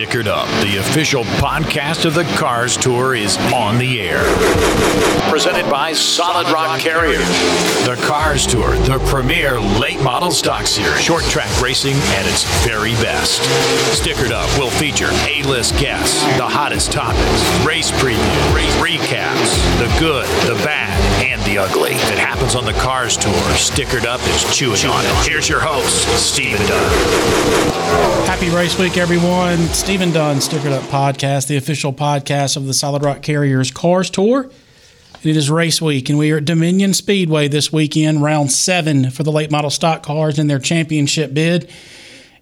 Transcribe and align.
Stickered 0.00 0.28
Up, 0.28 0.48
the 0.62 0.78
official 0.78 1.24
podcast 1.24 2.06
of 2.06 2.14
the 2.14 2.24
Cars 2.38 2.78
Tour, 2.78 3.14
is 3.14 3.36
on 3.52 3.76
the 3.76 4.00
air. 4.00 4.24
Presented 5.28 5.68
by 5.70 5.92
Solid 5.92 6.50
Rock 6.50 6.80
Carrier. 6.80 7.18
The 7.84 8.00
Cars 8.06 8.46
Tour, 8.46 8.74
the 8.78 8.98
premier 9.10 9.60
late 9.60 10.00
model 10.02 10.30
stock 10.30 10.66
series, 10.66 11.02
short 11.02 11.22
track 11.24 11.50
racing 11.60 11.96
at 12.16 12.24
its 12.26 12.44
very 12.64 12.94
best. 12.94 13.42
Stickered 13.92 14.30
Up 14.30 14.48
will 14.58 14.70
feature 14.70 15.10
A 15.28 15.42
list 15.42 15.76
guests, 15.76 16.22
the 16.38 16.48
hottest 16.48 16.92
topics, 16.92 17.66
race 17.66 17.90
previews, 17.90 18.54
race 18.54 18.74
recaps, 18.76 19.52
the 19.78 20.00
good, 20.00 20.24
the 20.48 20.54
bad, 20.64 20.96
and 21.22 21.40
the 21.42 21.58
ugly. 21.58 21.92
If 21.92 22.12
it 22.12 22.18
happens 22.18 22.54
on 22.54 22.64
the 22.64 22.72
Cars 22.72 23.16
Tour, 23.16 23.32
Stickered 23.54 24.06
Up 24.06 24.20
is 24.28 24.56
chewing 24.56 24.86
on 24.86 25.04
it. 25.04 25.28
Here's 25.28 25.48
your 25.48 25.60
host, 25.60 26.08
Stephen 26.18 26.66
Dunn. 26.66 28.26
Happy 28.26 28.48
race 28.48 28.78
week, 28.78 28.96
everyone. 28.96 29.58
Stephen 29.68 30.12
Dunn, 30.12 30.36
Stickered 30.36 30.72
Up 30.72 30.82
Podcast, 30.84 31.46
the 31.48 31.56
official 31.56 31.92
podcast 31.92 32.56
of 32.56 32.66
the 32.66 32.74
Solid 32.74 33.04
Rock 33.04 33.20
Carriers 33.22 33.70
Cars 33.70 34.08
Tour. 34.08 34.50
It 35.22 35.36
is 35.36 35.50
race 35.50 35.82
week, 35.82 36.08
and 36.08 36.18
we 36.18 36.32
are 36.32 36.38
at 36.38 36.46
Dominion 36.46 36.94
Speedway 36.94 37.48
this 37.48 37.70
weekend, 37.70 38.22
round 38.22 38.50
seven 38.50 39.10
for 39.10 39.22
the 39.22 39.30
late 39.30 39.50
model 39.50 39.68
stock 39.68 40.02
cars 40.02 40.38
in 40.38 40.46
their 40.46 40.58
championship 40.58 41.34
bid. 41.34 41.70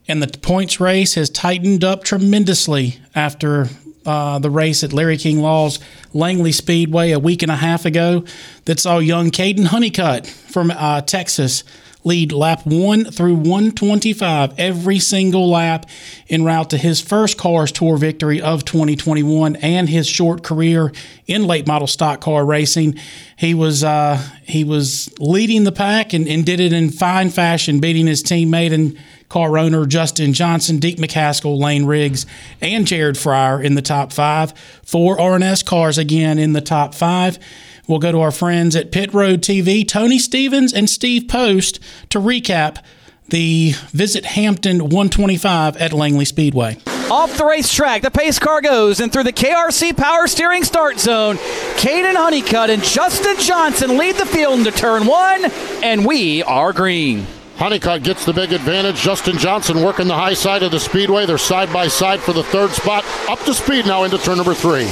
And 0.07 0.23
the 0.23 0.39
points 0.39 0.79
race 0.79 1.15
has 1.15 1.29
tightened 1.29 1.83
up 1.83 2.05
tremendously 2.05 3.01
after 3.17 3.67
uh, 4.09 4.39
the 4.39 4.51
race 4.51 4.83
at 4.83 4.93
Larry 4.93 5.19
King 5.19 5.41
Law's 5.41 5.79
Langley 6.15 6.53
Speedway 6.53 7.13
a 7.13 7.19
week 7.19 7.43
and 7.43 7.53
a 7.53 7.57
half 7.57 7.85
ago 7.85 8.25
that 8.65 8.81
saw 8.81 8.99
young 8.99 9.31
Kaden 9.31 9.67
Honeycutt 9.67 10.27
from 10.27 10.71
uh, 10.71 11.03
Texas 11.03 11.63
lead 12.05 12.33
lap 12.33 12.65
1 12.65 13.07
through 13.07 13.35
125 13.35 14.55
every 14.57 14.99
single 14.99 15.51
lap 15.51 15.85
en 16.31 16.43
route 16.43 16.71
to 16.71 16.79
his 16.79 17.01
first 17.01 17.37
Cars 17.37 17.71
Tour 17.71 17.99
victory 17.99 18.41
of 18.41 18.65
2021 18.65 19.57
and 19.57 19.89
his 19.89 20.07
short 20.07 20.43
career 20.43 20.91
in 21.27 21.45
late 21.45 21.67
model 21.67 21.87
stock 21.87 22.21
car 22.21 22.47
racing. 22.47 22.99
He 23.37 23.53
was 23.53 23.85
uh, 23.85 24.23
he 24.45 24.65
was 24.65 25.13
leading 25.19 25.65
the 25.65 25.73
pack 25.73 26.15
and, 26.15 26.27
and 26.27 26.47
did 26.47 26.61
it 26.61 26.73
in 26.73 26.91
fine 26.91 27.29
fashion, 27.29 27.79
beating 27.79 28.07
his 28.07 28.23
teammate 28.23 28.73
and 28.73 28.99
car 29.29 29.59
owner 29.59 29.87
Justin 29.87 30.33
Johnson, 30.33 30.79
Deac 30.79 30.97
McCaskill, 30.97 31.59
Lane 31.59 31.85
Riggs, 31.85 32.27
and 32.61 32.87
Jared 32.87 33.17
Fryar 33.17 33.63
in 33.63 33.75
the 33.75 33.83
top 33.83 34.13
five. 34.13 34.53
Four 34.85 35.17
RNS 35.19 35.65
cars 35.65 35.99
again 35.99 36.39
in 36.39 36.53
the 36.53 36.61
top 36.61 36.95
five. 36.95 37.39
We'll 37.87 37.99
go 37.99 38.13
to 38.13 38.21
our 38.21 38.31
friends 38.31 38.77
at 38.77 38.93
Pit 38.93 39.15
Road 39.15 39.41
TV, 39.41 39.87
Tony 39.87 40.19
Stevens 40.19 40.73
and 40.73 40.89
Steve 40.91 41.29
Post, 41.29 41.81
to 42.11 42.19
recap 42.19 42.83
the 43.29 43.73
Visit 43.91 44.25
Hampton 44.25 44.81
125 44.81 45.77
at 45.77 45.93
Langley 45.93 46.25
Speedway. 46.25 46.79
Off 47.11 47.39
the 47.39 47.45
racetrack, 47.45 48.03
the 48.03 48.11
pace 48.11 48.39
car 48.39 48.61
goes, 48.61 49.01
and 49.01 49.11
through 49.11 49.23
the 49.25 49.33
KRC 49.33 49.97
power 49.97 50.27
steering 50.27 50.65
start 50.65 50.99
zone, 50.99 51.37
Kaden 51.77 52.15
Honeycutt 52.15 52.69
and 52.69 52.83
Justin 52.83 53.39
Johnson 53.39 53.97
lead 53.97 54.17
the 54.17 54.27
field 54.27 54.59
into 54.59 54.71
turn 54.71 55.07
one, 55.07 55.47
and 55.83 56.05
we 56.05 56.43
are 56.43 56.75
green. 56.75 57.27
Honeycutt 57.59 58.05
gets 58.05 58.25
the 58.25 58.33
big 58.33 58.53
advantage. 58.53 58.97
Justin 58.97 59.37
Johnson 59.37 59.83
working 59.83 60.07
the 60.07 60.15
high 60.15 60.35
side 60.35 60.63
of 60.63 60.71
the 60.71 60.79
speedway. 60.79 61.27
They're 61.27 61.39
side 61.39 61.73
by 61.73 61.89
side 61.89 62.21
for 62.21 62.33
the 62.33 62.45
third 62.45 62.71
spot. 62.71 63.05
Up 63.29 63.41
to 63.41 63.53
speed 63.53 63.85
now 63.85 64.05
into 64.05 64.17
turn 64.19 64.37
number 64.37 64.55
three 64.55 64.89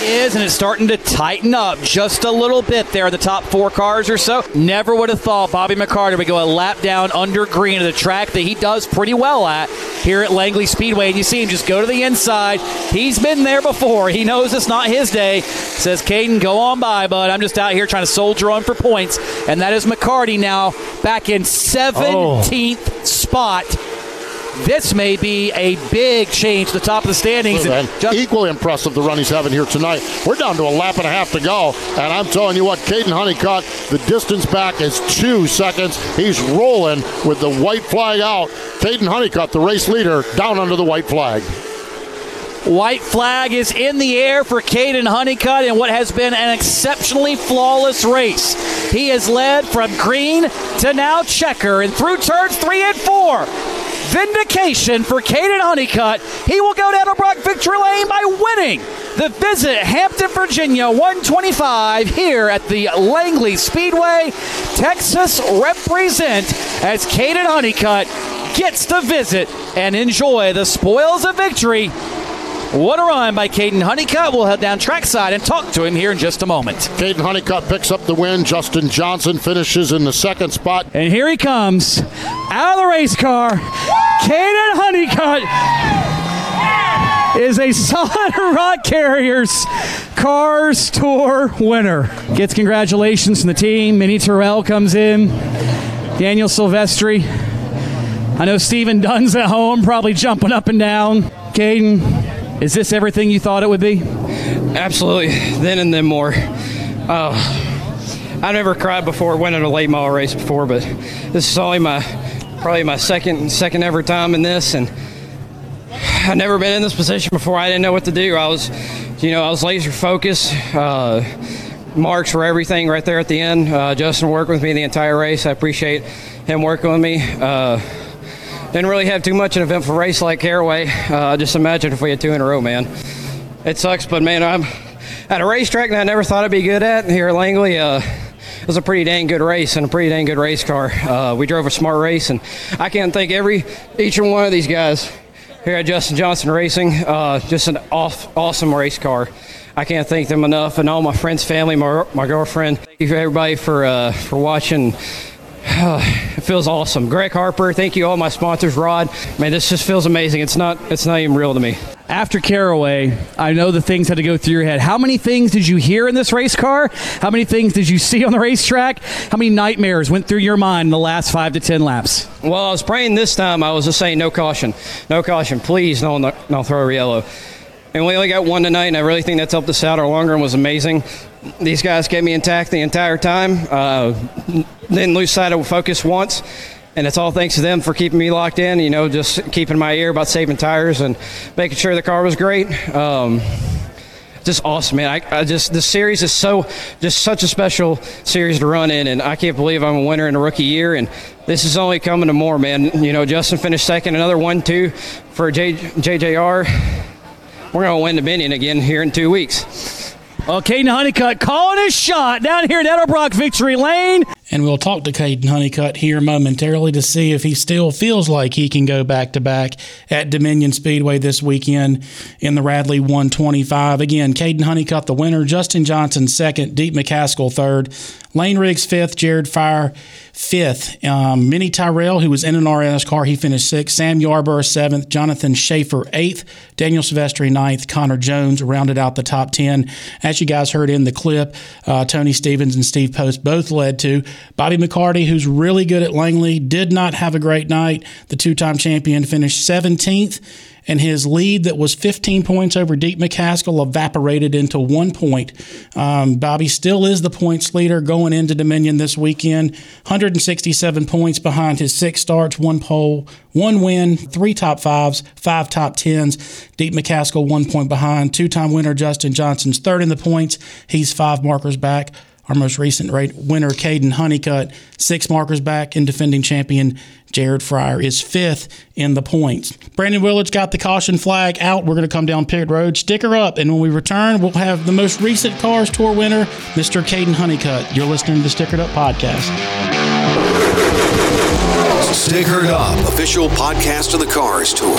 is, 0.00 0.34
and 0.34 0.44
it's 0.44 0.54
starting 0.54 0.88
to 0.88 0.96
tighten 0.96 1.54
up 1.54 1.78
just 1.80 2.24
a 2.24 2.30
little 2.30 2.62
bit 2.62 2.88
there. 2.88 3.10
The 3.10 3.18
top 3.18 3.44
four 3.44 3.70
cars 3.70 4.10
or 4.10 4.18
so. 4.18 4.44
Never 4.54 4.94
would 4.94 5.08
have 5.08 5.20
thought 5.20 5.52
Bobby 5.52 5.74
McCarty 5.74 6.16
would 6.16 6.26
go 6.26 6.42
a 6.42 6.46
lap 6.46 6.80
down 6.80 7.12
under 7.12 7.46
green 7.46 7.80
at 7.80 7.86
a 7.86 7.92
track 7.92 8.30
that 8.30 8.40
he 8.40 8.54
does 8.54 8.86
pretty 8.86 9.14
well 9.14 9.46
at 9.46 9.70
here 10.02 10.22
at 10.22 10.30
Langley 10.30 10.66
Speedway. 10.66 11.08
And 11.08 11.16
you 11.16 11.22
see 11.22 11.42
him 11.42 11.48
just 11.48 11.66
go 11.66 11.80
to 11.80 11.86
the 11.86 12.02
inside. 12.02 12.60
He's 12.90 13.18
been 13.18 13.44
there 13.44 13.62
before. 13.62 14.08
He 14.08 14.24
knows 14.24 14.54
it's 14.54 14.68
not 14.68 14.86
his 14.86 15.10
day. 15.10 15.40
Says, 15.40 16.02
Kaden, 16.02 16.40
go 16.40 16.58
on 16.58 16.80
by, 16.80 17.06
bud. 17.06 17.30
I'm 17.30 17.40
just 17.40 17.58
out 17.58 17.72
here 17.72 17.86
trying 17.86 18.02
to 18.02 18.10
soldier 18.10 18.50
on 18.50 18.62
for 18.62 18.74
points. 18.74 19.18
And 19.48 19.60
that 19.60 19.72
is 19.72 19.86
McCarty 19.86 20.38
now 20.38 20.72
back 21.02 21.28
in 21.28 21.42
17th 21.42 23.00
oh. 23.00 23.04
spot 23.04 23.66
this 24.64 24.94
may 24.94 25.16
be 25.16 25.52
a 25.52 25.76
big 25.90 26.28
change 26.28 26.68
to 26.68 26.74
the 26.78 26.84
top 26.84 27.04
of 27.04 27.08
the 27.08 27.14
standings. 27.14 27.66
Well, 27.66 27.88
just- 27.98 28.16
Equally 28.16 28.50
impressive 28.50 28.94
the 28.94 29.02
run 29.02 29.18
he's 29.18 29.28
having 29.30 29.52
here 29.52 29.64
tonight. 29.66 30.02
We're 30.26 30.34
down 30.36 30.56
to 30.56 30.62
a 30.62 30.70
lap 30.70 30.96
and 30.98 31.06
a 31.06 31.10
half 31.10 31.32
to 31.32 31.40
go, 31.40 31.74
and 31.90 32.12
I'm 32.12 32.26
telling 32.26 32.56
you 32.56 32.64
what, 32.64 32.78
Kaden 32.80 33.12
Honeycutt, 33.12 33.64
the 33.90 33.98
distance 34.06 34.46
back 34.46 34.80
is 34.80 35.00
two 35.16 35.46
seconds. 35.46 35.98
He's 36.16 36.40
rolling 36.40 37.02
with 37.26 37.40
the 37.40 37.50
white 37.50 37.82
flag 37.82 38.20
out. 38.20 38.48
Kaden 38.80 39.06
Honeycutt, 39.08 39.52
the 39.52 39.60
race 39.60 39.88
leader, 39.88 40.22
down 40.36 40.58
under 40.58 40.76
the 40.76 40.84
white 40.84 41.06
flag. 41.06 41.42
White 42.66 43.00
flag 43.00 43.54
is 43.54 43.72
in 43.72 43.96
the 43.96 44.18
air 44.18 44.44
for 44.44 44.60
Kaden 44.60 45.06
Honeycutt 45.08 45.64
in 45.64 45.78
what 45.78 45.88
has 45.88 46.12
been 46.12 46.34
an 46.34 46.50
exceptionally 46.50 47.34
flawless 47.34 48.04
race. 48.04 48.90
He 48.90 49.08
has 49.08 49.30
led 49.30 49.64
from 49.66 49.96
green 49.96 50.46
to 50.80 50.92
now 50.92 51.22
checker 51.22 51.80
and 51.80 51.90
through 51.92 52.18
turns 52.18 52.56
three 52.58 52.82
and 52.82 52.96
four 52.98 53.46
vindication 54.10 55.04
for 55.04 55.20
Kaden 55.20 55.60
Honeycutt. 55.60 56.20
He 56.46 56.60
will 56.60 56.74
go 56.74 56.90
down 56.90 57.06
to 57.06 57.14
Brock 57.14 57.38
Victory 57.38 57.78
Lane 57.78 58.08
by 58.08 58.24
winning 58.24 58.80
the 59.16 59.28
visit 59.28 59.78
Hampton, 59.78 60.28
Virginia 60.30 60.88
125 60.88 62.08
here 62.08 62.48
at 62.48 62.66
the 62.68 62.88
Langley 62.98 63.56
Speedway. 63.56 64.32
Texas 64.74 65.40
represent 65.40 66.52
as 66.82 67.06
Kaden 67.06 67.46
Honeycutt 67.46 68.06
gets 68.56 68.86
to 68.86 69.00
visit 69.00 69.48
and 69.76 69.94
enjoy 69.94 70.52
the 70.52 70.64
spoils 70.64 71.24
of 71.24 71.36
victory 71.36 71.90
what 72.72 72.98
a 72.98 73.02
run 73.02 73.34
by 73.34 73.48
Kaden 73.48 73.82
Honeycutt. 73.82 74.32
We'll 74.32 74.46
head 74.46 74.60
down 74.60 74.78
trackside 74.78 75.32
and 75.32 75.44
talk 75.44 75.72
to 75.72 75.84
him 75.84 75.94
here 75.96 76.12
in 76.12 76.18
just 76.18 76.42
a 76.42 76.46
moment. 76.46 76.76
Kaden 76.96 77.20
Honeycutt 77.20 77.68
picks 77.68 77.90
up 77.90 78.04
the 78.06 78.14
win. 78.14 78.44
Justin 78.44 78.88
Johnson 78.88 79.38
finishes 79.38 79.92
in 79.92 80.04
the 80.04 80.12
second 80.12 80.52
spot. 80.52 80.86
And 80.94 81.12
here 81.12 81.28
he 81.28 81.36
comes 81.36 82.00
out 82.50 82.78
of 82.78 82.80
the 82.80 82.86
race 82.86 83.16
car. 83.16 83.52
Kaden 83.52 84.72
Honeycutt 84.76 85.42
is 87.40 87.58
a 87.58 87.72
Solid 87.72 88.36
Rock 88.54 88.84
Carriers 88.84 89.50
Cars 90.16 90.90
Tour 90.90 91.52
winner. 91.58 92.10
Gets 92.36 92.54
congratulations 92.54 93.40
from 93.40 93.48
the 93.48 93.54
team. 93.54 93.98
Mini 93.98 94.18
Tyrrell 94.18 94.62
comes 94.62 94.94
in. 94.94 95.28
Daniel 96.18 96.48
Silvestri. 96.48 97.24
I 98.38 98.44
know 98.44 98.58
Stephen 98.58 99.00
Dunn's 99.00 99.34
at 99.36 99.46
home, 99.46 99.82
probably 99.82 100.14
jumping 100.14 100.52
up 100.52 100.68
and 100.68 100.78
down. 100.78 101.22
Kaden, 101.52 101.98
is 102.60 102.74
this 102.74 102.92
everything 102.92 103.30
you 103.30 103.40
thought 103.40 103.62
it 103.62 103.68
would 103.68 103.80
be? 103.80 104.02
Absolutely. 104.02 105.28
Then 105.60 105.78
and 105.78 105.92
then 105.92 106.04
more. 106.04 106.32
Uh, 106.34 107.32
I've 108.42 108.54
never 108.54 108.74
cried 108.74 109.04
before 109.04 109.36
winning 109.36 109.62
a 109.62 109.68
late 109.68 109.90
model 109.90 110.10
race 110.10 110.34
before, 110.34 110.66
but 110.66 110.82
this 111.32 111.50
is 111.50 111.58
only 111.58 111.78
my 111.78 112.00
probably 112.60 112.82
my 112.82 112.96
second 112.96 113.50
second 113.50 113.82
ever 113.82 114.02
time 114.02 114.34
in 114.34 114.42
this, 114.42 114.74
and 114.74 114.90
I've 115.90 116.36
never 116.36 116.58
been 116.58 116.74
in 116.74 116.82
this 116.82 116.94
position 116.94 117.30
before. 117.32 117.58
I 117.58 117.68
didn't 117.68 117.82
know 117.82 117.92
what 117.92 118.04
to 118.04 118.12
do. 118.12 118.36
I 118.36 118.46
was, 118.48 118.70
you 119.22 119.30
know, 119.30 119.42
I 119.42 119.50
was 119.50 119.62
laser 119.62 119.90
focused. 119.90 120.54
Uh, 120.74 121.22
marks 121.96 122.30
for 122.30 122.44
everything 122.44 122.88
right 122.88 123.04
there 123.04 123.18
at 123.18 123.28
the 123.28 123.40
end. 123.40 123.68
Uh, 123.68 123.94
Justin 123.94 124.28
worked 124.28 124.48
with 124.48 124.62
me 124.62 124.72
the 124.72 124.82
entire 124.82 125.18
race. 125.18 125.46
I 125.46 125.50
appreciate 125.50 126.02
him 126.04 126.62
working 126.62 126.92
with 126.92 127.00
me. 127.00 127.20
Uh, 127.20 127.80
didn't 128.72 128.88
really 128.88 129.06
have 129.06 129.24
too 129.24 129.34
much 129.34 129.56
of 129.56 129.62
an 129.62 129.68
eventful 129.68 129.96
race 129.96 130.22
like 130.22 130.38
Caraway. 130.38 130.86
Uh, 130.88 131.36
just 131.36 131.56
imagine 131.56 131.92
if 131.92 132.00
we 132.00 132.10
had 132.10 132.20
two 132.20 132.32
in 132.32 132.40
a 132.40 132.44
row, 132.44 132.60
man. 132.60 132.86
It 133.64 133.78
sucks, 133.78 134.06
but 134.06 134.22
man, 134.22 134.44
I'm 134.44 134.62
at 135.28 135.40
a 135.40 135.46
racetrack 135.46 135.90
that 135.90 136.00
I 136.00 136.04
never 136.04 136.22
thought 136.22 136.44
I'd 136.44 136.52
be 136.52 136.62
good 136.62 136.84
at 136.84 137.10
here 137.10 137.28
at 137.28 137.34
Langley. 137.34 137.80
Uh, 137.80 138.00
it 138.00 138.66
was 138.68 138.76
a 138.76 138.82
pretty 138.82 139.02
dang 139.02 139.26
good 139.26 139.40
race 139.40 139.74
and 139.74 139.86
a 139.86 139.88
pretty 139.88 140.08
dang 140.08 140.24
good 140.24 140.38
race 140.38 140.62
car. 140.62 140.92
Uh, 140.92 141.34
we 141.34 141.46
drove 141.46 141.66
a 141.66 141.70
smart 141.70 142.00
race, 142.00 142.30
and 142.30 142.40
I 142.78 142.90
can't 142.90 143.12
thank 143.12 143.32
every 143.32 143.64
each 143.98 144.18
and 144.18 144.30
one 144.30 144.44
of 144.44 144.52
these 144.52 144.68
guys 144.68 145.10
here 145.64 145.74
at 145.74 145.86
Justin 145.86 146.16
Johnson 146.16 146.48
Racing. 146.52 146.92
Uh, 146.92 147.40
just 147.40 147.66
an 147.66 147.78
off, 147.90 148.36
awesome 148.36 148.72
race 148.72 148.98
car. 148.98 149.28
I 149.76 149.84
can't 149.84 150.06
thank 150.06 150.28
them 150.28 150.44
enough, 150.44 150.78
and 150.78 150.88
all 150.88 151.02
my 151.02 151.12
friends, 151.12 151.42
family, 151.42 151.74
my, 151.74 152.06
my 152.14 152.28
girlfriend. 152.28 152.78
Thank 152.78 153.00
you 153.00 153.16
everybody 153.16 153.56
for 153.56 153.84
uh, 153.84 154.12
for 154.12 154.38
watching 154.38 154.94
it 156.36 156.40
feels 156.40 156.66
awesome. 156.66 157.08
Greg 157.08 157.30
Harper, 157.30 157.72
thank 157.72 157.94
you 157.94 158.04
all 158.04 158.16
my 158.16 158.28
sponsors. 158.28 158.76
Rod, 158.76 159.08
man, 159.38 159.52
this 159.52 159.68
just 159.68 159.86
feels 159.86 160.04
amazing. 160.04 160.40
It's 160.40 160.56
not 160.56 160.78
it's 160.90 161.06
not 161.06 161.20
even 161.20 161.36
real 161.36 161.54
to 161.54 161.60
me. 161.60 161.78
After 162.08 162.40
Caraway, 162.40 163.16
I 163.38 163.52
know 163.52 163.70
the 163.70 163.80
things 163.80 164.08
had 164.08 164.16
to 164.16 164.24
go 164.24 164.36
through 164.36 164.54
your 164.54 164.64
head. 164.64 164.80
How 164.80 164.98
many 164.98 165.16
things 165.16 165.52
did 165.52 165.68
you 165.68 165.76
hear 165.76 166.08
in 166.08 166.16
this 166.16 166.32
race 166.32 166.56
car? 166.56 166.90
How 167.20 167.30
many 167.30 167.44
things 167.44 167.72
did 167.72 167.88
you 167.88 167.98
see 167.98 168.24
on 168.24 168.32
the 168.32 168.40
racetrack? 168.40 168.98
How 169.30 169.38
many 169.38 169.50
nightmares 169.50 170.10
went 170.10 170.26
through 170.26 170.38
your 170.38 170.56
mind 170.56 170.88
in 170.88 170.90
the 170.90 170.98
last 170.98 171.30
five 171.30 171.52
to 171.52 171.60
ten 171.60 171.82
laps? 171.82 172.28
Well, 172.42 172.54
I 172.54 172.72
was 172.72 172.82
praying 172.82 173.14
this 173.14 173.36
time. 173.36 173.62
I 173.62 173.70
was 173.70 173.84
just 173.84 173.98
saying, 173.98 174.18
no 174.18 174.32
caution, 174.32 174.74
no 175.08 175.22
caution, 175.22 175.60
please, 175.60 176.02
no, 176.02 176.18
no, 176.18 176.36
no 176.48 176.64
throw 176.64 176.88
a 176.88 176.92
yellow. 176.92 177.24
And 177.94 178.04
we 178.04 178.14
only 178.16 178.28
got 178.28 178.44
one 178.44 178.64
tonight, 178.64 178.86
and 178.86 178.96
I 178.96 179.00
really 179.00 179.22
think 179.22 179.38
that's 179.38 179.52
helped 179.52 179.68
us 179.68 179.84
out. 179.84 180.00
Our 180.00 180.06
long 180.06 180.26
run 180.26 180.40
was 180.40 180.54
amazing. 180.54 181.04
These 181.60 181.80
guys 181.80 182.06
kept 182.06 182.22
me 182.22 182.34
intact 182.34 182.70
the 182.70 182.82
entire 182.82 183.16
time. 183.16 183.66
Uh, 183.70 184.12
didn't 184.88 185.14
lose 185.14 185.30
sight 185.30 185.52
of 185.52 185.66
focus 185.66 186.04
once. 186.04 186.42
and 186.96 187.06
it's 187.06 187.16
all 187.16 187.30
thanks 187.30 187.54
to 187.54 187.62
them 187.62 187.80
for 187.80 187.94
keeping 187.94 188.18
me 188.18 188.30
locked 188.30 188.58
in. 188.58 188.78
You 188.78 188.90
know, 188.90 189.08
just 189.08 189.50
keeping 189.52 189.78
my 189.78 189.94
ear 189.94 190.10
about 190.10 190.28
saving 190.28 190.58
tires 190.58 191.00
and 191.00 191.16
making 191.56 191.78
sure 191.78 191.94
the 191.94 192.02
car 192.02 192.22
was 192.22 192.36
great. 192.36 192.66
Um, 192.94 193.40
just 194.44 194.64
awesome, 194.64 194.96
man. 194.96 195.08
I, 195.08 195.38
I, 195.38 195.44
just 195.44 195.72
the 195.72 195.80
series 195.82 196.22
is 196.22 196.32
so 196.32 196.66
just 197.00 197.22
such 197.22 197.42
a 197.42 197.48
special 197.48 197.96
series 198.24 198.58
to 198.58 198.66
run 198.66 198.90
in, 198.90 199.06
and 199.06 199.22
I 199.22 199.36
can't 199.36 199.56
believe 199.56 199.82
I'm 199.82 199.96
a 199.96 200.04
winner 200.04 200.28
in 200.28 200.34
a 200.34 200.38
rookie 200.38 200.64
year, 200.64 200.94
and 200.94 201.08
this 201.46 201.64
is 201.64 201.76
only 201.76 202.00
coming 202.00 202.26
to 202.26 202.32
more, 202.32 202.58
man. 202.58 203.02
You 203.04 203.12
know, 203.12 203.24
Justin 203.24 203.58
finished 203.58 203.86
second, 203.86 204.14
another 204.14 204.38
one 204.38 204.60
two 204.62 204.90
for 204.90 205.50
J, 205.50 205.74
JJR. 205.74 206.66
We're 207.72 207.82
gonna 207.84 207.98
win 207.98 208.16
the 208.16 208.22
Dominion 208.22 208.52
again 208.52 208.80
here 208.80 209.02
in 209.02 209.10
two 209.10 209.30
weeks. 209.30 209.99
Well, 210.50 210.62
Kaden 210.62 210.88
Honeycutt 210.88 211.38
calling 211.38 211.78
his 211.78 211.94
shot 211.94 212.42
down 212.42 212.66
here 212.66 212.80
at 212.80 212.86
Edelbrock 212.86 213.32
Victory 213.34 213.76
Lane. 213.76 214.24
And 214.50 214.64
we'll 214.64 214.78
talk 214.78 215.04
to 215.04 215.12
Kaden 215.12 215.48
Honeycutt 215.48 215.98
here 215.98 216.20
momentarily 216.20 216.90
to 216.92 217.02
see 217.02 217.32
if 217.32 217.44
he 217.44 217.54
still 217.54 217.92
feels 217.92 218.28
like 218.28 218.54
he 218.54 218.68
can 218.68 218.84
go 218.84 219.04
back 219.04 219.32
to 219.34 219.40
back 219.40 219.74
at 220.10 220.28
Dominion 220.28 220.72
Speedway 220.72 221.18
this 221.18 221.42
weekend 221.42 222.04
in 222.40 222.56
the 222.56 222.62
Radley 222.62 222.98
125. 222.98 224.00
Again, 224.00 224.34
Kaden 224.34 224.62
Honeycutt, 224.62 225.06
the 225.06 225.14
winner, 225.14 225.44
Justin 225.44 225.84
Johnson, 225.84 226.26
second, 226.26 226.74
Deac 226.74 226.92
McCaskill, 226.92 227.52
third, 227.52 227.94
Lane 228.34 228.58
Riggs, 228.58 228.84
fifth, 228.84 229.16
Jared 229.16 229.46
Fryar 229.46 229.94
fifth. 230.40 231.04
Um, 231.04 231.48
Mini 231.50 231.68
Tyrrell, 231.68 232.20
who 232.20 232.30
was 232.30 232.44
in 232.44 232.54
an 232.54 232.66
RS 232.66 233.04
car, 233.04 233.24
he 233.24 233.36
finished 233.36 233.68
sixth. 233.68 233.94
Sam 233.94 234.20
Yarborough, 234.20 234.62
seventh. 234.62 235.08
Jonathan 235.08 235.54
Schaefer, 235.54 236.04
eighth. 236.12 236.44
Daniel 236.76 237.02
Silvestri, 237.02 237.50
ninth. 237.52 237.86
Connor 237.88 238.16
Jones 238.16 238.62
rounded 238.62 238.96
out 238.96 239.16
the 239.16 239.22
top 239.22 239.50
10. 239.50 239.90
As 240.22 240.40
you 240.40 240.46
guys 240.46 240.70
heard 240.70 240.88
in 240.88 241.04
the 241.04 241.12
clip, 241.12 241.54
uh, 241.86 242.04
Tony 242.06 242.32
Stevens 242.32 242.74
and 242.74 242.84
Steve 242.84 243.12
Post 243.12 243.44
both 243.44 243.70
led 243.70 243.98
to. 244.00 244.22
Bobby 244.56 244.76
McCarty, 244.76 245.26
who's 245.26 245.46
really 245.46 245.84
good 245.84 246.02
at 246.02 246.12
Langley, 246.12 246.58
did 246.58 246.92
not 246.92 247.14
have 247.14 247.34
a 247.34 247.38
great 247.38 247.68
night. 247.68 248.04
The 248.28 248.36
two 248.36 248.54
time 248.54 248.78
champion 248.78 249.24
finished 249.24 249.68
17th 249.68 250.40
and 250.86 251.00
his 251.00 251.26
lead 251.26 251.64
that 251.64 251.76
was 251.78 251.94
15 251.94 252.42
points 252.42 252.76
over 252.76 252.96
Deac 252.96 253.16
McCaskill 253.16 253.86
evaporated 253.86 254.54
into 254.54 254.78
one 254.78 255.12
point. 255.12 255.52
Um, 255.96 256.36
Bobby 256.36 256.68
still 256.68 257.06
is 257.06 257.22
the 257.22 257.30
points 257.30 257.74
leader 257.74 258.00
going 258.00 258.32
into 258.32 258.54
Dominion 258.54 258.96
this 258.96 259.16
weekend. 259.16 259.72
167 259.72 261.06
points 261.06 261.38
behind 261.38 261.78
his 261.78 261.94
six 261.94 262.20
starts, 262.20 262.58
one 262.58 262.80
pole, 262.80 263.28
one 263.52 263.80
win, 263.80 264.16
three 264.16 264.54
top 264.54 264.80
fives, 264.80 265.22
five 265.36 265.68
top 265.70 265.96
tens. 265.96 266.36
Deac 266.76 266.90
McCaskill 266.92 267.48
one 267.48 267.66
point 267.66 267.88
behind. 267.88 268.34
Two-time 268.34 268.72
winner 268.72 268.94
Justin 268.94 269.32
Johnson's 269.32 269.78
third 269.78 270.02
in 270.02 270.08
the 270.08 270.16
points. 270.16 270.58
He's 270.88 271.12
five 271.12 271.44
markers 271.44 271.76
back 271.76 272.10
our 272.50 272.56
most 272.56 272.78
recent 272.78 273.12
winner, 273.12 273.70
Kaden 273.70 274.10
Honeycutt, 274.10 274.72
six 274.98 275.30
markers 275.30 275.60
back, 275.60 275.94
and 275.94 276.04
defending 276.04 276.42
champion 276.42 276.98
Jared 277.30 277.60
Fryar 277.60 278.02
is 278.02 278.20
fifth 278.20 278.84
in 278.96 279.14
the 279.14 279.22
points. 279.22 279.76
Brandon 279.94 280.20
Willits 280.20 280.50
got 280.50 280.72
the 280.72 280.78
caution 280.78 281.16
flag 281.16 281.58
out. 281.60 281.84
We're 281.84 281.94
going 281.94 282.08
to 282.08 282.12
come 282.12 282.26
down 282.26 282.46
pit 282.46 282.68
road. 282.68 282.96
Sticker 282.96 283.36
up, 283.36 283.56
and 283.56 283.70
when 283.70 283.80
we 283.80 283.88
return, 283.88 284.40
we'll 284.42 284.50
have 284.52 284.84
the 284.84 284.90
most 284.92 285.20
recent 285.20 285.58
Cars 285.60 285.90
Tour 285.90 286.12
winner, 286.12 286.44
Mr. 286.74 287.02
Kaden 287.02 287.34
Honeycutt. 287.34 287.94
You're 287.94 288.06
listening 288.06 288.38
to 288.38 288.42
the 288.42 288.48
Stickered 288.48 288.80
Up 288.80 288.90
podcast. 288.90 289.48
Stickered 292.12 292.66
Up, 292.66 292.98
official 293.08 293.48
podcast 293.50 294.12
of 294.14 294.18
the 294.20 294.26
Cars 294.26 294.74
Tour. 294.74 294.98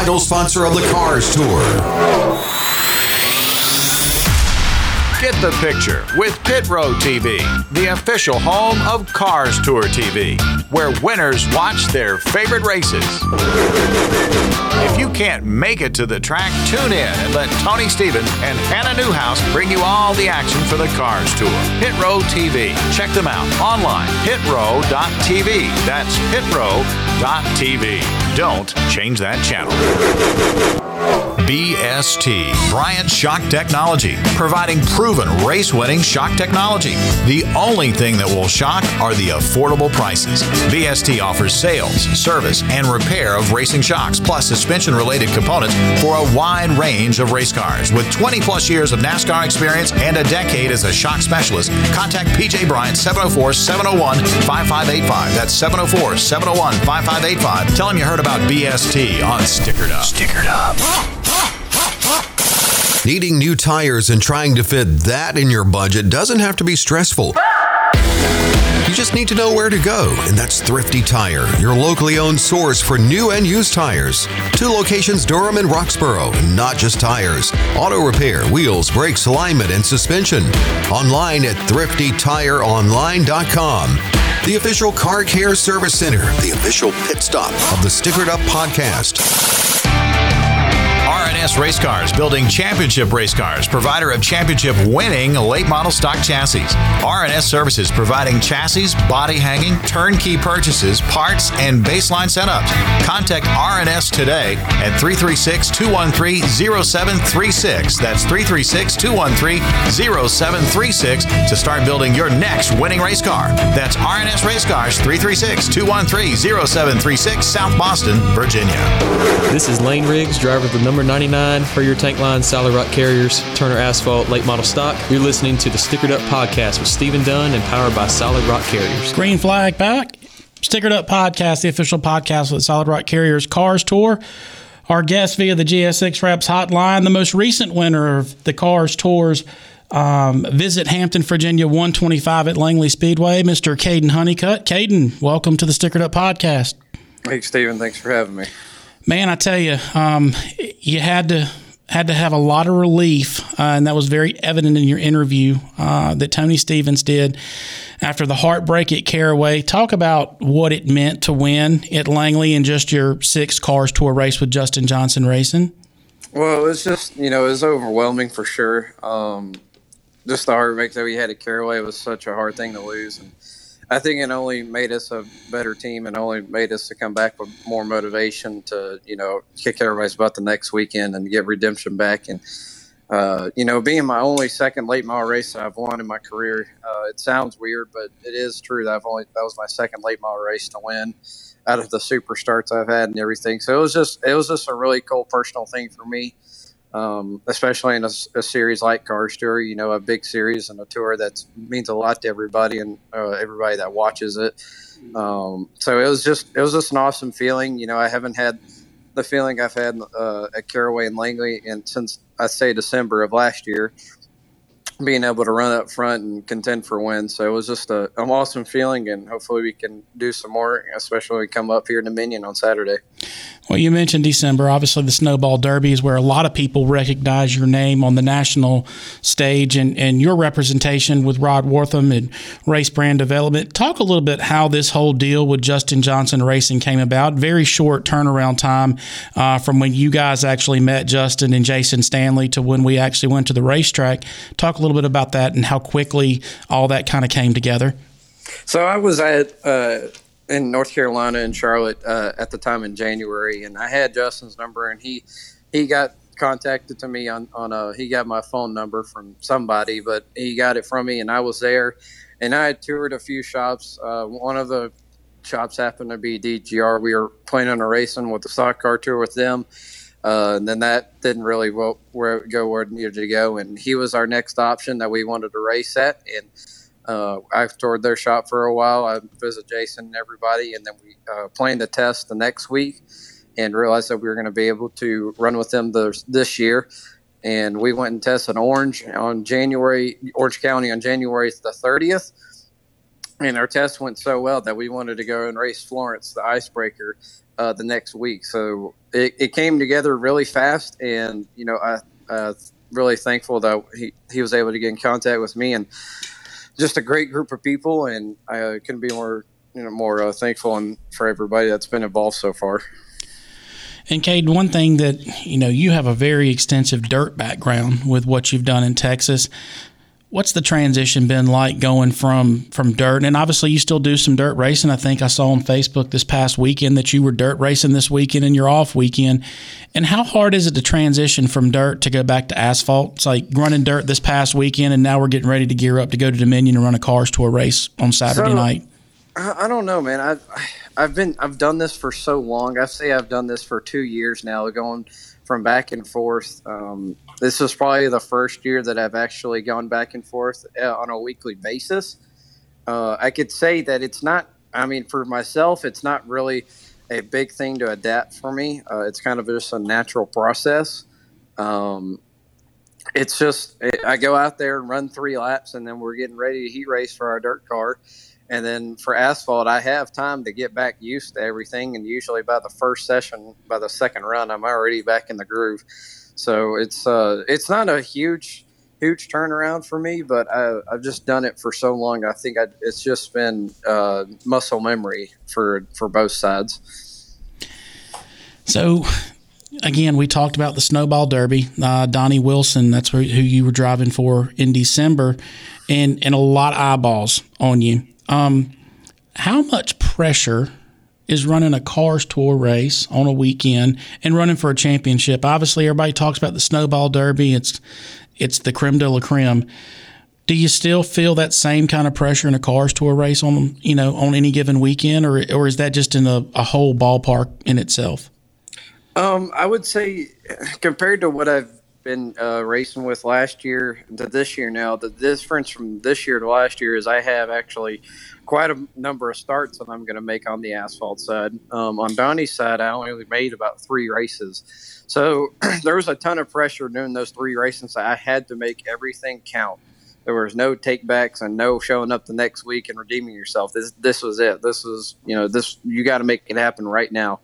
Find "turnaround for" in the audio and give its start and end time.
379.27-379.99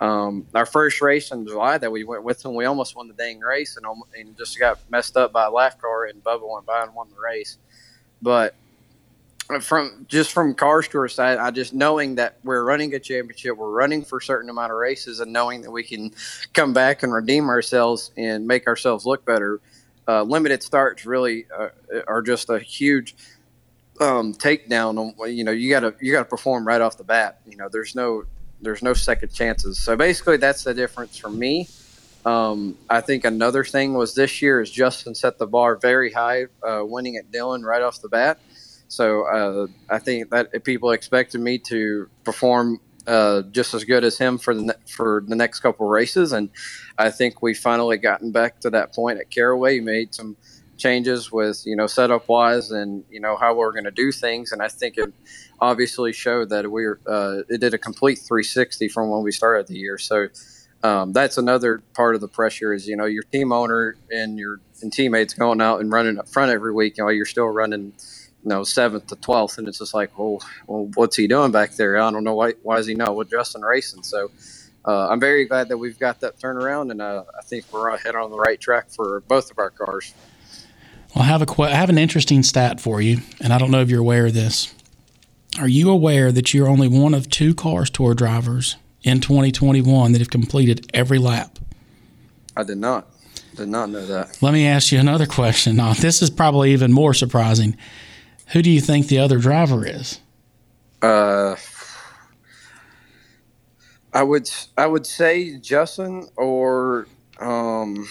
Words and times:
Um, 0.00 0.48
our 0.52 0.66
first 0.66 1.00
race 1.00 1.30
in 1.30 1.46
July 1.46 1.78
that 1.78 1.92
we 1.92 2.02
went 2.02 2.24
with 2.24 2.42
them, 2.42 2.56
we 2.56 2.64
almost 2.64 2.96
won 2.96 3.06
the 3.06 3.14
dang 3.14 3.38
race 3.38 3.76
and, 3.76 3.86
and 4.18 4.36
just 4.36 4.58
got 4.58 4.80
messed 4.90 5.16
up 5.16 5.32
by 5.32 5.44
a 5.44 5.50
lap 5.50 5.80
car, 5.80 6.06
and 6.06 6.24
Bubba 6.24 6.52
went 6.52 6.66
by 6.66 6.82
and 6.82 6.92
won 6.92 7.08
the 7.08 7.20
race. 7.20 7.56
But 8.20 8.56
from 9.58 10.06
just 10.08 10.32
from 10.32 10.54
Cars 10.54 10.86
Tour 10.86 11.08
side, 11.08 11.38
I 11.38 11.50
just 11.50 11.74
knowing 11.74 12.14
that 12.16 12.36
we're 12.44 12.62
running 12.62 12.94
a 12.94 13.00
championship, 13.00 13.56
we're 13.56 13.70
running 13.70 14.04
for 14.04 14.18
a 14.18 14.22
certain 14.22 14.48
amount 14.48 14.70
of 14.70 14.78
races, 14.78 15.18
and 15.20 15.32
knowing 15.32 15.62
that 15.62 15.70
we 15.70 15.82
can 15.82 16.12
come 16.52 16.72
back 16.72 17.02
and 17.02 17.12
redeem 17.12 17.48
ourselves 17.48 18.12
and 18.16 18.46
make 18.46 18.66
ourselves 18.66 19.04
look 19.04 19.24
better. 19.24 19.60
Uh, 20.06 20.22
limited 20.22 20.62
starts 20.62 21.04
really 21.04 21.46
uh, 21.56 21.68
are 22.06 22.22
just 22.22 22.50
a 22.50 22.58
huge 22.58 23.14
um, 24.00 24.34
takedown. 24.34 24.98
On 24.98 25.32
you 25.32 25.44
know, 25.44 25.52
you 25.52 25.70
got 25.70 25.80
to 25.80 25.94
you 26.00 26.12
got 26.12 26.20
to 26.20 26.28
perform 26.28 26.66
right 26.66 26.80
off 26.80 26.96
the 26.96 27.04
bat. 27.04 27.40
You 27.46 27.56
know, 27.56 27.68
there's 27.68 27.94
no 27.94 28.24
there's 28.62 28.82
no 28.82 28.94
second 28.94 29.32
chances. 29.32 29.78
So 29.78 29.96
basically, 29.96 30.36
that's 30.36 30.64
the 30.64 30.74
difference 30.74 31.16
for 31.16 31.30
me. 31.30 31.68
Um, 32.24 32.76
I 32.88 33.00
think 33.00 33.24
another 33.24 33.64
thing 33.64 33.94
was 33.94 34.14
this 34.14 34.42
year 34.42 34.60
is 34.60 34.70
Justin 34.70 35.14
set 35.14 35.38
the 35.38 35.46
bar 35.46 35.76
very 35.76 36.12
high, 36.12 36.44
uh, 36.62 36.82
winning 36.84 37.16
at 37.16 37.30
Dillon 37.30 37.62
right 37.62 37.80
off 37.80 38.02
the 38.02 38.08
bat. 38.08 38.38
So 38.90 39.22
uh, 39.22 39.66
I 39.88 40.00
think 40.00 40.30
that 40.30 40.64
people 40.64 40.90
expected 40.90 41.40
me 41.40 41.58
to 41.68 42.08
perform 42.24 42.80
uh, 43.06 43.42
just 43.42 43.72
as 43.72 43.84
good 43.84 44.02
as 44.02 44.18
him 44.18 44.36
for 44.36 44.52
the 44.52 44.62
ne- 44.62 44.92
for 44.92 45.22
the 45.26 45.36
next 45.36 45.60
couple 45.60 45.88
races, 45.88 46.32
and 46.32 46.50
I 46.98 47.10
think 47.10 47.40
we 47.40 47.54
finally 47.54 47.98
gotten 47.98 48.32
back 48.32 48.60
to 48.60 48.70
that 48.70 48.92
point 48.92 49.20
at 49.20 49.30
Caraway. 49.30 49.74
He 49.74 49.80
made 49.80 50.12
some 50.12 50.36
changes 50.76 51.30
with 51.30 51.62
you 51.66 51.76
know 51.76 51.86
setup 51.86 52.28
wise 52.28 52.72
and 52.72 53.04
you 53.08 53.20
know 53.20 53.36
how 53.36 53.54
we're 53.54 53.72
going 53.72 53.84
to 53.84 53.92
do 53.92 54.10
things, 54.10 54.50
and 54.50 54.60
I 54.60 54.66
think 54.66 54.98
it 54.98 55.14
obviously 55.60 56.12
showed 56.12 56.50
that 56.50 56.70
we 56.70 56.86
uh, 57.06 57.42
it 57.48 57.60
did 57.60 57.74
a 57.74 57.78
complete 57.78 58.18
360 58.18 58.88
from 58.88 59.08
when 59.08 59.22
we 59.22 59.30
started 59.30 59.68
the 59.68 59.78
year. 59.78 59.98
So 59.98 60.26
um, 60.82 61.12
that's 61.12 61.38
another 61.38 61.82
part 61.94 62.16
of 62.16 62.20
the 62.20 62.28
pressure 62.28 62.72
is 62.72 62.88
you 62.88 62.96
know 62.96 63.06
your 63.06 63.22
team 63.22 63.52
owner 63.52 63.96
and 64.10 64.36
your 64.36 64.60
and 64.82 64.92
teammates 64.92 65.32
going 65.32 65.60
out 65.60 65.80
and 65.80 65.92
running 65.92 66.18
up 66.18 66.28
front 66.28 66.50
every 66.50 66.72
week 66.72 66.94
while 66.98 67.12
you're 67.12 67.24
still 67.24 67.46
running 67.46 67.92
you 67.92 68.19
know 68.44 68.64
seventh 68.64 69.06
to 69.08 69.16
twelfth 69.16 69.58
and 69.58 69.68
it's 69.68 69.78
just 69.78 69.94
like 69.94 70.18
well, 70.18 70.40
well 70.66 70.90
what's 70.94 71.16
he 71.16 71.26
doing 71.26 71.52
back 71.52 71.72
there 71.72 71.98
I 71.98 72.10
don't 72.10 72.24
know 72.24 72.34
why 72.34 72.54
why 72.62 72.78
is 72.78 72.86
he 72.86 72.94
not 72.94 73.16
with 73.16 73.30
Justin 73.30 73.62
racing 73.62 74.02
so 74.02 74.30
uh, 74.84 75.08
I'm 75.08 75.20
very 75.20 75.44
glad 75.44 75.68
that 75.68 75.76
we've 75.76 75.98
got 75.98 76.20
that 76.20 76.38
turnaround 76.38 76.90
and 76.90 77.02
uh, 77.02 77.24
I 77.38 77.42
think 77.42 77.66
we're 77.72 77.90
ahead 77.90 78.14
on 78.14 78.30
the 78.30 78.38
right 78.38 78.58
track 78.58 78.90
for 78.90 79.20
both 79.28 79.50
of 79.50 79.58
our 79.58 79.70
cars. 79.70 80.14
Well, 81.14 81.24
I 81.24 81.26
have 81.26 81.42
a 81.42 81.62
I 81.62 81.70
have 81.70 81.90
an 81.90 81.98
interesting 81.98 82.42
stat 82.42 82.80
for 82.80 83.00
you, 83.00 83.18
and 83.40 83.52
I 83.52 83.58
don't 83.58 83.70
know 83.70 83.80
if 83.80 83.90
you're 83.90 84.00
aware 84.00 84.26
of 84.26 84.34
this. 84.34 84.72
Are 85.58 85.68
you 85.68 85.90
aware 85.90 86.30
that 86.30 86.54
you're 86.54 86.68
only 86.68 86.86
one 86.86 87.14
of 87.14 87.28
two 87.28 87.54
cars 87.54 87.90
tour 87.90 88.14
drivers 88.14 88.76
in 89.02 89.20
2021 89.20 90.12
that 90.12 90.20
have 90.20 90.30
completed 90.30 90.88
every 90.94 91.18
lap? 91.18 91.58
I 92.56 92.62
did 92.62 92.78
not. 92.78 93.08
Did 93.56 93.68
not 93.68 93.90
know 93.90 94.06
that. 94.06 94.40
Let 94.40 94.52
me 94.52 94.66
ask 94.66 94.92
you 94.92 95.00
another 95.00 95.26
question. 95.26 95.76
Now, 95.76 95.92
this 95.92 96.22
is 96.22 96.30
probably 96.30 96.72
even 96.72 96.92
more 96.92 97.12
surprising. 97.12 97.76
Who 98.52 98.62
do 98.62 98.70
you 98.70 98.80
think 98.80 99.06
the 99.06 99.18
other 99.18 99.38
driver 99.38 99.86
is? 99.86 100.20
Uh, 101.02 101.56
I 104.12 104.22
would 104.22 104.50
I 104.76 104.86
would 104.86 105.06
say 105.06 105.56
Justin 105.58 106.28
or 106.36 107.06
um, 107.40 108.08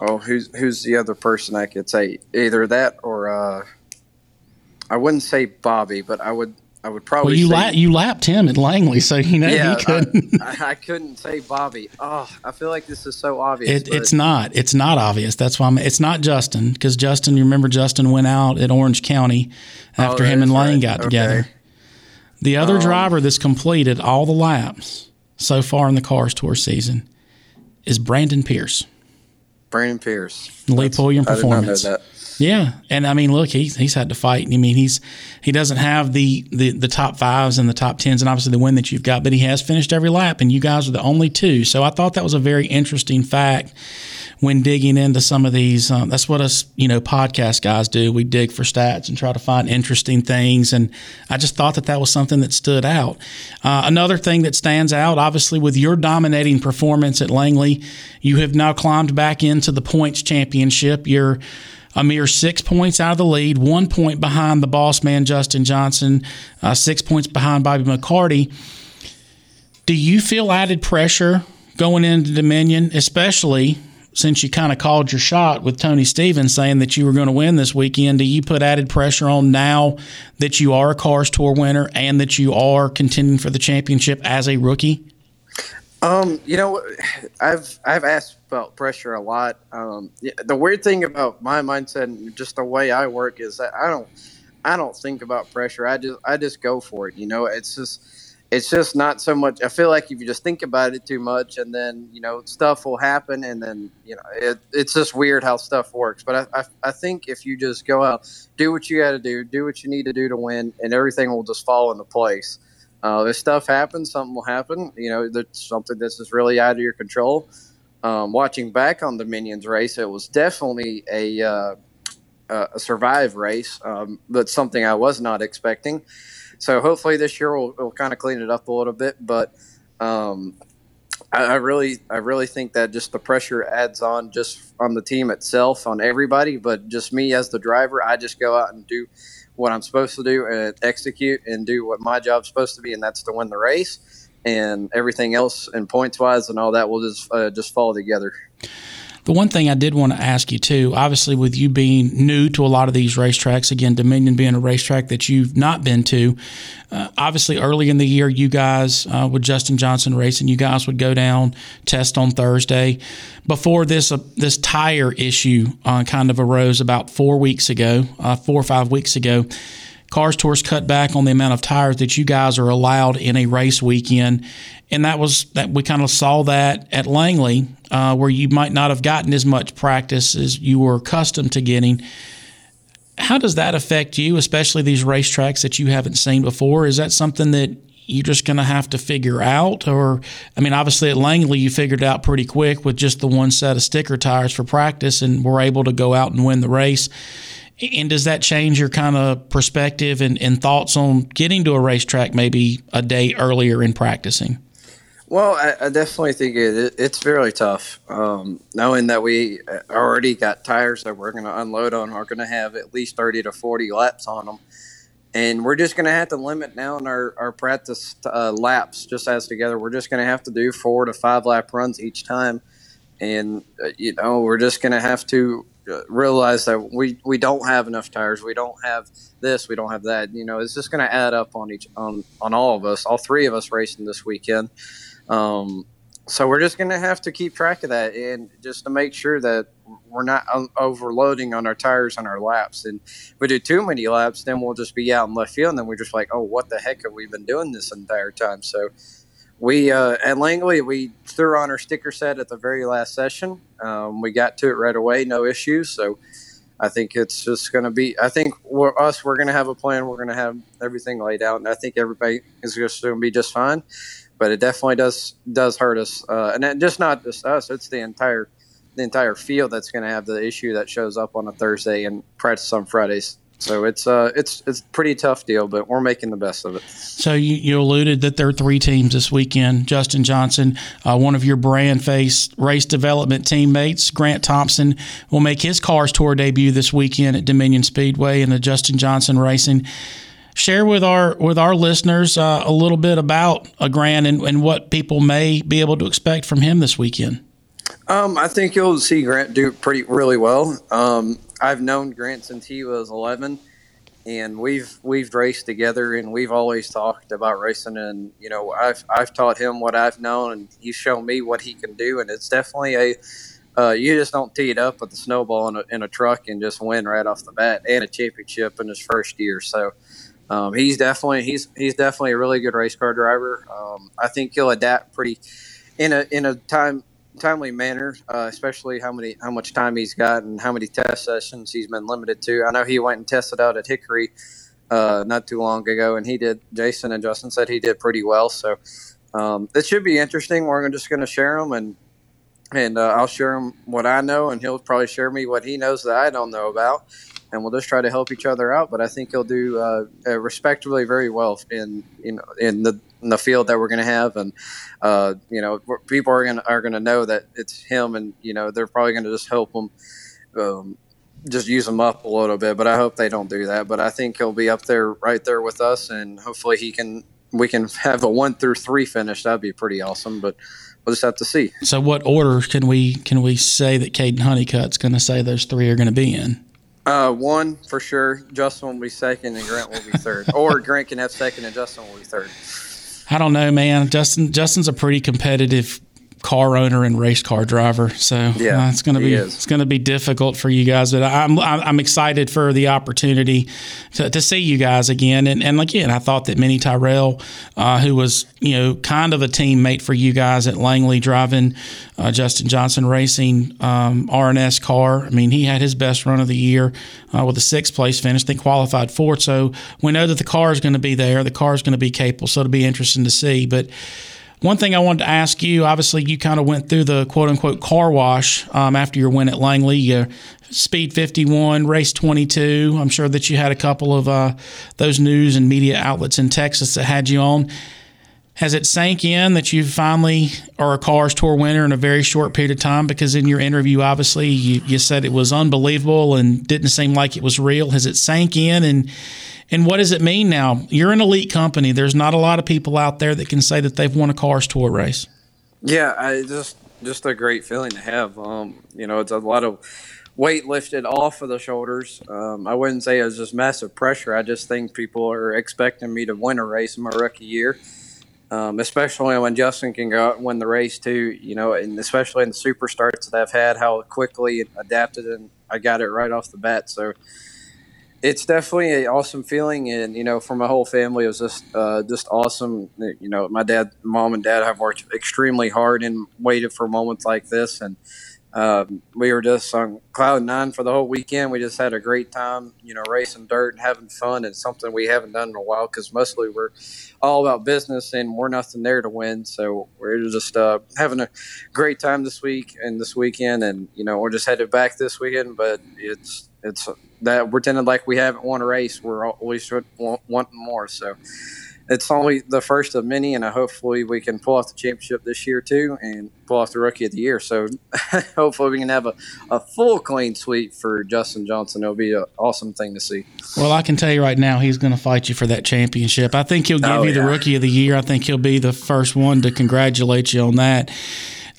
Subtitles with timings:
[0.00, 3.66] oh who's who's the other person I could say either that or uh,
[4.88, 6.54] I wouldn't say Bobby, but I would
[6.84, 7.32] I would probably.
[7.32, 10.42] Well, you say, la- you lapped him at Langley, so you know yeah, he couldn't.
[10.42, 11.88] I, I, couldn't say Bobby.
[12.00, 13.82] Oh, I feel like this is so obvious.
[13.82, 14.50] It, it's not.
[14.56, 15.36] It's not obvious.
[15.36, 17.36] That's why I'm, it's not Justin because Justin.
[17.36, 19.50] You remember Justin went out at Orange County
[19.96, 20.82] after Oh, him and Lane right.
[20.82, 21.04] got Okay.
[21.04, 21.48] together.
[22.40, 26.56] The other Um, driver that's completed all the laps so far in the Cars Tour
[26.56, 27.08] season
[27.86, 28.84] is Brandon Pierce,
[29.70, 30.61] Brandon Pierce.
[30.68, 31.86] Lee That's- Pulliam I did not know Performance.
[32.38, 34.46] Yeah, and I mean, look, he's he's had to fight.
[34.50, 35.00] I mean, he's
[35.42, 38.58] he doesn't have the, the the top fives and the top tens, and obviously the
[38.58, 41.02] win that you've got, but he has finished every lap, and you guys are the
[41.02, 41.64] only two.
[41.64, 43.72] So I thought that was a very interesting fact
[44.40, 45.90] when digging into some of these.
[45.90, 48.12] Um, that's what us you know podcast guys do.
[48.12, 50.90] We dig for stats and try to find interesting things, and
[51.30, 53.18] I just thought that that was something that stood out.
[53.62, 57.82] Uh, another thing that stands out, obviously, with your dominating performance at Langley,
[58.20, 60.61] you have now climbed back into the points championship.
[61.06, 61.38] You're
[61.94, 65.64] a mere six points out of the lead, one point behind the boss man, Justin
[65.64, 66.22] Johnson,
[66.62, 68.52] uh, six points behind Bobby McCarty.
[69.84, 71.42] Do you feel added pressure
[71.76, 73.78] going into Dominion, especially
[74.14, 77.26] since you kind of called your shot with Tony Stevens saying that you were going
[77.26, 78.18] to win this weekend?
[78.18, 79.96] Do you put added pressure on now
[80.38, 84.20] that you are a Cars Tour winner and that you are contending for the championship
[84.22, 85.11] as a rookie?
[86.02, 86.82] Um, you know,
[87.40, 89.60] I've I've asked about pressure a lot.
[89.72, 90.10] Um,
[90.44, 93.88] the weird thing about my mindset and just the way I work is that I
[93.88, 94.08] don't
[94.64, 95.86] I don't think about pressure.
[95.86, 97.16] I just I just go for it.
[97.16, 99.62] You know, it's just it's just not so much.
[99.62, 102.42] I feel like if you just think about it too much, and then you know
[102.46, 106.24] stuff will happen, and then you know it, it's just weird how stuff works.
[106.24, 109.20] But I, I I think if you just go out, do what you got to
[109.20, 112.04] do, do what you need to do to win, and everything will just fall into
[112.04, 112.58] place.
[113.02, 114.92] Uh, if stuff happens, something will happen.
[114.96, 117.48] You know, that's something that's just really out of your control.
[118.02, 121.74] Um, watching back on the Minions race, it was definitely a uh,
[122.74, 126.02] a survive race, um, but something I was not expecting.
[126.58, 129.16] So hopefully this year we'll, we'll kind of clean it up a little bit.
[129.20, 129.54] But
[130.00, 130.56] um,
[131.32, 135.02] I, I really, I really think that just the pressure adds on just on the
[135.02, 138.86] team itself, on everybody, but just me as the driver, I just go out and
[138.86, 139.06] do
[139.56, 142.92] what I'm supposed to do and execute and do what my job's supposed to be,
[142.92, 144.28] and that's to win the race.
[144.44, 148.32] And everything else, and points wise, and all that will just uh, just fall together.
[149.24, 152.48] The one thing I did want to ask you too, obviously, with you being new
[152.50, 156.02] to a lot of these racetracks, again, Dominion being a racetrack that you've not been
[156.04, 156.36] to,
[156.90, 160.88] uh, obviously, early in the year, you guys uh, with Justin Johnson racing, you guys
[160.88, 161.54] would go down
[161.86, 162.98] test on Thursday.
[163.46, 168.34] Before this, uh, this tire issue uh, kind of arose about four weeks ago, uh,
[168.34, 169.44] four or five weeks ago.
[170.12, 173.34] Cars Tours cut back on the amount of tires that you guys are allowed in
[173.34, 174.44] a race weekend,
[174.90, 178.72] and that was that we kind of saw that at Langley, uh, where you might
[178.72, 182.02] not have gotten as much practice as you were accustomed to getting.
[183.16, 186.84] How does that affect you, especially these racetracks that you haven't seen before?
[186.84, 190.20] Is that something that you're just going to have to figure out, or
[190.58, 193.76] I mean, obviously at Langley you figured out pretty quick with just the one set
[193.76, 197.08] of sticker tires for practice, and were able to go out and win the race
[197.82, 201.80] And does that change your kind of perspective and, and thoughts on getting to a
[201.80, 204.58] racetrack maybe a day earlier in practicing?
[205.26, 208.00] Well, I, I definitely think it, it's fairly tough.
[208.08, 212.38] Um, knowing that we already got tires that we're going to unload on are going
[212.38, 214.58] to have at least 30 to 40 laps on them.
[215.34, 219.26] And we're just going to have to limit down our, our practice uh, laps just
[219.26, 219.78] as together.
[219.78, 222.60] We're just going to have to do four to five lap runs each time.
[223.18, 225.71] And, uh, you know, we're just going to have to uh,
[226.08, 228.42] realize that we, we don't have enough tires.
[228.42, 229.08] We don't have
[229.40, 229.68] this.
[229.68, 230.32] We don't have that.
[230.32, 233.04] You know, it's just going to add up on each on, on all of us,
[233.06, 234.70] all three of us racing this weekend.
[235.28, 235.86] Um,
[236.28, 239.12] so we're just going to have to keep track of that and just to make
[239.12, 239.66] sure that
[240.08, 240.44] we're not
[240.76, 242.84] overloading on our tires on our laps.
[242.84, 245.70] And if we do too many laps, then we'll just be out in left field,
[245.70, 248.30] and then we're just like, oh, what the heck have we been doing this entire
[248.30, 248.62] time?
[248.62, 248.90] So
[249.62, 253.62] we uh, at Langley we threw on our sticker set at the very last session.
[253.80, 255.90] Um, we got to it right away, no issues.
[255.90, 256.18] So
[256.80, 258.18] I think it's just going to be.
[258.20, 260.06] I think we're, us we're going to have a plan.
[260.06, 263.20] We're going to have everything laid out, and I think everybody is just going to
[263.20, 263.82] be just fine
[264.38, 268.00] but it definitely does does hurt us, uh, and just not just us; it's the
[268.00, 268.48] entire
[268.96, 272.04] the entire field that's going to have the issue that shows up on a Thursday
[272.04, 273.38] and practice on Fridays.
[273.62, 276.76] So it's uh it's it's a pretty tough deal, but we're making the best of
[276.76, 276.82] it.
[276.82, 279.86] So you, you alluded that there are three teams this weekend.
[279.86, 284.96] Justin Johnson, uh, one of your brand face race development teammates, Grant Thompson,
[285.30, 289.38] will make his Cars Tour debut this weekend at Dominion Speedway in the Justin Johnson
[289.38, 289.86] Racing
[290.54, 294.62] share with our with our listeners uh, a little bit about a Grant and, and
[294.62, 297.44] what people may be able to expect from him this weekend.
[298.08, 300.78] Um, I think you'll see Grant do pretty really well.
[300.90, 303.60] Um, I've known Grant since he was 11,
[304.26, 307.96] and we've we've raced together, and we've always talked about racing.
[307.96, 311.60] And you know, I've I've taught him what I've known, and he's shown me what
[311.60, 312.18] he can do.
[312.18, 313.14] And it's definitely a
[313.78, 316.48] uh, you just don't tee it up with a snowball in a, in a truck
[316.48, 319.60] and just win right off the bat and a championship in his first year.
[319.60, 319.92] So
[320.50, 323.64] um, he's definitely he's he's definitely a really good race car driver.
[323.72, 325.38] Um, I think he'll adapt pretty
[325.96, 327.04] in a in a time
[327.38, 331.24] timely manner, uh, especially how many how much time he's got and how many test
[331.24, 332.64] sessions he's been limited to.
[332.64, 334.30] I know he went and tested out at Hickory
[334.90, 336.60] uh, not too long ago, and he did.
[336.72, 338.48] Jason and Justin said he did pretty well.
[338.48, 338.76] So
[339.34, 340.66] um, it should be interesting.
[340.66, 341.96] We're just going to share them and.
[342.74, 345.76] And uh, I'll share him what I know, and he'll probably share me what he
[345.76, 347.04] knows that I don't know about
[347.52, 348.90] and we'll just try to help each other out.
[348.90, 350.06] But I think he'll do uh,
[350.38, 354.36] respectively very well in know in the in the field that we're going to have,
[354.36, 354.52] and
[355.00, 358.54] uh, you know people are going are going to know that it's him, and you
[358.54, 359.90] know they're probably going to just help him.
[360.58, 360.98] Um,
[361.48, 363.88] just use him up a little bit, but I hope they don't do that.
[363.88, 367.24] But I think he'll be up there, right there with us, and hopefully he can.
[367.52, 369.42] We can have a one through three finish.
[369.42, 370.40] That'd be pretty awesome.
[370.40, 370.56] But
[371.04, 371.72] we'll just have to see.
[371.82, 375.64] So, what order can we can we say that Kaden Honeycutt's going to say those
[375.64, 376.64] three are going to be in?
[377.04, 378.42] Uh, one for sure.
[378.52, 380.46] Justin will be second, and Grant will be third.
[380.54, 382.48] or Grant can have second, and Justin will be third.
[383.32, 384.08] I don't know, man.
[384.08, 386.00] Justin Justin's a pretty competitive
[386.42, 388.10] car owner and race car driver.
[388.10, 391.12] So yeah, uh, it's going to be it's going to be difficult for you guys.
[391.12, 393.68] But I'm I'm excited for the opportunity
[394.14, 395.46] to, to see you guys again.
[395.46, 397.40] And and again, I thought that Mini Tyrrell,
[397.76, 401.74] uh, who was you know kind of a teammate for you guys at Langley driving
[402.18, 405.24] uh, Justin Johnson Racing um, R&S car.
[405.24, 406.92] I mean, he had his best run of the year
[407.32, 408.44] uh, with a sixth place finish.
[408.44, 409.42] They qualified fourth.
[409.42, 411.44] So we know that the car is going to be there.
[411.44, 412.48] The car is going to be capable.
[412.48, 413.66] So it'll be interesting to see.
[413.66, 413.88] But
[414.62, 417.48] one thing I wanted to ask you obviously, you kind of went through the quote
[417.48, 419.98] unquote car wash um, after your win at Langley.
[419.98, 420.28] You
[420.70, 422.96] speed 51, race 22.
[422.98, 424.54] I'm sure that you had a couple of uh,
[424.96, 427.68] those news and media outlets in Texas that had you on.
[428.54, 430.48] Has it sank in that you finally
[430.78, 433.06] are a Cars Tour winner in a very short period of time?
[433.06, 437.36] Because in your interview, obviously, you, you said it was unbelievable and didn't seem like
[437.36, 437.90] it was real.
[437.90, 439.10] Has it sank in and
[439.72, 440.86] and what does it mean now?
[440.90, 441.92] You're an elite company.
[441.92, 444.34] There's not a lot of people out there that can say that they've won a
[444.34, 445.26] Cars Tour race.
[445.80, 448.38] Yeah, I just just a great feeling to have.
[448.38, 449.80] Um, you know, it's a lot of
[450.36, 452.22] weight lifted off of the shoulders.
[452.28, 454.36] Um, I wouldn't say it was just massive pressure.
[454.36, 457.78] I just think people are expecting me to win a race in my rookie year.
[458.50, 461.98] Um, especially when Justin can go out and win the race too, you know, and
[461.98, 466.08] especially in the super starts that I've had, how quickly adapted and I got it
[466.08, 466.90] right off the bat.
[466.90, 467.14] So
[468.22, 471.64] it's definitely an awesome feeling, and you know, for my whole family, it was just
[471.74, 472.88] uh, just awesome.
[472.98, 477.24] You know, my dad, mom, and dad have worked extremely hard and waited for moments
[477.24, 477.96] like this, and
[478.52, 481.50] um, we were just on cloud nine for the whole weekend.
[481.50, 484.44] We just had a great time, you know, racing dirt and having fun.
[484.44, 486.68] and something we haven't done in a while because mostly we're
[487.22, 489.46] all about business and we're nothing there to win.
[489.46, 491.28] So we're just uh, having a
[491.72, 495.18] great time this week and this weekend, and you know, we're just headed back this
[495.18, 495.56] weekend.
[495.56, 496.88] But it's it's
[497.22, 499.02] that pretending like we haven't won a race.
[499.02, 500.88] We're always wanting more.
[500.88, 501.16] So
[501.88, 505.46] it's only the first of many, and hopefully we can pull off the championship this
[505.46, 507.40] year too, and pull off the rookie of the year.
[507.40, 507.68] So
[508.36, 509.14] hopefully we can have a,
[509.50, 511.82] a full clean sweep for Justin Johnson.
[511.82, 513.26] It'll be an awesome thing to see.
[513.56, 516.34] Well, I can tell you right now, he's going to fight you for that championship.
[516.34, 517.96] I think he'll give oh, you the rookie of the year.
[517.96, 520.90] I think he'll be the first one to congratulate you on that.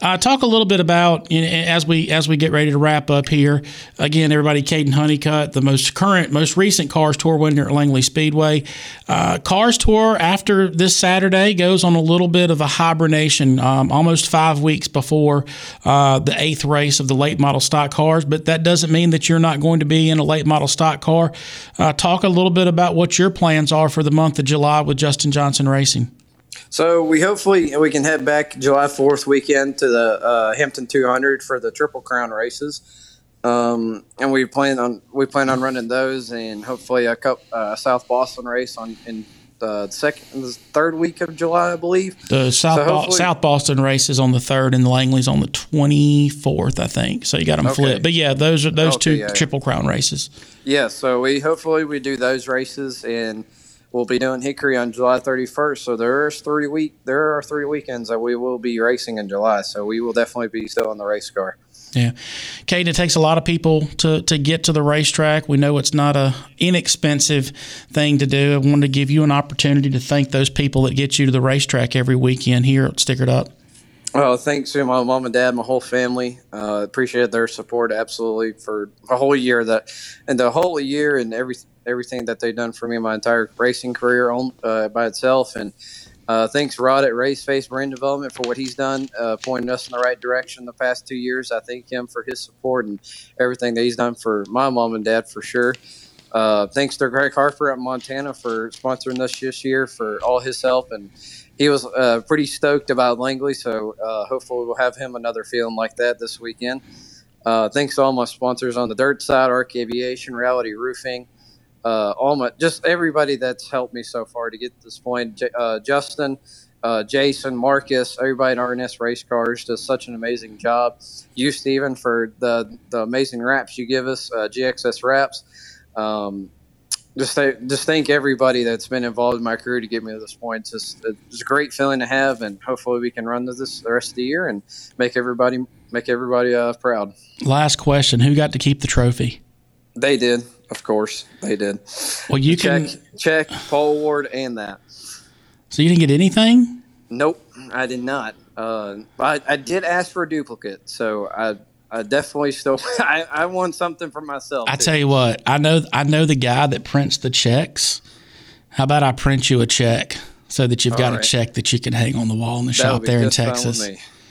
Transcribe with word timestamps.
Uh, 0.03 0.17
talk 0.17 0.41
a 0.41 0.45
little 0.45 0.65
bit 0.65 0.81
about 0.81 1.31
as 1.31 1.87
we 1.87 2.11
as 2.11 2.27
we 2.27 2.35
get 2.35 2.51
ready 2.51 2.71
to 2.71 2.77
wrap 2.77 3.09
up 3.09 3.29
here. 3.29 3.61
Again, 3.97 4.33
everybody, 4.33 4.61
Kaden 4.61 4.91
Honeycutt, 4.91 5.53
the 5.53 5.61
most 5.61 5.93
current, 5.93 6.29
most 6.29 6.57
recent 6.57 6.89
Cars 6.89 7.15
Tour 7.15 7.37
winner 7.37 7.67
at 7.67 7.71
Langley 7.71 8.01
Speedway. 8.01 8.65
Uh, 9.07 9.39
Cars 9.39 9.77
Tour 9.77 10.17
after 10.17 10.67
this 10.67 10.93
Saturday 10.93 11.53
goes 11.53 11.85
on 11.85 11.95
a 11.95 12.01
little 12.01 12.27
bit 12.27 12.51
of 12.51 12.59
a 12.59 12.67
hibernation, 12.67 13.59
um, 13.59 13.93
almost 13.93 14.29
five 14.29 14.59
weeks 14.59 14.89
before 14.89 15.45
uh, 15.85 16.19
the 16.19 16.35
eighth 16.37 16.65
race 16.65 16.99
of 16.99 17.07
the 17.07 17.15
late 17.15 17.39
model 17.39 17.61
stock 17.61 17.91
cars. 17.91 18.25
But 18.25 18.43
that 18.43 18.63
doesn't 18.63 18.91
mean 18.91 19.11
that 19.11 19.29
you're 19.29 19.39
not 19.39 19.61
going 19.61 19.79
to 19.79 19.85
be 19.85 20.09
in 20.09 20.19
a 20.19 20.23
late 20.25 20.45
model 20.45 20.67
stock 20.67 20.99
car. 20.99 21.31
Uh, 21.79 21.93
talk 21.93 22.25
a 22.25 22.29
little 22.29 22.51
bit 22.51 22.67
about 22.67 22.93
what 22.93 23.17
your 23.17 23.29
plans 23.29 23.71
are 23.71 23.87
for 23.87 24.03
the 24.03 24.11
month 24.11 24.37
of 24.37 24.43
July 24.43 24.81
with 24.81 24.97
Justin 24.97 25.31
Johnson 25.31 25.69
Racing. 25.69 26.11
So 26.69 27.03
we 27.03 27.21
hopefully 27.21 27.75
we 27.77 27.89
can 27.89 28.03
head 28.03 28.25
back 28.25 28.57
July 28.57 28.87
Fourth 28.87 29.27
weekend 29.27 29.77
to 29.79 29.87
the 29.87 30.19
uh, 30.21 30.55
Hampton 30.55 30.87
200 30.87 31.43
for 31.43 31.59
the 31.59 31.71
Triple 31.71 32.01
Crown 32.01 32.31
races, 32.31 33.19
um, 33.43 34.05
and 34.19 34.31
we 34.31 34.45
plan 34.45 34.79
on 34.79 35.01
we 35.11 35.25
plan 35.25 35.49
on 35.49 35.61
running 35.61 35.87
those 35.87 36.31
and 36.31 36.63
hopefully 36.63 37.05
a 37.05 37.15
cup 37.15 37.41
uh, 37.51 37.75
South 37.75 38.07
Boston 38.07 38.45
race 38.45 38.77
on 38.77 38.97
in 39.05 39.25
the 39.63 39.89
second 39.89 40.41
the 40.41 40.51
third 40.51 40.95
week 40.95 41.21
of 41.21 41.35
July, 41.35 41.73
I 41.73 41.75
believe. 41.77 42.27
The 42.27 42.51
South 42.51 42.79
so 42.79 42.85
Bo- 42.85 43.09
South 43.11 43.41
Boston 43.41 43.79
race 43.79 44.09
is 44.09 44.19
on 44.19 44.31
the 44.31 44.39
third, 44.39 44.75
and 44.75 44.83
the 44.85 44.89
Langley's 44.89 45.27
on 45.27 45.39
the 45.39 45.47
24th, 45.47 46.79
I 46.79 46.87
think. 46.87 47.25
So 47.25 47.37
you 47.37 47.45
got 47.45 47.57
them 47.57 47.67
okay. 47.67 47.75
flipped. 47.75 48.03
But 48.03 48.11
yeah, 48.11 48.33
those 48.33 48.65
are 48.65 48.71
those 48.71 48.95
okay, 48.95 48.99
two 48.99 49.15
yeah, 49.15 49.27
Triple 49.29 49.61
Crown 49.61 49.87
races. 49.87 50.29
Yeah, 50.65 50.89
so 50.89 51.21
we 51.21 51.39
hopefully 51.39 51.85
we 51.85 51.99
do 51.99 52.17
those 52.17 52.47
races 52.47 53.05
and 53.05 53.45
we'll 53.93 54.05
be 54.05 54.19
doing 54.19 54.41
Hickory 54.41 54.75
on 54.75 54.91
July 54.91 55.19
31st. 55.19 55.77
So 55.77 55.95
there's 55.95 56.41
three 56.41 56.67
week 56.67 56.95
there 57.05 57.37
are 57.37 57.41
three 57.41 57.63
weekends 57.63 58.09
that 58.09 58.19
we 58.19 58.35
will 58.35 58.59
be 58.59 58.77
racing 58.79 59.19
in 59.19 59.29
July. 59.29 59.61
So 59.61 59.85
we 59.85 60.01
will 60.01 60.11
definitely 60.11 60.49
be 60.49 60.67
still 60.67 60.91
in 60.91 60.97
the 60.97 61.05
race 61.05 61.29
car. 61.29 61.57
Yeah, 61.93 62.11
Kaden, 62.65 62.87
it 62.87 62.95
takes 62.95 63.13
a 63.13 63.19
lot 63.19 63.37
of 63.37 63.45
people 63.45 63.85
to, 63.97 64.23
to 64.23 64.39
get 64.39 64.63
to 64.63 64.73
the 64.73 64.81
racetrack. 64.81 65.47
We 65.47 65.57
know 65.57 65.77
it's 65.77 65.93
not 65.93 66.15
a 66.15 66.33
inexpensive 66.57 67.49
thing 67.91 68.17
to 68.17 68.25
do. 68.25 68.55
I 68.55 68.57
wanted 68.57 68.81
to 68.81 68.87
give 68.87 69.11
you 69.11 69.23
an 69.23 69.31
opportunity 69.31 69.91
to 69.91 69.99
thank 69.99 70.31
those 70.31 70.49
people 70.49 70.81
that 70.83 70.95
get 70.95 71.19
you 71.19 71.27
to 71.27 71.31
the 71.31 71.41
racetrack 71.41 71.95
every 71.95 72.15
weekend 72.15 72.65
here 72.65 72.85
at 72.87 72.95
Stickered 72.95 73.29
Up. 73.29 73.49
Well, 74.13 74.37
thanks 74.37 74.71
to 74.73 74.83
my 74.85 75.03
mom 75.03 75.25
and 75.25 75.33
dad, 75.33 75.55
my 75.55 75.63
whole 75.63 75.81
family. 75.81 76.39
Uh, 76.51 76.81
appreciate 76.83 77.31
their 77.31 77.47
support 77.47 77.91
absolutely 77.91 78.53
for 78.53 78.91
a 79.09 79.17
whole 79.17 79.35
year 79.35 79.63
that, 79.63 79.91
and 80.27 80.39
the 80.39 80.51
whole 80.51 80.79
year 80.79 81.17
and 81.17 81.33
every 81.33 81.55
everything 81.85 82.25
that 82.25 82.39
they've 82.39 82.55
done 82.55 82.71
for 82.71 82.87
me 82.87 82.97
my 82.97 83.15
entire 83.15 83.49
racing 83.57 83.93
career 83.93 84.31
on 84.31 84.51
uh, 84.63 84.89
by 84.89 85.07
itself. 85.07 85.55
And 85.55 85.73
uh, 86.27 86.47
thanks 86.47 86.79
Rod 86.79 87.03
at 87.03 87.13
Race 87.15 87.43
Face 87.43 87.67
Brand 87.67 87.91
Development 87.91 88.31
for 88.31 88.43
what 88.47 88.57
he's 88.57 88.75
done, 88.75 89.09
uh, 89.19 89.37
pointing 89.37 89.69
us 89.69 89.87
in 89.87 89.91
the 89.91 89.99
right 89.99 90.19
direction 90.19 90.65
the 90.65 90.73
past 90.73 91.07
two 91.07 91.15
years. 91.15 91.51
I 91.51 91.59
thank 91.59 91.91
him 91.91 92.07
for 92.07 92.23
his 92.23 92.39
support 92.39 92.85
and 92.85 92.99
everything 93.39 93.73
that 93.75 93.81
he's 93.81 93.97
done 93.97 94.15
for 94.15 94.45
my 94.49 94.69
mom 94.69 94.95
and 94.95 95.03
dad 95.03 95.29
for 95.29 95.41
sure. 95.41 95.75
Uh, 96.31 96.65
thanks 96.67 96.97
to 96.97 97.09
Greg 97.09 97.33
Harper 97.33 97.71
at 97.71 97.77
Montana 97.77 98.33
for 98.33 98.71
sponsoring 98.71 99.19
us 99.19 99.39
this 99.39 99.63
year 99.63 99.85
for 99.85 100.19
all 100.23 100.39
his 100.39 100.59
help 100.61 100.91
and 100.91 101.11
he 101.57 101.69
was 101.69 101.85
uh, 101.85 102.21
pretty 102.27 102.45
stoked 102.45 102.89
about 102.89 103.19
Langley, 103.19 103.53
so 103.53 103.95
uh, 104.03 104.25
hopefully 104.25 104.65
we'll 104.65 104.75
have 104.75 104.95
him 104.95 105.15
another 105.15 105.43
feeling 105.43 105.75
like 105.75 105.95
that 105.97 106.19
this 106.19 106.39
weekend. 106.39 106.81
Uh, 107.45 107.69
thanks 107.69 107.95
to 107.95 108.01
all 108.01 108.13
my 108.13 108.25
sponsors 108.25 108.77
on 108.77 108.89
the 108.89 108.95
dirt 108.95 109.21
side, 109.21 109.49
Arc 109.49 109.75
Aviation, 109.75 110.35
Reality 110.35 110.73
Roofing, 110.73 111.27
uh, 111.85 112.11
all 112.11 112.35
my 112.35 112.51
just 112.59 112.85
everybody 112.85 113.35
that's 113.35 113.69
helped 113.69 113.93
me 113.93 114.03
so 114.03 114.25
far 114.25 114.49
to 114.49 114.57
get 114.57 114.77
to 114.79 114.83
this 114.83 114.99
point. 114.99 115.35
J- 115.35 115.49
uh, 115.57 115.79
Justin, 115.79 116.37
uh, 116.83 117.03
Jason, 117.03 117.55
Marcus, 117.55 118.17
everybody 118.19 118.53
at 118.53 118.57
RNS 118.57 118.99
Race 118.99 119.23
Cars 119.23 119.65
does 119.65 119.83
such 119.83 120.07
an 120.07 120.15
amazing 120.15 120.57
job. 120.57 120.99
You, 121.35 121.51
Stephen, 121.51 121.95
for 121.95 122.33
the 122.39 122.77
the 122.89 123.01
amazing 123.01 123.41
wraps 123.41 123.77
you 123.77 123.85
give 123.85 124.07
us, 124.07 124.29
GXS 124.29 125.03
wraps. 125.03 125.43
Um, 125.95 126.49
just 127.17 127.35
th- 127.35 127.57
just 127.67 127.85
thank 127.85 128.09
everybody 128.09 128.63
that's 128.63 128.87
been 128.87 129.03
involved 129.03 129.37
in 129.37 129.43
my 129.43 129.55
career 129.55 129.79
to 129.79 129.87
get 129.87 130.03
me 130.03 130.13
to 130.13 130.19
this 130.19 130.33
point. 130.33 130.61
It's 130.61 130.71
just 130.71 131.05
it's 131.05 131.41
a 131.41 131.45
great 131.45 131.71
feeling 131.71 131.99
to 131.99 132.07
have, 132.07 132.41
and 132.41 132.59
hopefully 132.65 132.99
we 132.99 133.11
can 133.11 133.25
run 133.25 133.45
this 133.45 133.81
the 133.81 133.91
rest 133.91 134.11
of 134.11 134.15
the 134.15 134.23
year 134.23 134.47
and 134.47 134.63
make 134.97 135.15
everybody 135.15 135.59
make 135.91 136.09
everybody 136.09 136.55
uh, 136.55 136.73
proud. 136.73 137.13
Last 137.41 137.75
question: 137.75 138.19
Who 138.21 138.35
got 138.35 138.51
to 138.53 138.59
keep 138.59 138.81
the 138.81 138.87
trophy? 138.87 139.41
They 139.95 140.17
did, 140.17 140.43
of 140.73 140.83
course, 140.83 141.25
they 141.41 141.55
did. 141.55 141.79
Well, 142.29 142.39
you 142.39 142.55
check, 142.55 142.87
can 142.87 142.99
check 143.17 143.49
Paul 143.69 143.99
Ward 143.99 144.27
and 144.33 144.57
that. 144.57 144.81
So 145.69 145.81
you 145.81 145.89
didn't 145.89 145.99
get 145.99 146.11
anything? 146.11 146.81
Nope, 147.09 147.39
I 147.71 147.85
did 147.85 148.03
not. 148.03 148.35
Uh, 148.57 148.97
I, 149.19 149.39
I 149.47 149.55
did 149.55 149.83
ask 149.83 150.11
for 150.11 150.23
a 150.23 150.29
duplicate, 150.29 150.89
so 150.89 151.29
I 151.29 151.57
I 151.91 152.01
definitely 152.01 152.53
still 152.53 152.79
I, 152.99 153.25
I 153.31 153.45
want 153.45 153.75
something 153.75 154.09
for 154.09 154.21
myself. 154.21 154.67
I 154.67 154.75
too. 154.75 154.85
tell 154.85 154.95
you 154.95 155.07
what, 155.07 155.43
I 155.45 155.59
know 155.59 155.81
I 155.93 156.03
know 156.03 156.25
the 156.25 156.35
guy 156.35 156.65
that 156.65 156.83
prints 156.83 157.17
the 157.17 157.29
checks. 157.29 158.01
How 158.69 158.85
about 158.85 159.03
I 159.03 159.11
print 159.11 159.51
you 159.51 159.61
a 159.61 159.67
check 159.67 160.17
so 160.47 160.65
that 160.65 160.85
you've 160.85 160.93
All 160.95 160.99
got 160.99 161.11
right. 161.13 161.23
a 161.23 161.27
check 161.27 161.53
that 161.53 161.71
you 161.71 161.79
can 161.79 161.93
hang 161.93 162.15
on 162.15 162.27
the 162.27 162.35
wall 162.35 162.59
in 162.59 162.65
the 162.65 162.71
That'll 162.71 162.97
shop 162.97 163.03
there 163.03 163.21
in 163.21 163.29
Texas. 163.29 163.87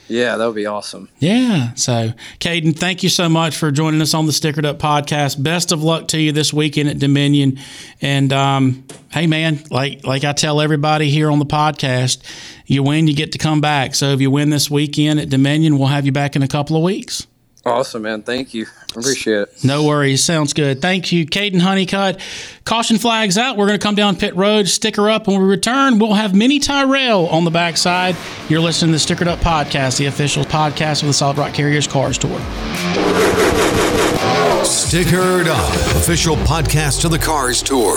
Yeah, 0.08 0.36
that 0.36 0.46
would 0.46 0.54
be 0.54 0.66
awesome. 0.66 1.08
Yeah. 1.18 1.74
So, 1.74 2.12
Kaden, 2.40 2.76
thank 2.78 3.02
you 3.02 3.08
so 3.08 3.28
much 3.28 3.56
for 3.56 3.70
joining 3.70 4.00
us 4.02 4.14
on 4.14 4.26
the 4.26 4.32
Stickered 4.32 4.64
Up 4.64 4.78
podcast. 4.78 5.42
Best 5.42 5.72
of 5.72 5.82
luck 5.82 6.08
to 6.08 6.20
you 6.20 6.32
this 6.32 6.52
weekend 6.52 6.88
at 6.88 6.98
Dominion. 6.98 7.58
And 8.00 8.32
um, 8.32 8.84
hey, 9.10 9.26
man, 9.26 9.62
like 9.70 10.04
like 10.06 10.24
I 10.24 10.32
tell 10.32 10.60
everybody 10.60 11.08
here 11.08 11.30
on 11.30 11.38
the 11.38 11.46
podcast, 11.46 12.22
you 12.66 12.82
win, 12.82 13.06
you 13.06 13.14
get 13.14 13.32
to 13.32 13.38
come 13.38 13.60
back. 13.60 13.94
So 13.94 14.10
if 14.10 14.20
you 14.20 14.30
win 14.30 14.50
this 14.50 14.70
weekend 14.70 15.20
at 15.20 15.30
Dominion, 15.30 15.78
we'll 15.78 15.88
have 15.88 16.06
you 16.06 16.12
back 16.12 16.36
in 16.36 16.42
a 16.42 16.48
couple 16.48 16.76
of 16.76 16.82
weeks. 16.82 17.26
Awesome, 17.64 18.02
man. 18.02 18.22
Thank 18.22 18.54
you. 18.54 18.66
Appreciate 18.90 19.42
it. 19.42 19.64
No 19.64 19.84
worries. 19.84 20.22
Sounds 20.24 20.52
good. 20.52 20.82
Thank 20.82 21.12
you, 21.12 21.24
Kaden 21.24 21.60
Honeycutt. 21.60 22.20
Caution 22.64 22.98
flags 22.98 23.38
out. 23.38 23.56
We're 23.56 23.68
going 23.68 23.78
to 23.78 23.82
come 23.82 23.94
down 23.94 24.16
pit 24.16 24.34
road, 24.34 24.68
sticker 24.68 25.08
up. 25.08 25.28
When 25.28 25.40
we 25.40 25.46
return, 25.46 25.98
we'll 26.00 26.14
have 26.14 26.34
Mini 26.34 26.58
Tyrrell 26.58 27.28
on 27.28 27.44
the 27.44 27.50
backside. 27.52 28.16
You're 28.48 28.60
listening 28.60 28.92
to 28.92 29.04
the 29.04 29.14
Stickered 29.14 29.28
Up 29.28 29.38
Podcast, 29.38 29.98
the 29.98 30.06
official 30.06 30.44
podcast 30.44 31.02
of 31.02 31.08
the 31.08 31.14
Solid 31.14 31.38
Rock 31.38 31.54
Carriers 31.54 31.86
Cars 31.86 32.18
Tour. 32.18 32.38
Stickered 34.64 35.46
Up, 35.46 35.74
official 35.96 36.36
podcast 36.36 37.04
of 37.04 37.12
the 37.12 37.18
Cars 37.18 37.62
Tour. 37.62 37.96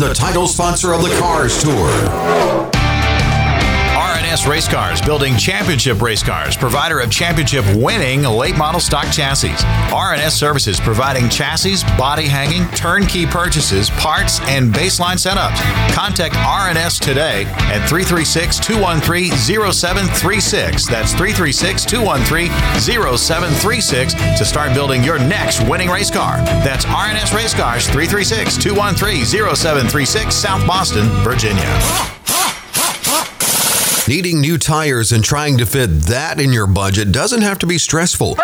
the 0.00 0.14
title 0.14 0.46
sponsor 0.46 0.94
of 0.94 1.02
the 1.02 1.14
Cars 1.18 1.62
Tour. 1.62 2.79
RNS 4.30 4.48
Race 4.48 4.68
Cars, 4.68 5.00
building 5.00 5.36
championship 5.36 6.00
race 6.00 6.22
cars, 6.22 6.56
provider 6.56 7.00
of 7.00 7.10
championship 7.10 7.64
winning 7.74 8.22
late 8.22 8.56
model 8.56 8.80
stock 8.80 9.10
chassis. 9.12 9.48
RNS 9.90 10.30
Services 10.30 10.78
providing 10.78 11.28
chassis, 11.28 11.82
body 11.98 12.28
hanging, 12.28 12.62
turnkey 12.76 13.26
purchases, 13.26 13.90
parts, 13.90 14.38
and 14.42 14.72
baseline 14.72 15.16
setups. 15.16 15.58
Contact 15.92 16.36
RNS 16.36 17.00
today 17.00 17.42
at 17.74 17.84
336 17.88 18.60
213 18.60 19.32
0736. 19.32 20.86
That's 20.86 21.10
336 21.10 21.84
213 21.86 22.52
0736 22.78 24.14
to 24.14 24.44
start 24.44 24.72
building 24.74 25.02
your 25.02 25.18
next 25.18 25.60
winning 25.68 25.88
race 25.88 26.08
car. 26.08 26.36
That's 26.62 26.84
RNS 26.84 27.34
Race 27.34 27.52
Cars 27.52 27.86
336 27.86 28.58
213 28.58 29.24
0736, 29.24 30.32
South 30.32 30.64
Boston, 30.68 31.08
Virginia. 31.24 32.19
Needing 34.10 34.40
new 34.40 34.58
tires 34.58 35.12
and 35.12 35.22
trying 35.22 35.56
to 35.58 35.66
fit 35.66 35.86
that 36.06 36.40
in 36.40 36.52
your 36.52 36.66
budget 36.66 37.12
doesn't 37.12 37.42
have 37.42 37.60
to 37.60 37.66
be 37.68 37.78
stressful. 37.78 38.36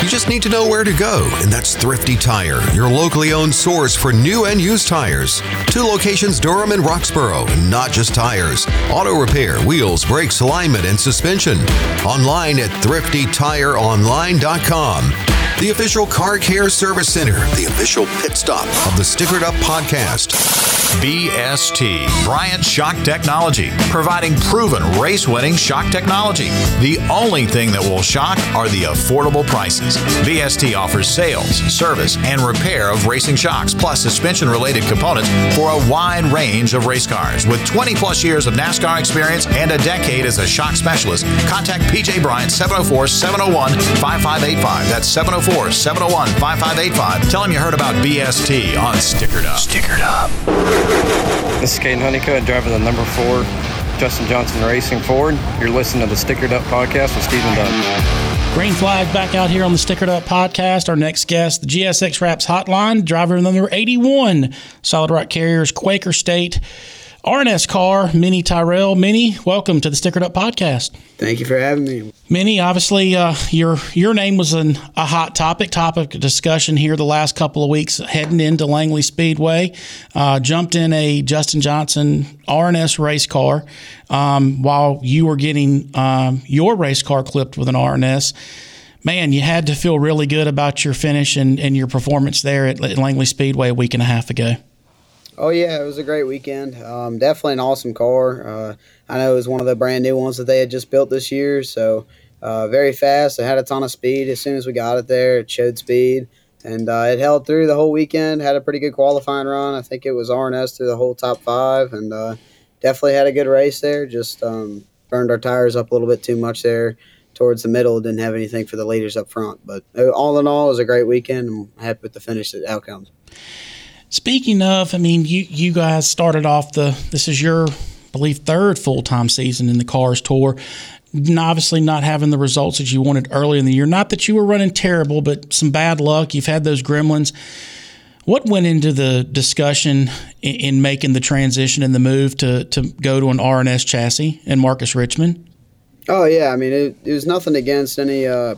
You 0.00 0.08
just 0.08 0.28
need 0.28 0.44
to 0.44 0.48
know 0.48 0.68
where 0.68 0.84
to 0.84 0.92
go, 0.92 1.28
and 1.42 1.52
that's 1.52 1.74
Thrifty 1.74 2.16
Tire, 2.16 2.62
your 2.72 2.88
locally 2.88 3.32
owned 3.32 3.52
source 3.52 3.96
for 3.96 4.12
new 4.12 4.44
and 4.44 4.60
used 4.60 4.86
tires. 4.86 5.42
Two 5.66 5.82
locations 5.82 6.38
Durham 6.38 6.70
and 6.70 6.84
Roxboro, 6.84 7.48
and 7.48 7.68
not 7.68 7.90
just 7.90 8.14
tires. 8.14 8.64
Auto 8.92 9.18
repair, 9.18 9.60
wheels, 9.62 10.04
brakes, 10.04 10.38
alignment, 10.38 10.86
and 10.86 11.00
suspension. 11.00 11.58
Online 12.06 12.60
at 12.60 12.70
thriftytireonline.com. 12.70 15.31
The 15.62 15.70
official 15.70 16.08
car 16.08 16.38
care 16.38 16.68
service 16.68 17.12
center, 17.12 17.38
the 17.54 17.66
official 17.68 18.06
pit 18.20 18.36
stop 18.36 18.66
of 18.84 18.96
the 18.96 19.04
Stickered 19.04 19.44
Up 19.44 19.54
podcast. 19.62 20.32
BST, 21.00 22.24
Bryant 22.24 22.62
Shock 22.62 22.96
Technology, 23.02 23.70
providing 23.88 24.36
proven 24.36 24.82
race 25.00 25.26
winning 25.26 25.54
shock 25.54 25.90
technology. 25.90 26.48
The 26.80 26.98
only 27.10 27.46
thing 27.46 27.70
that 27.72 27.80
will 27.80 28.02
shock 28.02 28.38
are 28.54 28.68
the 28.68 28.82
affordable 28.82 29.46
prices. 29.46 29.96
BST 30.26 30.76
offers 30.76 31.08
sales, 31.08 31.48
service, 31.72 32.18
and 32.18 32.42
repair 32.42 32.90
of 32.90 33.06
racing 33.06 33.36
shocks, 33.36 33.72
plus 33.72 34.02
suspension 34.02 34.50
related 34.50 34.82
components 34.82 35.30
for 35.56 35.70
a 35.70 35.90
wide 35.90 36.26
range 36.26 36.74
of 36.74 36.84
race 36.86 37.06
cars. 37.06 37.46
With 37.46 37.64
20 37.64 37.94
plus 37.94 38.22
years 38.22 38.46
of 38.46 38.54
NASCAR 38.54 38.98
experience 38.98 39.46
and 39.46 39.70
a 39.70 39.78
decade 39.78 40.26
as 40.26 40.38
a 40.38 40.46
shock 40.46 40.76
specialist, 40.76 41.24
contact 41.48 41.84
PJ 41.84 42.20
Bryant 42.22 42.52
704 42.52 43.06
701 43.06 43.72
5585. 43.72 44.88
That's 44.88 45.08
704 45.08 45.51
701 45.52 46.28
5585. 46.40 47.30
Tell 47.30 47.44
him 47.44 47.52
you 47.52 47.58
heard 47.58 47.74
about 47.74 47.94
BST 47.96 48.78
on 48.80 48.94
Stickered 48.94 49.44
Up. 49.44 49.58
Stickered 49.58 50.00
Up. 50.00 50.30
This 51.60 51.74
is 51.74 51.78
Kaden 51.78 52.00
Honeycutt, 52.00 52.46
driving 52.46 52.72
the 52.72 52.78
number 52.78 53.04
four 53.04 53.42
Justin 53.98 54.26
Johnson 54.26 54.64
Racing 54.64 55.00
Ford. 55.00 55.36
You're 55.60 55.68
listening 55.68 56.08
to 56.08 56.14
the 56.14 56.16
Stickered 56.16 56.52
Up 56.52 56.62
podcast 56.64 57.14
with 57.14 57.24
Stephen 57.24 57.54
Dunn. 57.54 58.54
Green 58.54 58.72
flag 58.72 59.12
back 59.12 59.34
out 59.34 59.50
here 59.50 59.62
on 59.62 59.72
the 59.72 59.78
Stickered 59.78 60.08
Up 60.08 60.22
podcast. 60.24 60.88
Our 60.88 60.96
next 60.96 61.28
guest, 61.28 61.60
the 61.62 61.66
GSX 61.66 62.20
Wraps 62.22 62.46
Hotline, 62.46 63.04
driver 63.04 63.36
of 63.36 63.42
the 63.42 63.52
number 63.52 63.68
81, 63.70 64.54
Solid 64.80 65.10
Rock 65.10 65.28
Carriers, 65.28 65.70
Quaker 65.70 66.12
State. 66.14 66.60
RNS 67.24 67.68
car, 67.68 68.10
Mini 68.12 68.42
Tyrrell. 68.42 68.96
Mini, 68.96 69.36
welcome 69.46 69.80
to 69.80 69.88
the 69.88 69.94
Stickered 69.94 70.22
Up 70.22 70.34
podcast. 70.34 70.90
Thank 71.18 71.38
you 71.38 71.46
for 71.46 71.56
having 71.56 71.84
me. 71.84 72.12
Mini, 72.28 72.58
obviously, 72.58 73.14
uh, 73.14 73.36
your 73.50 73.76
your 73.92 74.12
name 74.12 74.36
was 74.36 74.54
an, 74.54 74.70
a 74.96 75.06
hot 75.06 75.36
topic, 75.36 75.70
topic 75.70 76.16
of 76.16 76.20
discussion 76.20 76.76
here 76.76 76.96
the 76.96 77.04
last 77.04 77.36
couple 77.36 77.62
of 77.62 77.70
weeks, 77.70 77.98
heading 77.98 78.40
into 78.40 78.66
Langley 78.66 79.02
Speedway. 79.02 79.72
Uh, 80.16 80.40
jumped 80.40 80.74
in 80.74 80.92
a 80.92 81.22
Justin 81.22 81.60
Johnson 81.60 82.24
RNS 82.48 82.98
race 82.98 83.26
car 83.26 83.64
um, 84.10 84.60
while 84.62 84.98
you 85.04 85.26
were 85.26 85.36
getting 85.36 85.92
um, 85.94 86.42
your 86.46 86.74
race 86.74 87.04
car 87.04 87.22
clipped 87.22 87.56
with 87.56 87.68
an 87.68 87.76
RNS. 87.76 88.32
Man, 89.04 89.32
you 89.32 89.42
had 89.42 89.68
to 89.68 89.76
feel 89.76 89.96
really 89.96 90.26
good 90.26 90.48
about 90.48 90.84
your 90.84 90.94
finish 90.94 91.36
and, 91.36 91.60
and 91.60 91.76
your 91.76 91.86
performance 91.86 92.42
there 92.42 92.66
at 92.66 92.80
Langley 92.80 93.26
Speedway 93.26 93.68
a 93.68 93.74
week 93.74 93.94
and 93.94 94.02
a 94.02 94.06
half 94.06 94.28
ago. 94.28 94.56
Oh 95.38 95.48
yeah, 95.48 95.80
it 95.80 95.84
was 95.84 95.96
a 95.96 96.02
great 96.02 96.24
weekend. 96.24 96.76
Um, 96.76 97.18
definitely 97.18 97.54
an 97.54 97.60
awesome 97.60 97.94
car. 97.94 98.46
Uh, 98.46 98.74
I 99.08 99.18
know 99.18 99.32
it 99.32 99.36
was 99.36 99.48
one 99.48 99.60
of 99.60 99.66
the 99.66 99.74
brand 99.74 100.02
new 100.02 100.16
ones 100.16 100.36
that 100.36 100.44
they 100.44 100.58
had 100.58 100.70
just 100.70 100.90
built 100.90 101.08
this 101.08 101.32
year. 101.32 101.62
So 101.62 102.06
uh, 102.42 102.68
very 102.68 102.92
fast. 102.92 103.38
It 103.38 103.44
had 103.44 103.56
a 103.56 103.62
ton 103.62 103.82
of 103.82 103.90
speed. 103.90 104.28
As 104.28 104.40
soon 104.40 104.56
as 104.56 104.66
we 104.66 104.74
got 104.74 104.98
it 104.98 105.06
there, 105.06 105.38
it 105.38 105.50
showed 105.50 105.78
speed, 105.78 106.28
and 106.64 106.88
uh, 106.88 107.06
it 107.08 107.18
held 107.18 107.46
through 107.46 107.66
the 107.66 107.74
whole 107.74 107.92
weekend. 107.92 108.42
Had 108.42 108.56
a 108.56 108.60
pretty 108.60 108.78
good 108.78 108.92
qualifying 108.92 109.46
run. 109.46 109.74
I 109.74 109.80
think 109.80 110.04
it 110.04 110.12
was 110.12 110.28
RNS 110.28 110.76
through 110.76 110.88
the 110.88 110.96
whole 110.96 111.14
top 111.14 111.40
five, 111.40 111.94
and 111.94 112.12
uh, 112.12 112.36
definitely 112.80 113.14
had 113.14 113.26
a 113.26 113.32
good 113.32 113.46
race 113.46 113.80
there. 113.80 114.06
Just 114.06 114.42
um, 114.42 114.84
burned 115.08 115.30
our 115.30 115.38
tires 115.38 115.76
up 115.76 115.90
a 115.90 115.94
little 115.94 116.08
bit 116.08 116.22
too 116.22 116.36
much 116.36 116.62
there 116.62 116.98
towards 117.32 117.62
the 117.62 117.68
middle. 117.70 118.00
Didn't 118.00 118.20
have 118.20 118.34
anything 118.34 118.66
for 118.66 118.76
the 118.76 118.84
leaders 118.84 119.16
up 119.16 119.30
front, 119.30 119.60
but 119.64 119.82
uh, 119.96 120.10
all 120.10 120.38
in 120.38 120.46
all, 120.46 120.66
it 120.66 120.70
was 120.70 120.78
a 120.78 120.84
great 120.84 121.06
weekend. 121.06 121.48
I'm 121.48 121.72
happy 121.82 122.00
with 122.02 122.12
the 122.12 122.20
finish 122.20 122.54
outcomes. 122.68 123.10
Speaking 124.12 124.60
of, 124.60 124.94
I 124.94 124.98
mean, 124.98 125.24
you 125.24 125.46
you 125.48 125.72
guys 125.72 126.08
started 126.08 126.44
off 126.44 126.72
the 126.72 126.94
this 127.10 127.28
is 127.28 127.40
your 127.40 127.66
I 127.66 127.74
believe 128.12 128.40
third 128.40 128.78
full 128.78 129.02
time 129.02 129.30
season 129.30 129.70
in 129.70 129.78
the 129.78 129.86
Cars 129.86 130.20
Tour. 130.20 130.58
And 131.14 131.38
obviously, 131.38 131.80
not 131.80 132.04
having 132.04 132.28
the 132.28 132.36
results 132.36 132.76
that 132.76 132.92
you 132.92 133.00
wanted 133.00 133.28
early 133.30 133.58
in 133.58 133.64
the 133.64 133.72
year. 133.72 133.86
Not 133.86 134.10
that 134.10 134.28
you 134.28 134.34
were 134.34 134.44
running 134.44 134.70
terrible, 134.70 135.22
but 135.22 135.54
some 135.54 135.70
bad 135.70 135.98
luck. 135.98 136.34
You've 136.34 136.44
had 136.44 136.62
those 136.62 136.82
gremlins. 136.82 137.32
What 138.26 138.44
went 138.44 138.66
into 138.66 138.92
the 138.92 139.24
discussion 139.24 140.10
in, 140.42 140.56
in 140.56 140.82
making 140.82 141.14
the 141.14 141.20
transition 141.20 141.82
and 141.82 141.94
the 141.94 141.98
move 141.98 142.36
to 142.36 142.64
to 142.64 142.82
go 143.00 143.18
to 143.18 143.30
an 143.30 143.38
RNS 143.38 143.86
chassis 143.86 144.42
and 144.44 144.60
Marcus 144.60 144.94
Richmond? 144.94 145.48
Oh 146.10 146.26
yeah, 146.26 146.48
I 146.48 146.56
mean 146.56 146.74
it, 146.74 146.96
it 147.02 147.12
was 147.14 147.24
nothing 147.24 147.56
against 147.56 147.98
any 147.98 148.26
uh, 148.26 148.56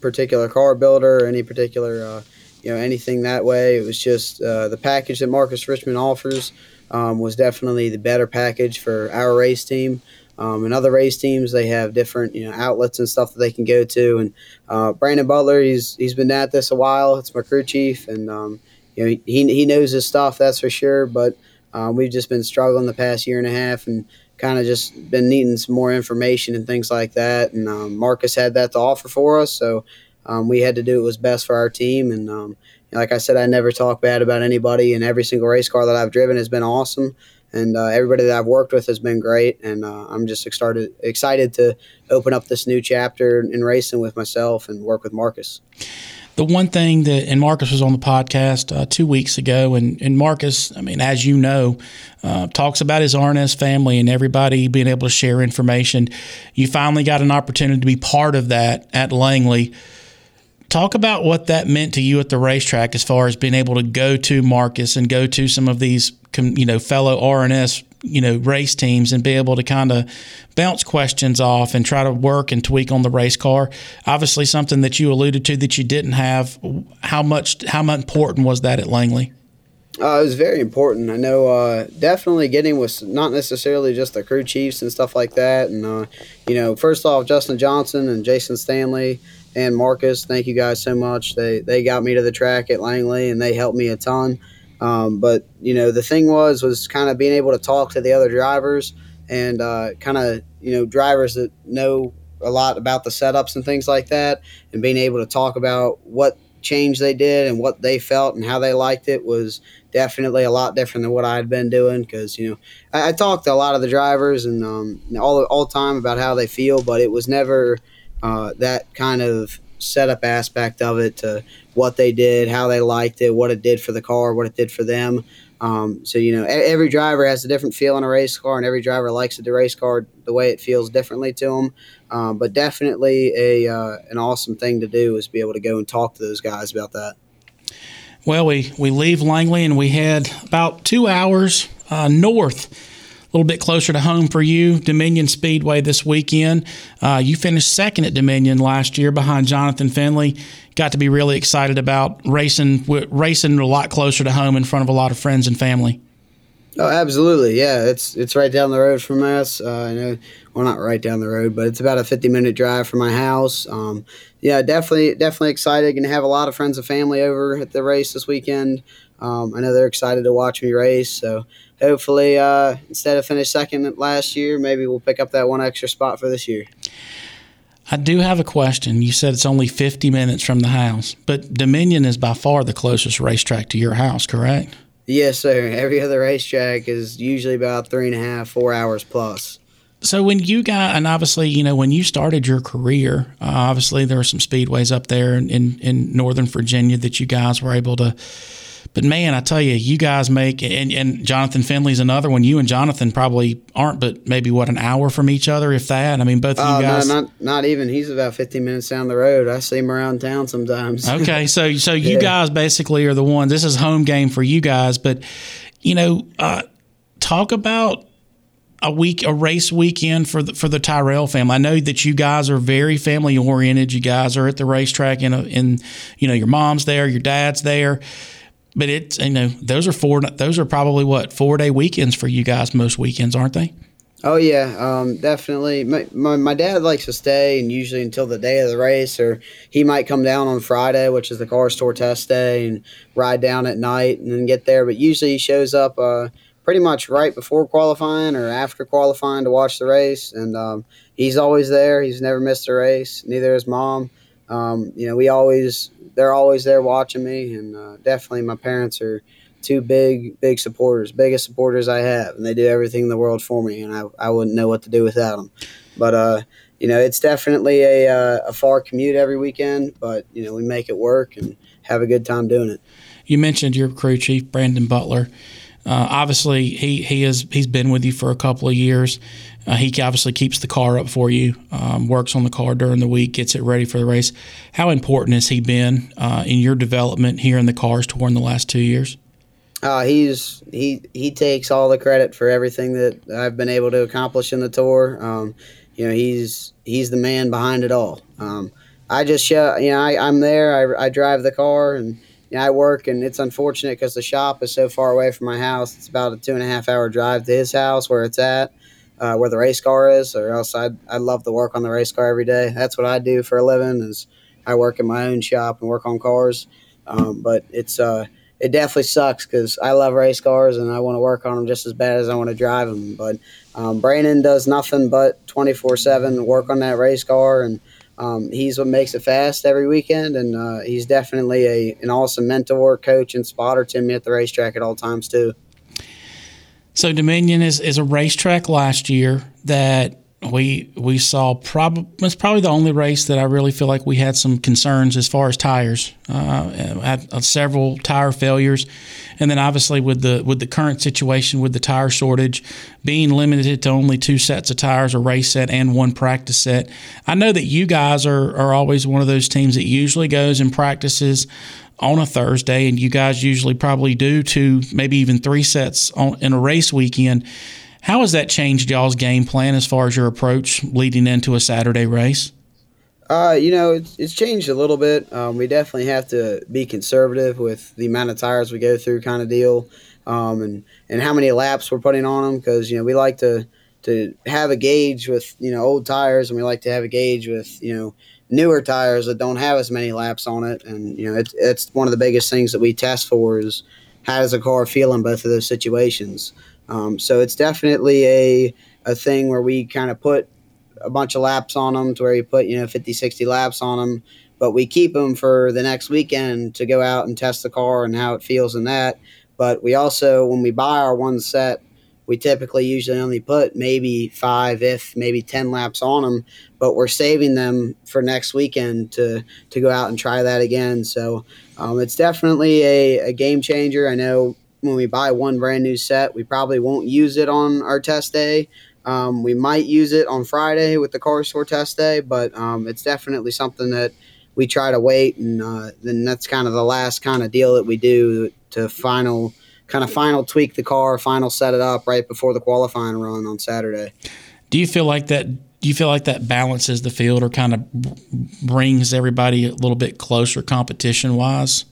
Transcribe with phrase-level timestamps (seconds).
[0.00, 2.04] particular car builder or any particular.
[2.04, 2.22] Uh,
[2.66, 3.76] you know anything that way.
[3.76, 6.52] It was just uh, the package that Marcus Richmond offers
[6.90, 10.02] um, was definitely the better package for our race team.
[10.36, 13.52] Um, and other race teams, they have different you know outlets and stuff that they
[13.52, 14.18] can go to.
[14.18, 14.34] And
[14.68, 17.14] uh, Brandon Butler, he's he's been at this a while.
[17.18, 18.58] It's my crew chief, and um,
[18.96, 21.06] you know he he knows his stuff, that's for sure.
[21.06, 21.38] But
[21.72, 24.04] um, we've just been struggling the past year and a half, and
[24.38, 27.52] kind of just been needing some more information and things like that.
[27.52, 29.84] And um, Marcus had that to offer for us, so
[30.26, 32.10] um, we had to do what was best for our team.
[32.10, 32.56] And um,
[32.92, 35.96] like I said, I never talk bad about anybody, and every single race car that
[35.96, 37.16] I've driven has been awesome.
[37.52, 40.94] And uh, everybody that I've worked with has been great, and uh, I'm just started,
[41.00, 41.76] excited to
[42.10, 45.60] open up this new chapter in racing with myself and work with Marcus.
[46.34, 50.00] The one thing that, and Marcus was on the podcast uh, two weeks ago, and,
[50.02, 51.78] and Marcus, I mean, as you know,
[52.22, 56.08] uh, talks about his RNS family and everybody being able to share information.
[56.52, 59.72] You finally got an opportunity to be part of that at Langley
[60.68, 63.74] talk about what that meant to you at the racetrack as far as being able
[63.76, 68.20] to go to Marcus and go to some of these you know fellow RNS you
[68.20, 70.10] know race teams and be able to kind of
[70.54, 73.70] bounce questions off and try to work and tweak on the race car
[74.06, 76.58] obviously something that you alluded to that you didn't have
[77.00, 79.32] how much how important was that at Langley
[79.98, 81.08] uh, it was very important.
[81.08, 85.34] I know uh, definitely getting with not necessarily just the crew chiefs and stuff like
[85.36, 85.70] that.
[85.70, 86.04] And, uh,
[86.46, 89.20] you know, first off, Justin Johnson and Jason Stanley,
[89.56, 90.26] and Marcus.
[90.26, 91.34] Thank you guys so much.
[91.34, 94.38] They they got me to the track at Langley and they helped me a ton.
[94.80, 98.00] Um, but you know the thing was was kind of being able to talk to
[98.02, 98.92] the other drivers
[99.28, 103.64] and uh, kind of you know drivers that know a lot about the setups and
[103.64, 104.42] things like that,
[104.72, 108.44] and being able to talk about what change they did and what they felt and
[108.44, 109.60] how they liked it was
[109.92, 112.02] definitely a lot different than what I had been doing.
[112.02, 112.58] Because you know,
[112.92, 115.96] I, I, talked to a lot of the drivers and um, all all the time
[115.96, 117.78] about how they feel, but it was never
[118.22, 121.44] uh, that kind of setup aspect of it to
[121.74, 124.56] what they did, how they liked it, what it did for the car, what it
[124.56, 125.24] did for them.
[125.60, 128.66] Um, so you know, every driver has a different feel in a race car, and
[128.66, 131.74] every driver likes the race car the way it feels differently to them.
[132.10, 135.78] Um, but definitely a uh, an awesome thing to do is be able to go
[135.78, 137.14] and talk to those guys about that.
[138.26, 142.95] Well, we we leave Langley and we head about two hours uh, north
[143.36, 146.66] little bit closer to home for you, Dominion Speedway this weekend.
[147.02, 150.36] Uh, you finished second at Dominion last year behind Jonathan Finley.
[150.74, 154.84] Got to be really excited about racing, racing a lot closer to home in front
[154.84, 156.00] of a lot of friends and family.
[156.78, 157.58] Oh, absolutely.
[157.58, 159.60] Yeah, it's it's right down the road from us.
[159.60, 160.18] Uh, I know,
[160.54, 163.12] well, not right down the road, but it's about a 50 minute drive from my
[163.12, 163.66] house.
[163.68, 164.04] Um,
[164.40, 165.92] yeah, definitely, definitely excited.
[165.92, 168.82] Going to have a lot of friends and family over at the race this weekend.
[169.20, 171.10] Um, I know they're excited to watch me race.
[171.10, 171.46] So
[171.80, 175.88] hopefully, uh, instead of finish second last year, maybe we'll pick up that one extra
[175.88, 176.64] spot for this year.
[177.90, 179.00] I do have a question.
[179.00, 182.72] You said it's only 50 minutes from the house, but Dominion is by far the
[182.72, 184.74] closest racetrack to your house, correct?
[185.06, 185.68] Yes, sir.
[185.68, 189.60] Every other racetrack is usually about three and a half, four hours plus.
[190.00, 194.04] So when you got, and obviously, you know, when you started your career, uh, obviously
[194.04, 197.72] there were some speedways up there in, in, in Northern Virginia that you guys were
[197.72, 198.14] able to
[198.94, 202.44] but man, I tell you, you guys make and, and Jonathan Finley's another one.
[202.44, 206.20] You and Jonathan probably aren't, but maybe what an hour from each other, if that.
[206.20, 207.08] I mean, both of you oh, guys.
[207.08, 207.88] No, not not even.
[207.88, 209.48] He's about fifteen minutes down the road.
[209.48, 211.08] I see him around town sometimes.
[211.08, 212.20] okay, so so you yeah.
[212.20, 213.50] guys basically are the ones.
[213.50, 215.22] This is home game for you guys, but
[215.80, 216.62] you know, uh,
[217.20, 218.06] talk about
[218.82, 221.54] a week a race weekend for the for the Tyrrell family.
[221.54, 223.92] I know that you guys are very family oriented.
[223.92, 225.78] You guys are at the racetrack and in
[226.18, 228.00] you know your mom's there, your dad's there
[228.76, 232.28] but it's you know those are four those are probably what four day weekends for
[232.28, 233.72] you guys most weekends aren't they?
[234.22, 235.84] Oh yeah um, definitely.
[235.84, 239.20] My, my, my, dad likes to stay and usually until the day of the race
[239.20, 242.84] or he might come down on friday which is the Cars Tour test day and
[243.14, 244.84] ride down at night and then get there.
[244.84, 246.28] But usually he shows up uh,
[246.64, 250.32] pretty much right before qualifying or after qualifying to watch the race.
[250.32, 252.02] And um, he's always there.
[252.02, 253.22] He's never missed a race.
[253.26, 254.10] Neither is mom
[254.48, 259.00] um, you know we always they're always there watching me, and uh, definitely my parents
[259.00, 259.22] are
[259.62, 263.42] two big big supporters, biggest supporters I have, and they do everything in the world
[263.42, 265.50] for me, and I, I wouldn't know what to do without them.
[265.96, 266.40] But uh,
[266.78, 270.62] you know, it's definitely a uh, a far commute every weekend, but you know we
[270.62, 272.80] make it work and have a good time doing it.
[273.26, 275.28] You mentioned your crew chief, Brandon Butler.
[275.84, 279.20] Uh, obviously, he he has he's been with you for a couple of years.
[279.66, 283.00] Uh, he obviously keeps the car up for you, um, works on the car during
[283.00, 284.32] the week, gets it ready for the race.
[284.72, 288.34] How important has he been uh, in your development here in the Cars Tour in
[288.34, 289.16] the last two years?
[289.82, 294.02] Uh, he's he he takes all the credit for everything that I've been able to
[294.02, 295.18] accomplish in the tour.
[295.20, 295.54] Um,
[295.96, 298.20] you know, he's he's the man behind it all.
[298.38, 298.72] Um,
[299.08, 300.98] I just show, you know, I, am there.
[300.98, 302.18] I, I drive the car and
[302.50, 305.46] you know, I work, and it's unfortunate because the shop is so far away from
[305.46, 305.96] my house.
[305.96, 308.72] It's about a two and a half hour drive to his house where it's at
[309.18, 311.90] uh, where the race car is, or else I'd, I'd love to work on the
[311.90, 312.72] race car every day.
[312.74, 314.26] That's what I do for a living is
[314.66, 316.66] I work in my own shop and work on cars.
[317.06, 318.26] Um, but it's uh,
[318.58, 321.66] it definitely sucks because I love race cars and I want to work on them
[321.66, 323.14] just as bad as I want to drive them.
[323.14, 323.36] But
[323.74, 327.80] um, Brandon does nothing but 24 7 work on that race car, and
[328.18, 330.36] um, he's what makes it fast every weekend.
[330.36, 334.32] And uh, he's definitely a, an awesome mentor, coach, and spotter to me at the
[334.32, 335.52] racetrack at all times, too.
[336.96, 342.60] So Dominion is, is a racetrack last year that we we saw probably it's probably
[342.60, 345.56] the only race that I really feel like we had some concerns as far as
[345.56, 346.12] tires.
[346.28, 346.68] Uh,
[347.00, 348.86] had uh, several tire failures,
[349.40, 352.62] and then obviously with the with the current situation with the tire shortage,
[353.04, 356.90] being limited to only two sets of tires, a race set and one practice set.
[357.26, 360.60] I know that you guys are are always one of those teams that usually goes
[360.60, 361.46] and practices
[361.98, 366.36] on a Thursday, and you guys usually probably do two, maybe even three sets on,
[366.42, 367.46] in a race weekend.
[368.06, 371.60] How has that changed y'all's game plan as far as your approach leading into a
[371.60, 372.52] Saturday race?
[373.28, 375.32] Uh, you know, it's, it's changed a little bit.
[375.32, 379.22] Um, we definitely have to be conservative with the amount of tires we go through,
[379.22, 379.88] kind of deal,
[380.24, 383.38] um, and and how many laps we're putting on them because you know we like
[383.38, 383.66] to
[384.02, 387.08] to have a gauge with you know old tires, and we like to have a
[387.08, 388.14] gauge with you know
[388.50, 390.84] newer tires that don't have as many laps on it.
[390.84, 393.82] And you know, it's it's one of the biggest things that we test for is
[394.22, 396.52] how does a car feel in both of those situations.
[396.88, 398.74] Um, so it's definitely a
[399.04, 400.48] a thing where we kind of put
[401.00, 403.80] a bunch of laps on them to where you put you know 50 60 laps
[403.80, 404.22] on them
[404.58, 408.04] but we keep them for the next weekend to go out and test the car
[408.04, 409.18] and how it feels in that.
[409.56, 411.82] But we also, when we buy our one set,
[412.26, 416.44] we typically usually only put maybe five, if maybe 10 laps on them,
[416.78, 421.04] but we're saving them for next weekend to, to go out and try that again.
[421.04, 421.44] So
[421.78, 424.08] um, it's definitely a, a game changer.
[424.08, 424.56] I know
[424.86, 428.32] when we buy one brand new set, we probably won't use it on our test
[428.32, 428.68] day.
[429.04, 432.88] Um, we might use it on Friday with the Cars Tour test day, but um,
[432.88, 434.12] it's definitely something that
[434.56, 437.74] we try to wait, and uh, then that's kind of the last kind of deal
[437.74, 439.52] that we do to final
[439.86, 443.46] kind of final tweak the car, final set it up right before the qualifying run
[443.46, 444.12] on Saturday.
[444.70, 445.80] Do you feel like that?
[445.80, 447.92] Do you feel like that balances the field, or kind of
[448.62, 451.84] brings everybody a little bit closer competition wise?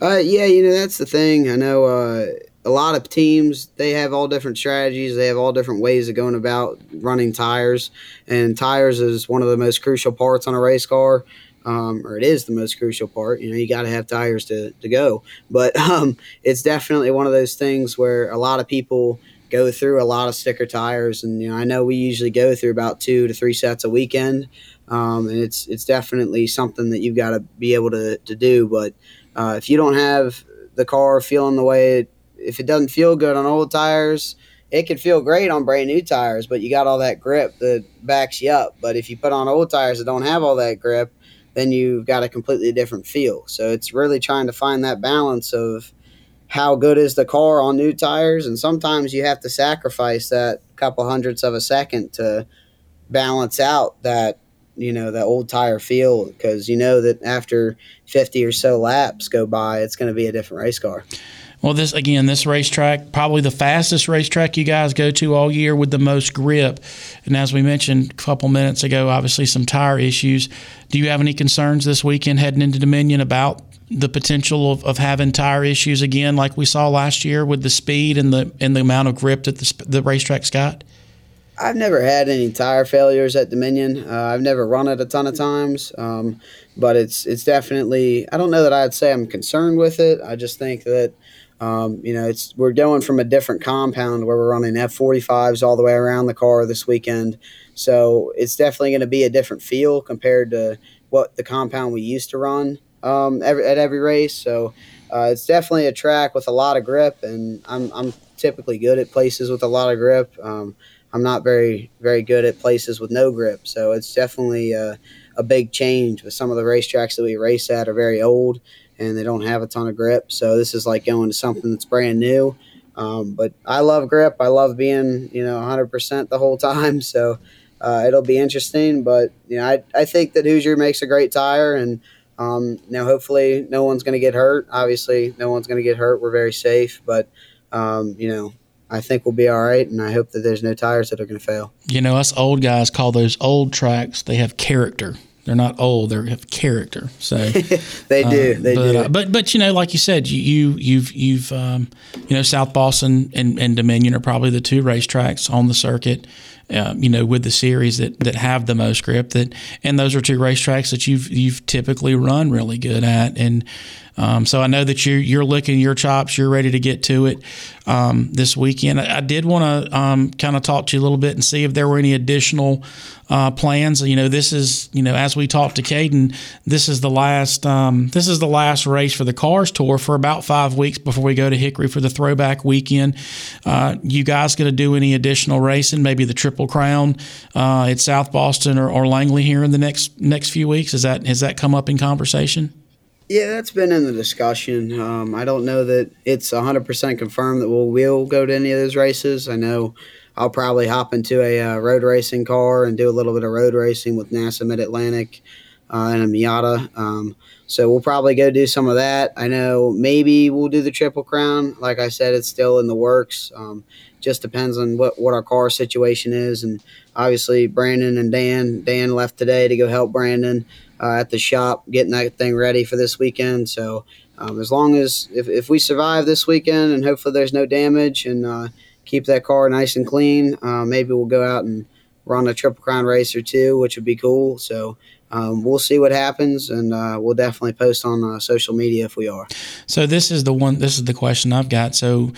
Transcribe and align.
Uh, 0.00 0.16
yeah, 0.22 0.46
you 0.46 0.62
know 0.62 0.72
that's 0.72 0.98
the 0.98 1.06
thing. 1.06 1.50
I 1.50 1.56
know 1.56 1.84
uh, 1.84 2.26
a 2.64 2.70
lot 2.70 2.94
of 2.94 3.08
teams 3.08 3.66
they 3.76 3.90
have 3.90 4.12
all 4.12 4.28
different 4.28 4.56
strategies. 4.56 5.14
They 5.14 5.26
have 5.26 5.36
all 5.36 5.52
different 5.52 5.82
ways 5.82 6.08
of 6.08 6.14
going 6.14 6.34
about 6.34 6.80
running 6.94 7.32
tires, 7.32 7.90
and 8.26 8.56
tires 8.56 9.00
is 9.00 9.28
one 9.28 9.42
of 9.42 9.48
the 9.48 9.56
most 9.58 9.82
crucial 9.82 10.12
parts 10.12 10.46
on 10.46 10.54
a 10.54 10.60
race 10.60 10.86
car 10.86 11.24
um, 11.64 12.06
or 12.06 12.16
it 12.16 12.22
is 12.22 12.44
the 12.44 12.52
most 12.52 12.78
crucial 12.78 13.08
part. 13.08 13.40
You 13.40 13.50
know, 13.50 13.56
you 13.56 13.68
got 13.68 13.82
to 13.82 13.88
have 13.90 14.06
tires 14.06 14.44
to, 14.46 14.70
to 14.72 14.88
go. 14.88 15.22
But 15.50 15.76
um, 15.90 16.16
it's 16.42 16.62
definitely 16.62 17.10
one 17.10 17.26
of 17.26 17.32
those 17.32 17.54
things 17.54 17.98
where 17.98 18.30
a 18.30 18.38
lot 18.38 18.60
of 18.60 18.68
people 18.68 19.20
go 19.50 19.70
through 19.72 20.00
a 20.00 20.04
lot 20.04 20.28
of 20.28 20.34
sticker 20.34 20.66
tires, 20.66 21.24
and 21.24 21.42
you 21.42 21.48
know, 21.48 21.56
I 21.56 21.64
know 21.64 21.84
we 21.84 21.96
usually 21.96 22.30
go 22.30 22.54
through 22.54 22.70
about 22.70 23.00
two 23.00 23.26
to 23.26 23.34
three 23.34 23.52
sets 23.52 23.84
a 23.84 23.90
weekend, 23.90 24.48
um, 24.88 25.28
and 25.28 25.38
it's 25.38 25.66
it's 25.66 25.84
definitely 25.84 26.46
something 26.46 26.90
that 26.90 27.00
you've 27.00 27.16
got 27.16 27.30
to 27.30 27.40
be 27.40 27.74
able 27.74 27.90
to, 27.90 28.16
to 28.18 28.34
do. 28.36 28.68
But 28.68 28.94
uh, 29.36 29.54
if 29.56 29.70
you 29.70 29.76
don't 29.76 29.94
have 29.94 30.44
the 30.74 30.84
car 30.84 31.20
feeling 31.20 31.56
the 31.56 31.64
way 31.64 32.00
it, 32.00 32.12
if 32.36 32.60
it 32.60 32.66
doesn't 32.66 32.88
feel 32.88 33.16
good 33.16 33.36
on 33.36 33.46
old 33.46 33.70
tires, 33.70 34.36
it 34.70 34.86
can 34.86 34.98
feel 34.98 35.20
great 35.20 35.50
on 35.50 35.64
brand 35.64 35.88
new 35.88 36.00
tires, 36.02 36.46
but 36.46 36.60
you 36.60 36.70
got 36.70 36.86
all 36.86 36.98
that 36.98 37.20
grip 37.20 37.58
that 37.58 37.84
backs 38.02 38.40
you 38.40 38.50
up. 38.50 38.76
But 38.80 38.96
if 38.96 39.10
you 39.10 39.16
put 39.16 39.32
on 39.32 39.48
old 39.48 39.70
tires 39.70 39.98
that 39.98 40.04
don't 40.04 40.22
have 40.22 40.42
all 40.42 40.56
that 40.56 40.80
grip, 40.80 41.12
then 41.54 41.72
you've 41.72 42.06
got 42.06 42.22
a 42.22 42.28
completely 42.28 42.72
different 42.72 43.06
feel. 43.06 43.42
So 43.46 43.70
it's 43.70 43.92
really 43.92 44.20
trying 44.20 44.46
to 44.46 44.52
find 44.52 44.84
that 44.84 45.00
balance 45.00 45.52
of 45.52 45.92
how 46.46 46.76
good 46.76 46.98
is 46.98 47.14
the 47.14 47.24
car 47.24 47.60
on 47.60 47.76
new 47.76 47.92
tires, 47.92 48.46
and 48.46 48.58
sometimes 48.58 49.12
you 49.12 49.24
have 49.24 49.40
to 49.40 49.48
sacrifice 49.48 50.28
that 50.30 50.60
couple 50.76 51.08
hundredths 51.08 51.42
of 51.42 51.54
a 51.54 51.60
second 51.60 52.12
to 52.14 52.46
balance 53.10 53.60
out 53.60 54.02
that 54.02 54.38
you 54.80 54.92
know 54.92 55.10
the 55.10 55.22
old 55.22 55.48
tire 55.48 55.78
feel 55.78 56.26
because 56.26 56.68
you 56.68 56.76
know 56.76 57.00
that 57.00 57.22
after 57.22 57.76
50 58.06 58.44
or 58.44 58.52
so 58.52 58.78
laps 58.78 59.28
go 59.28 59.46
by 59.46 59.80
it's 59.80 59.96
going 59.96 60.08
to 60.08 60.14
be 60.14 60.26
a 60.26 60.32
different 60.32 60.62
race 60.62 60.78
car 60.78 61.04
well, 61.62 61.74
this 61.74 61.92
again, 61.92 62.24
this 62.24 62.46
racetrack 62.46 63.12
probably 63.12 63.42
the 63.42 63.50
fastest 63.50 64.08
racetrack 64.08 64.56
you 64.56 64.64
guys 64.64 64.94
go 64.94 65.10
to 65.10 65.34
all 65.34 65.52
year 65.52 65.76
with 65.76 65.90
the 65.90 65.98
most 65.98 66.32
grip. 66.32 66.80
And 67.26 67.36
as 67.36 67.52
we 67.52 67.60
mentioned 67.60 68.12
a 68.12 68.14
couple 68.14 68.48
minutes 68.48 68.82
ago, 68.82 69.10
obviously 69.10 69.44
some 69.44 69.66
tire 69.66 69.98
issues. 69.98 70.48
Do 70.88 70.98
you 70.98 71.10
have 71.10 71.20
any 71.20 71.34
concerns 71.34 71.84
this 71.84 72.02
weekend 72.02 72.38
heading 72.38 72.62
into 72.62 72.78
Dominion 72.78 73.20
about 73.20 73.62
the 73.90 74.08
potential 74.08 74.72
of, 74.72 74.84
of 74.84 74.98
having 74.98 75.32
tire 75.32 75.64
issues 75.64 76.00
again, 76.00 76.34
like 76.36 76.56
we 76.56 76.64
saw 76.64 76.88
last 76.88 77.24
year 77.24 77.44
with 77.44 77.62
the 77.62 77.70
speed 77.70 78.16
and 78.16 78.32
the 78.32 78.50
and 78.58 78.74
the 78.74 78.80
amount 78.80 79.08
of 79.08 79.16
grip 79.16 79.44
that 79.44 79.58
the 79.58 79.84
the 79.86 80.02
racetrack's 80.02 80.50
got? 80.50 80.82
I've 81.60 81.76
never 81.76 82.00
had 82.00 82.28
any 82.28 82.50
tire 82.52 82.84
failures 82.84 83.36
at 83.36 83.50
Dominion. 83.50 84.08
Uh, 84.08 84.30
I've 84.32 84.40
never 84.40 84.66
run 84.66 84.88
it 84.88 85.00
a 85.00 85.04
ton 85.04 85.26
of 85.26 85.36
times, 85.36 85.92
um, 85.98 86.40
but 86.76 86.96
it's 86.96 87.26
it's 87.26 87.44
definitely. 87.44 88.26
I 88.32 88.36
don't 88.38 88.50
know 88.50 88.62
that 88.62 88.72
I'd 88.72 88.94
say 88.94 89.12
I'm 89.12 89.26
concerned 89.26 89.78
with 89.78 90.00
it. 90.00 90.20
I 90.24 90.36
just 90.36 90.58
think 90.58 90.84
that 90.84 91.12
um, 91.60 92.00
you 92.02 92.14
know, 92.14 92.26
it's 92.26 92.54
we're 92.56 92.72
going 92.72 93.02
from 93.02 93.20
a 93.20 93.24
different 93.24 93.62
compound 93.62 94.26
where 94.26 94.36
we're 94.36 94.50
running 94.50 94.74
F45s 94.74 95.62
all 95.62 95.76
the 95.76 95.82
way 95.82 95.92
around 95.92 96.26
the 96.26 96.34
car 96.34 96.64
this 96.64 96.86
weekend. 96.86 97.38
So 97.74 98.32
it's 98.34 98.56
definitely 98.56 98.92
going 98.92 99.00
to 99.02 99.06
be 99.06 99.24
a 99.24 99.30
different 99.30 99.62
feel 99.62 100.00
compared 100.00 100.50
to 100.52 100.78
what 101.10 101.36
the 101.36 101.42
compound 101.42 101.92
we 101.92 102.00
used 102.00 102.30
to 102.30 102.38
run 102.38 102.78
um, 103.02 103.42
every, 103.42 103.66
at 103.66 103.76
every 103.76 104.00
race. 104.00 104.34
So 104.34 104.72
uh, 105.12 105.28
it's 105.32 105.44
definitely 105.44 105.86
a 105.86 105.92
track 105.92 106.34
with 106.34 106.48
a 106.48 106.52
lot 106.52 106.76
of 106.76 106.84
grip, 106.84 107.22
and 107.22 107.62
I'm, 107.66 107.92
I'm 107.92 108.14
typically 108.36 108.78
good 108.78 108.98
at 108.98 109.10
places 109.10 109.50
with 109.50 109.62
a 109.62 109.66
lot 109.66 109.92
of 109.92 109.98
grip. 109.98 110.34
Um, 110.42 110.76
I'm 111.12 111.22
not 111.22 111.42
very 111.44 111.90
very 112.00 112.22
good 112.22 112.44
at 112.44 112.60
places 112.60 113.00
with 113.00 113.10
no 113.10 113.32
grip. 113.32 113.66
So 113.66 113.92
it's 113.92 114.14
definitely 114.14 114.72
a, 114.72 114.98
a 115.36 115.42
big 115.42 115.72
change. 115.72 116.22
With 116.22 116.34
some 116.34 116.50
of 116.50 116.56
the 116.56 116.62
racetracks 116.62 117.16
that 117.16 117.24
we 117.24 117.36
race 117.36 117.70
at 117.70 117.88
are 117.88 117.94
very 117.94 118.22
old, 118.22 118.60
and 118.98 119.16
they 119.16 119.22
don't 119.22 119.42
have 119.42 119.62
a 119.62 119.66
ton 119.66 119.88
of 119.88 119.96
grip. 119.96 120.30
So 120.30 120.56
this 120.56 120.74
is 120.74 120.86
like 120.86 121.06
going 121.06 121.30
to 121.30 121.34
something 121.34 121.70
that's 121.70 121.84
brand 121.84 122.20
new. 122.20 122.56
Um, 122.96 123.32
but 123.32 123.54
I 123.64 123.80
love 123.80 124.08
grip. 124.08 124.36
I 124.40 124.48
love 124.48 124.76
being, 124.76 125.30
you 125.32 125.44
know, 125.44 125.58
100% 125.58 126.28
the 126.28 126.38
whole 126.38 126.58
time. 126.58 127.00
So 127.00 127.38
uh, 127.80 128.04
it'll 128.06 128.22
be 128.22 128.38
interesting. 128.38 129.02
But, 129.02 129.32
you 129.48 129.56
know, 129.56 129.66
I, 129.66 129.82
I 129.94 130.04
think 130.04 130.34
that 130.34 130.44
Hoosier 130.44 130.76
makes 130.76 131.00
a 131.00 131.06
great 131.06 131.32
tire. 131.32 131.74
And, 131.74 132.00
um, 132.38 132.78
know, 132.90 133.04
hopefully 133.06 133.66
no 133.70 133.84
one's 133.84 134.02
going 134.02 134.12
to 134.12 134.18
get 134.18 134.34
hurt. 134.34 134.66
Obviously, 134.70 135.34
no 135.38 135.50
one's 135.50 135.66
going 135.66 135.78
to 135.78 135.82
get 135.82 135.96
hurt. 135.96 136.20
We're 136.20 136.30
very 136.30 136.52
safe. 136.52 137.00
But, 137.06 137.28
um, 137.72 138.16
you 138.18 138.28
know, 138.28 138.52
I 138.90 139.00
think 139.00 139.24
we'll 139.24 139.32
be 139.32 139.48
all 139.48 139.62
right, 139.62 139.86
and 139.88 140.02
I 140.02 140.12
hope 140.12 140.32
that 140.32 140.40
there's 140.40 140.62
no 140.62 140.74
tires 140.74 141.10
that 141.10 141.20
are 141.20 141.26
going 141.26 141.38
to 141.38 141.44
fail. 141.44 141.72
You 141.86 142.00
know, 142.00 142.16
us 142.16 142.36
old 142.36 142.60
guys 142.60 142.90
call 142.90 143.12
those 143.12 143.36
old 143.40 143.72
tracks. 143.72 144.22
They 144.22 144.34
have 144.36 144.56
character. 144.56 145.14
They're 145.44 145.54
not 145.54 145.78
old; 145.78 146.10
they 146.10 146.28
have 146.28 146.50
character. 146.50 147.08
So 147.18 147.36
they 148.08 148.22
do. 148.24 148.54
Uh, 148.58 148.60
they 148.60 148.74
but, 148.74 148.92
do. 148.92 148.98
Uh, 148.98 149.08
but 149.08 149.32
but 149.32 149.54
you 149.54 149.60
know, 149.60 149.72
like 149.72 149.92
you 149.92 149.98
said, 149.98 150.28
you, 150.28 150.40
you 150.40 150.76
you've 150.78 151.12
you've 151.12 151.52
um, 151.52 151.88
you 152.28 152.36
know 152.36 152.42
South 152.42 152.72
Boston 152.72 153.30
and, 153.34 153.58
and 153.58 153.76
Dominion 153.76 154.14
are 154.14 154.20
probably 154.20 154.50
the 154.50 154.60
two 154.60 154.82
racetracks 154.82 155.50
on 155.50 155.68
the 155.68 155.74
circuit. 155.74 156.26
Uh, 156.68 156.94
you 156.96 157.08
know, 157.08 157.26
with 157.26 157.42
the 157.42 157.50
series 157.50 157.98
that, 157.98 158.20
that 158.20 158.36
have 158.36 158.66
the 158.66 158.76
most 158.76 159.02
grip, 159.02 159.30
that 159.30 159.52
and 159.82 159.98
those 159.98 160.14
are 160.14 160.20
two 160.20 160.38
racetracks 160.38 160.92
that 160.92 161.06
you've 161.06 161.28
you've 161.28 161.66
typically 161.66 162.14
run 162.14 162.50
really 162.50 162.78
good 162.78 163.02
at, 163.02 163.36
and 163.36 163.64
um, 164.20 164.44
so 164.44 164.60
I 164.60 164.66
know 164.66 164.84
that 164.84 165.06
you're 165.06 165.18
you're 165.18 165.44
licking 165.46 165.80
your 165.80 165.94
chops. 165.94 166.36
You're 166.36 166.50
ready 166.50 166.70
to 166.72 166.78
get 166.78 167.02
to 167.04 167.24
it 167.24 167.42
um, 167.86 168.28
this 168.32 168.54
weekend. 168.54 169.00
I, 169.00 169.16
I 169.16 169.20
did 169.20 169.46
want 169.46 169.86
to 169.86 169.96
um, 169.96 170.30
kind 170.32 170.56
of 170.56 170.62
talk 170.62 170.88
to 170.88 170.96
you 170.96 171.00
a 171.00 171.04
little 171.04 171.16
bit 171.16 171.32
and 171.32 171.42
see 171.42 171.64
if 171.64 171.72
there 171.72 171.88
were 171.88 171.96
any 171.96 172.12
additional 172.12 172.84
uh, 173.30 173.50
plans. 173.50 174.02
You 174.02 174.16
know, 174.16 174.28
this 174.28 174.52
is 174.52 174.90
you 174.92 175.02
know 175.02 175.14
as 175.14 175.36
we 175.36 175.46
talked 175.46 175.76
to 175.76 175.82
Kaden, 175.82 176.36
this 176.66 176.86
is 176.86 177.00
the 177.00 177.08
last 177.08 177.64
um, 177.64 178.08
this 178.08 178.28
is 178.28 178.40
the 178.40 178.46
last 178.46 178.86
race 178.86 179.14
for 179.14 179.24
the 179.24 179.32
Cars 179.32 179.70
Tour 179.70 179.96
for 179.96 180.14
about 180.14 180.44
five 180.44 180.76
weeks 180.76 180.98
before 180.98 181.24
we 181.24 181.34
go 181.34 181.48
to 181.48 181.56
Hickory 181.56 181.88
for 181.88 182.00
the 182.02 182.10
Throwback 182.10 182.62
Weekend. 182.62 183.16
Uh, 183.64 183.96
you 184.02 184.22
guys 184.22 184.54
going 184.54 184.68
to 184.68 184.76
do 184.76 184.96
any 184.96 185.14
additional 185.14 185.62
racing? 185.62 186.02
Maybe 186.02 186.26
the 186.26 186.34
Triple 186.34 186.68
Crown 186.68 187.16
uh, 187.54 187.86
at 187.86 188.00
South 188.00 188.32
Boston 188.32 188.78
or, 188.78 188.90
or 188.90 189.06
Langley 189.06 189.44
here 189.44 189.64
in 189.64 189.70
the 189.70 189.78
next 189.78 190.20
next 190.20 190.50
few 190.50 190.68
weeks. 190.68 190.92
Is 190.92 191.02
that 191.02 191.26
has 191.26 191.40
that 191.40 191.56
come 191.56 191.74
up 191.74 191.88
in 191.88 191.96
conversation? 191.96 192.74
Yeah, 193.30 193.46
that's 193.46 193.70
been 193.70 193.92
in 193.92 194.06
the 194.06 194.12
discussion. 194.12 195.00
Um, 195.00 195.36
I 195.36 195.44
don't 195.44 195.64
know 195.64 195.84
that 195.84 196.10
it's 196.24 196.50
100% 196.50 197.16
confirmed 197.16 197.62
that 197.62 197.68
we'll, 197.68 197.86
we'll 197.86 198.26
go 198.26 198.44
to 198.44 198.52
any 198.52 198.72
of 198.72 198.80
those 198.80 198.96
races. 198.96 199.48
I 199.48 199.54
know 199.54 199.94
I'll 200.36 200.50
probably 200.50 200.88
hop 200.88 201.14
into 201.14 201.40
a 201.40 201.60
uh, 201.60 201.76
road 201.76 202.02
racing 202.02 202.44
car 202.44 202.86
and 202.86 202.98
do 202.98 203.08
a 203.08 203.12
little 203.12 203.32
bit 203.32 203.44
of 203.44 203.52
road 203.52 203.72
racing 203.72 204.16
with 204.16 204.32
NASA 204.32 204.66
Mid 204.66 204.80
Atlantic 204.80 205.42
uh, 205.90 206.10
and 206.12 206.24
a 206.24 206.26
Miata. 206.26 206.90
Um, 206.98 207.36
so 207.68 207.88
we'll 207.88 208.00
probably 208.00 208.34
go 208.34 208.50
do 208.50 208.66
some 208.66 208.88
of 208.88 208.96
that. 208.96 209.32
I 209.36 209.46
know 209.46 209.92
maybe 209.92 210.50
we'll 210.50 210.66
do 210.66 210.82
the 210.82 210.90
Triple 210.90 211.22
Crown. 211.22 211.76
Like 211.78 212.00
I 212.00 212.08
said, 212.08 212.34
it's 212.34 212.48
still 212.48 212.80
in 212.80 212.88
the 212.88 212.96
works. 212.96 213.52
Um, 213.54 213.84
just 214.20 214.42
depends 214.42 214.76
on 214.76 214.98
what, 214.98 215.20
what 215.20 215.34
our 215.34 215.42
car 215.44 215.70
situation 215.70 216.32
is. 216.32 216.64
And 216.64 216.82
obviously, 217.14 217.68
Brandon 217.68 218.18
and 218.18 218.32
Dan, 218.32 218.82
Dan 218.82 219.14
left 219.14 219.38
today 219.38 219.68
to 219.68 219.76
go 219.76 219.86
help 219.86 220.10
Brandon 220.10 220.66
uh, 221.00 221.14
at 221.14 221.30
the 221.30 221.38
shop 221.38 221.84
getting 221.90 222.12
that 222.12 222.36
thing 222.36 222.54
ready 222.56 222.84
for 222.84 222.96
this 222.96 223.18
weekend. 223.18 223.68
So 223.68 224.04
um, 224.38 224.60
as 224.60 224.70
long 224.70 224.96
as 224.96 225.28
if, 225.32 225.48
if 225.48 225.68
we 225.68 225.78
survive 225.78 226.26
this 226.26 226.46
weekend 226.46 226.92
and 226.92 227.04
hopefully 227.04 227.32
there's 227.32 227.52
no 227.52 227.66
damage 227.66 228.26
and 228.26 228.46
uh, 228.46 228.68
keep 229.04 229.24
that 229.26 229.44
car 229.44 229.68
nice 229.68 229.96
and 229.96 230.06
clean, 230.06 230.56
uh, 230.62 230.84
maybe 230.84 231.12
we'll 231.12 231.26
go 231.26 231.44
out 231.44 231.64
and 231.64 231.86
run 232.26 232.48
a 232.48 232.54
triple 232.54 232.82
crown 232.82 233.04
race 233.04 233.34
or 233.34 233.42
two, 233.42 233.78
which 233.78 233.96
would 233.96 234.04
be 234.04 234.16
cool. 234.16 234.58
So 234.58 234.96
um, 235.30 235.62
we'll 235.62 235.78
see 235.78 235.98
what 235.98 236.12
happens, 236.12 236.70
and 236.70 236.92
uh, 236.92 237.18
we'll 237.20 237.34
definitely 237.34 237.72
post 237.72 238.04
on 238.04 238.24
uh, 238.24 238.40
social 238.40 238.74
media 238.74 239.04
if 239.04 239.16
we 239.16 239.28
are. 239.28 239.46
So 239.86 240.06
this 240.06 240.30
is 240.30 240.44
the 240.44 240.52
one. 240.52 240.78
This 240.78 240.96
is 240.96 241.04
the 241.04 241.14
question 241.14 241.52
I've 241.52 241.68
got. 241.68 241.94
So 241.94 242.32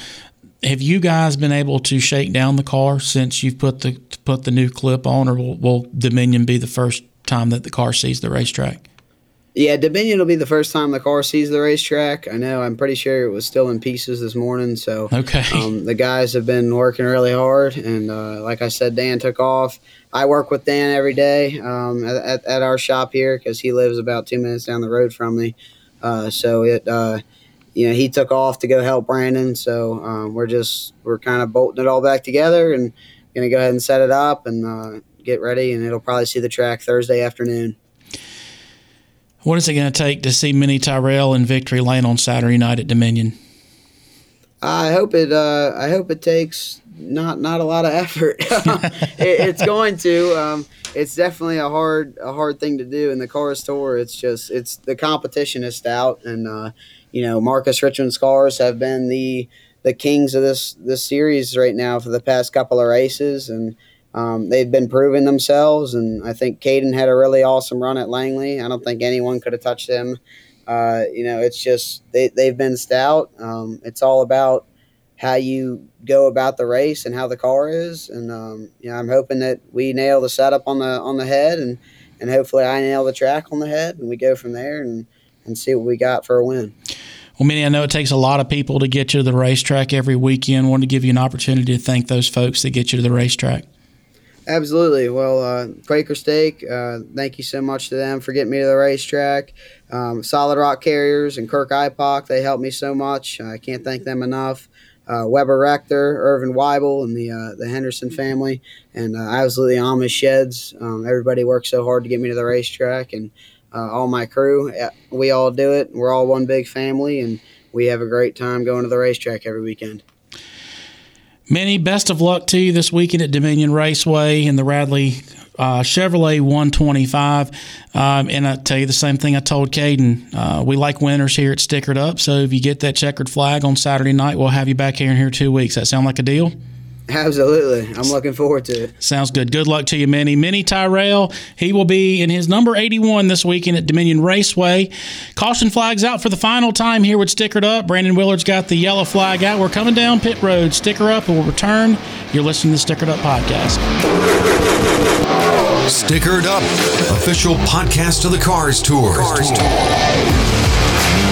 have 0.62 0.82
you 0.82 1.00
guys 1.00 1.36
been 1.36 1.52
able 1.52 1.78
to 1.80 1.98
shake 1.98 2.32
down 2.32 2.56
the 2.56 2.62
car 2.62 3.00
since 3.00 3.42
you've 3.42 3.58
put 3.58 3.80
the 3.80 3.98
put 4.24 4.44
the 4.44 4.50
new 4.50 4.68
clip 4.68 5.06
on, 5.06 5.28
or 5.28 5.34
will, 5.34 5.56
will 5.56 5.86
Dominion 5.96 6.44
be 6.44 6.58
the 6.58 6.66
first 6.66 7.02
time 7.26 7.50
that 7.50 7.64
the 7.64 7.70
car 7.70 7.92
sees 7.92 8.20
the 8.20 8.30
racetrack? 8.30 8.88
Yeah, 9.54 9.76
Dominion 9.76 10.18
will 10.18 10.26
be 10.26 10.36
the 10.36 10.46
first 10.46 10.72
time 10.72 10.92
the 10.92 11.00
car 11.00 11.22
sees 11.22 11.50
the 11.50 11.60
racetrack. 11.60 12.26
I 12.26 12.38
know. 12.38 12.62
I'm 12.62 12.74
pretty 12.74 12.94
sure 12.94 13.24
it 13.24 13.30
was 13.30 13.44
still 13.44 13.68
in 13.68 13.80
pieces 13.80 14.18
this 14.18 14.34
morning. 14.34 14.76
So 14.76 15.10
okay, 15.12 15.44
um, 15.54 15.84
the 15.84 15.94
guys 15.94 16.32
have 16.32 16.46
been 16.46 16.74
working 16.74 17.04
really 17.04 17.34
hard, 17.34 17.76
and 17.76 18.10
uh, 18.10 18.42
like 18.42 18.62
I 18.62 18.68
said, 18.68 18.96
Dan 18.96 19.18
took 19.18 19.38
off. 19.38 19.78
I 20.10 20.24
work 20.24 20.50
with 20.50 20.64
Dan 20.64 20.96
every 20.96 21.12
day 21.12 21.60
um, 21.60 22.02
at, 22.02 22.44
at, 22.46 22.62
our 22.62 22.78
shop 22.78 23.12
here 23.12 23.36
because 23.36 23.60
he 23.60 23.72
lives 23.72 23.98
about 23.98 24.26
two 24.26 24.38
minutes 24.38 24.64
down 24.64 24.80
the 24.80 24.88
road 24.88 25.12
from 25.12 25.36
me. 25.36 25.54
Uh, 26.02 26.30
so 26.30 26.62
it, 26.62 26.88
uh, 26.88 27.18
you 27.74 27.88
know, 27.88 27.94
he 27.94 28.08
took 28.08 28.32
off 28.32 28.58
to 28.60 28.66
go 28.66 28.82
help 28.82 29.06
Brandon. 29.06 29.54
So 29.54 30.02
um, 30.02 30.32
we're 30.32 30.46
just 30.46 30.94
we're 31.04 31.18
kind 31.18 31.42
of 31.42 31.52
bolting 31.52 31.84
it 31.84 31.88
all 31.88 32.02
back 32.02 32.24
together 32.24 32.72
and 32.72 32.90
gonna 33.34 33.50
go 33.50 33.58
ahead 33.58 33.70
and 33.70 33.82
set 33.82 34.00
it 34.00 34.10
up 34.10 34.46
and 34.46 34.64
uh, 34.64 35.00
get 35.24 35.40
ready, 35.40 35.72
and 35.72 35.84
it'll 35.84 36.00
probably 36.00 36.26
see 36.26 36.40
the 36.40 36.48
track 36.48 36.82
Thursday 36.82 37.20
afternoon. 37.20 37.76
What 39.42 39.58
is 39.58 39.68
it 39.68 39.74
going 39.74 39.90
to 39.90 39.98
take 39.98 40.22
to 40.22 40.32
see 40.32 40.52
Mini 40.52 40.78
Tyrrell 40.78 41.34
and 41.34 41.44
Victory 41.44 41.80
Lane 41.80 42.04
on 42.04 42.16
Saturday 42.16 42.58
night 42.58 42.78
at 42.78 42.86
Dominion? 42.86 43.36
I 44.62 44.92
hope 44.92 45.14
it. 45.14 45.32
Uh, 45.32 45.72
I 45.76 45.90
hope 45.90 46.10
it 46.10 46.22
takes 46.22 46.80
not 46.96 47.40
not 47.40 47.60
a 47.60 47.64
lot 47.64 47.84
of 47.84 47.92
effort. 47.92 48.36
it, 48.40 49.40
it's 49.40 49.64
going 49.64 49.96
to. 49.98 50.38
Um, 50.38 50.66
it's 50.94 51.16
definitely 51.16 51.58
a 51.58 51.68
hard 51.68 52.16
a 52.20 52.32
hard 52.32 52.60
thing 52.60 52.78
to 52.78 52.84
do 52.84 53.10
in 53.10 53.18
the 53.18 53.28
Cars 53.28 53.62
Tour. 53.62 53.98
It's 53.98 54.14
just 54.14 54.50
it's 54.50 54.76
the 54.76 54.94
competition 54.94 55.64
is 55.64 55.76
stout, 55.76 56.20
and 56.24 56.46
uh, 56.46 56.70
you 57.10 57.22
know 57.22 57.40
Marcus 57.40 57.82
Richmond's 57.82 58.18
cars 58.18 58.58
have 58.58 58.78
been 58.78 59.08
the 59.08 59.48
the 59.82 59.94
kings 59.94 60.34
of 60.34 60.42
this 60.42 60.74
this 60.74 61.04
series 61.04 61.56
right 61.56 61.74
now 61.74 61.98
for 61.98 62.10
the 62.10 62.20
past 62.20 62.52
couple 62.52 62.80
of 62.80 62.86
races, 62.86 63.48
and 63.48 63.76
um, 64.14 64.50
they've 64.50 64.70
been 64.70 64.88
proving 64.88 65.24
themselves, 65.24 65.94
and 65.94 66.26
I 66.26 66.32
think 66.32 66.60
Kaden 66.60 66.94
had 66.94 67.08
a 67.08 67.14
really 67.14 67.42
awesome 67.42 67.82
run 67.82 67.96
at 67.96 68.08
Langley. 68.08 68.60
I 68.60 68.68
don't 68.68 68.84
think 68.84 69.02
anyone 69.02 69.40
could 69.40 69.52
have 69.52 69.62
touched 69.62 69.88
him. 69.88 70.18
Uh, 70.66 71.04
you 71.12 71.24
know, 71.24 71.40
it's 71.40 71.60
just 71.60 72.02
they, 72.12 72.28
they've 72.28 72.56
been 72.56 72.76
stout. 72.76 73.30
Um, 73.38 73.80
it's 73.84 74.02
all 74.02 74.22
about 74.22 74.66
how 75.16 75.34
you 75.34 75.88
go 76.04 76.26
about 76.26 76.56
the 76.56 76.66
race 76.66 77.06
and 77.06 77.14
how 77.14 77.26
the 77.26 77.36
car 77.36 77.68
is, 77.68 78.10
and 78.10 78.30
um, 78.30 78.70
you 78.80 78.90
know, 78.90 78.96
I'm 78.96 79.08
hoping 79.08 79.40
that 79.40 79.60
we 79.72 79.92
nail 79.92 80.20
the 80.20 80.28
setup 80.28 80.64
on 80.66 80.78
the 80.78 81.00
on 81.00 81.16
the 81.16 81.26
head, 81.26 81.58
and 81.58 81.78
and 82.20 82.28
hopefully 82.28 82.64
I 82.64 82.80
nail 82.80 83.04
the 83.04 83.12
track 83.14 83.46
on 83.50 83.60
the 83.60 83.68
head, 83.68 83.98
and 83.98 84.08
we 84.08 84.16
go 84.16 84.36
from 84.36 84.52
there 84.52 84.82
and 84.82 85.06
and 85.46 85.56
see 85.56 85.74
what 85.74 85.86
we 85.86 85.96
got 85.96 86.26
for 86.26 86.36
a 86.36 86.44
win. 86.44 86.74
Well, 87.38 87.46
Mini, 87.46 87.64
I 87.64 87.70
know 87.70 87.82
it 87.82 87.90
takes 87.90 88.10
a 88.10 88.16
lot 88.16 88.40
of 88.40 88.48
people 88.48 88.78
to 88.78 88.86
get 88.86 89.14
you 89.14 89.20
to 89.20 89.24
the 89.24 89.36
racetrack 89.36 89.94
every 89.94 90.16
weekend. 90.16 90.66
I 90.66 90.70
wanted 90.70 90.82
to 90.82 90.94
give 90.94 91.02
you 91.02 91.10
an 91.10 91.18
opportunity 91.18 91.72
to 91.76 91.82
thank 91.82 92.08
those 92.08 92.28
folks 92.28 92.62
that 92.62 92.70
get 92.70 92.92
you 92.92 92.98
to 92.98 93.02
the 93.02 93.10
racetrack. 93.10 93.64
Absolutely. 94.48 95.08
Well, 95.08 95.42
uh, 95.42 95.68
Quaker 95.86 96.16
State, 96.16 96.64
uh, 96.68 97.00
thank 97.14 97.38
you 97.38 97.44
so 97.44 97.62
much 97.62 97.90
to 97.90 97.94
them 97.94 98.20
for 98.20 98.32
getting 98.32 98.50
me 98.50 98.58
to 98.58 98.66
the 98.66 98.76
racetrack. 98.76 99.52
Um, 99.90 100.24
Solid 100.24 100.58
Rock 100.58 100.82
Carriers 100.82 101.38
and 101.38 101.48
Kirk 101.48 101.70
Ipock, 101.70 102.26
they 102.26 102.42
helped 102.42 102.62
me 102.62 102.70
so 102.70 102.94
much. 102.94 103.40
I 103.40 103.58
can't 103.58 103.84
thank 103.84 104.02
them 104.02 104.22
enough. 104.22 104.68
Uh, 105.06 105.24
Weber 105.26 105.58
Rector, 105.58 106.18
Irvin 106.22 106.54
Weibel, 106.54 107.04
and 107.04 107.16
the 107.16 107.30
uh, 107.30 107.56
the 107.56 107.68
Henderson 107.68 108.08
family, 108.08 108.62
and 108.94 109.16
uh, 109.16 109.20
absolutely 109.20 109.76
Amish 109.76 110.10
Sheds. 110.10 110.74
Um, 110.80 111.04
everybody 111.06 111.42
worked 111.42 111.66
so 111.66 111.84
hard 111.84 112.04
to 112.04 112.08
get 112.08 112.20
me 112.20 112.28
to 112.28 112.34
the 112.36 112.44
racetrack, 112.44 113.12
and 113.12 113.30
uh, 113.74 113.90
all 113.90 114.06
my 114.06 114.26
crew. 114.26 114.72
We 115.10 115.32
all 115.32 115.50
do 115.50 115.72
it. 115.72 115.90
We're 115.92 116.12
all 116.12 116.28
one 116.28 116.46
big 116.46 116.68
family, 116.68 117.18
and 117.20 117.40
we 117.72 117.86
have 117.86 118.00
a 118.00 118.06
great 118.06 118.36
time 118.36 118.64
going 118.64 118.84
to 118.84 118.88
the 118.88 118.96
racetrack 118.98 119.44
every 119.44 119.60
weekend. 119.60 120.04
Mini, 121.50 121.76
best 121.76 122.08
of 122.08 122.20
luck 122.20 122.46
to 122.48 122.58
you 122.58 122.72
this 122.72 122.92
weekend 122.92 123.22
at 123.22 123.30
Dominion 123.30 123.72
Raceway 123.72 124.44
in 124.44 124.56
the 124.56 124.64
Radley 124.64 125.22
uh, 125.58 125.80
Chevrolet 125.80 126.40
125. 126.40 127.50
Um, 127.94 128.30
and 128.30 128.46
I 128.46 128.56
tell 128.56 128.78
you 128.78 128.86
the 128.86 128.92
same 128.92 129.16
thing 129.16 129.36
I 129.36 129.40
told 129.40 129.72
Kaden. 129.72 130.34
Uh, 130.34 130.62
we 130.64 130.76
like 130.76 131.00
winners 131.00 131.36
here 131.36 131.52
at 131.52 131.58
Stickered 131.58 131.98
Up. 131.98 132.20
So 132.20 132.38
if 132.38 132.52
you 132.52 132.60
get 132.60 132.80
that 132.80 132.96
checkered 132.96 133.28
flag 133.28 133.64
on 133.64 133.76
Saturday 133.76 134.12
night, 134.12 134.38
we'll 134.38 134.48
have 134.48 134.68
you 134.68 134.74
back 134.74 134.96
here 134.96 135.10
in 135.10 135.16
here 135.16 135.30
two 135.30 135.52
weeks. 135.52 135.74
That 135.74 135.86
sound 135.86 136.06
like 136.06 136.18
a 136.18 136.22
deal? 136.22 136.52
Absolutely. 137.14 137.94
I'm 137.94 138.10
looking 138.10 138.32
forward 138.32 138.64
to 138.66 138.84
it. 138.84 139.02
Sounds 139.02 139.30
good. 139.30 139.52
Good 139.52 139.66
luck 139.66 139.86
to 139.86 139.96
you, 139.96 140.06
Mini. 140.06 140.34
Mini 140.34 140.62
Tyrrell, 140.62 141.32
he 141.56 141.72
will 141.72 141.84
be 141.84 142.22
in 142.22 142.30
his 142.30 142.48
number 142.48 142.74
81 142.74 143.28
this 143.28 143.44
weekend 143.44 143.76
at 143.76 143.86
Dominion 143.86 144.22
Raceway. 144.22 144.90
Caution 145.34 145.68
flags 145.68 146.04
out 146.04 146.22
for 146.22 146.30
the 146.30 146.36
final 146.36 146.72
time 146.72 147.02
here 147.04 147.18
with 147.18 147.28
Stickered 147.28 147.64
Up. 147.64 147.86
Brandon 147.86 148.14
Willard's 148.14 148.44
got 148.44 148.68
the 148.68 148.76
yellow 148.76 149.04
flag 149.04 149.44
out. 149.44 149.60
We're 149.60 149.68
coming 149.68 149.94
down 149.94 150.20
pit 150.20 150.42
road. 150.42 150.72
Sticker 150.72 151.10
up 151.10 151.28
and 151.28 151.36
we'll 151.36 151.46
return. 151.46 151.98
You're 152.32 152.44
listening 152.44 152.74
to 152.74 152.86
the 152.86 152.94
Stickered 152.94 153.08
Up 153.08 153.18
podcast. 153.18 153.78
Stickered 155.88 156.44
Up, 156.46 156.62
official 157.18 157.56
podcast 157.56 158.24
of 158.24 158.32
the 158.32 158.38
Cars 158.38 158.80
Tour. 158.80 159.16
Cars 159.16 159.50
Tour. 159.50 161.31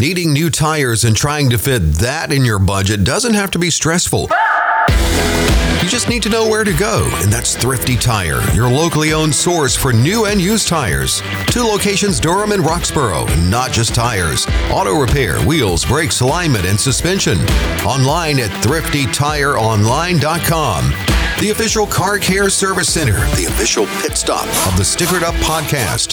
Needing 0.00 0.32
new 0.32 0.48
tires 0.50 1.04
and 1.04 1.16
trying 1.16 1.48
to 1.50 1.58
fit 1.58 1.78
that 2.00 2.32
in 2.32 2.44
your 2.44 2.58
budget 2.58 3.04
doesn't 3.04 3.34
have 3.34 3.52
to 3.52 3.58
be 3.60 3.70
stressful. 3.70 4.28
You 5.82 5.88
just 5.88 6.08
need 6.08 6.22
to 6.24 6.28
know 6.28 6.48
where 6.48 6.64
to 6.64 6.72
go, 6.72 7.08
and 7.22 7.32
that's 7.32 7.54
Thrifty 7.56 7.96
Tire, 7.96 8.40
your 8.52 8.68
locally 8.68 9.12
owned 9.12 9.34
source 9.34 9.76
for 9.76 9.92
new 9.92 10.26
and 10.26 10.40
used 10.40 10.66
tires. 10.68 11.22
Two 11.48 11.62
locations 11.62 12.18
Durham 12.20 12.52
and 12.52 12.62
Roxboro, 12.62 13.28
and 13.28 13.50
not 13.50 13.72
just 13.72 13.94
tires. 13.94 14.46
Auto 14.70 14.98
repair, 14.98 15.40
wheels, 15.42 15.84
brakes, 15.84 16.20
alignment, 16.20 16.66
and 16.66 16.80
suspension. 16.80 17.38
Online 17.84 18.38
at 18.40 18.50
thriftytireonline.com. 18.64 20.90
The 21.40 21.50
official 21.50 21.86
car 21.86 22.18
care 22.18 22.48
service 22.48 22.92
center, 22.92 23.18
the 23.36 23.46
official 23.48 23.86
pit 24.00 24.16
stop 24.16 24.46
of 24.68 24.76
the 24.76 24.84
Stickered 24.84 25.22
Up 25.22 25.34
podcast. 25.36 26.12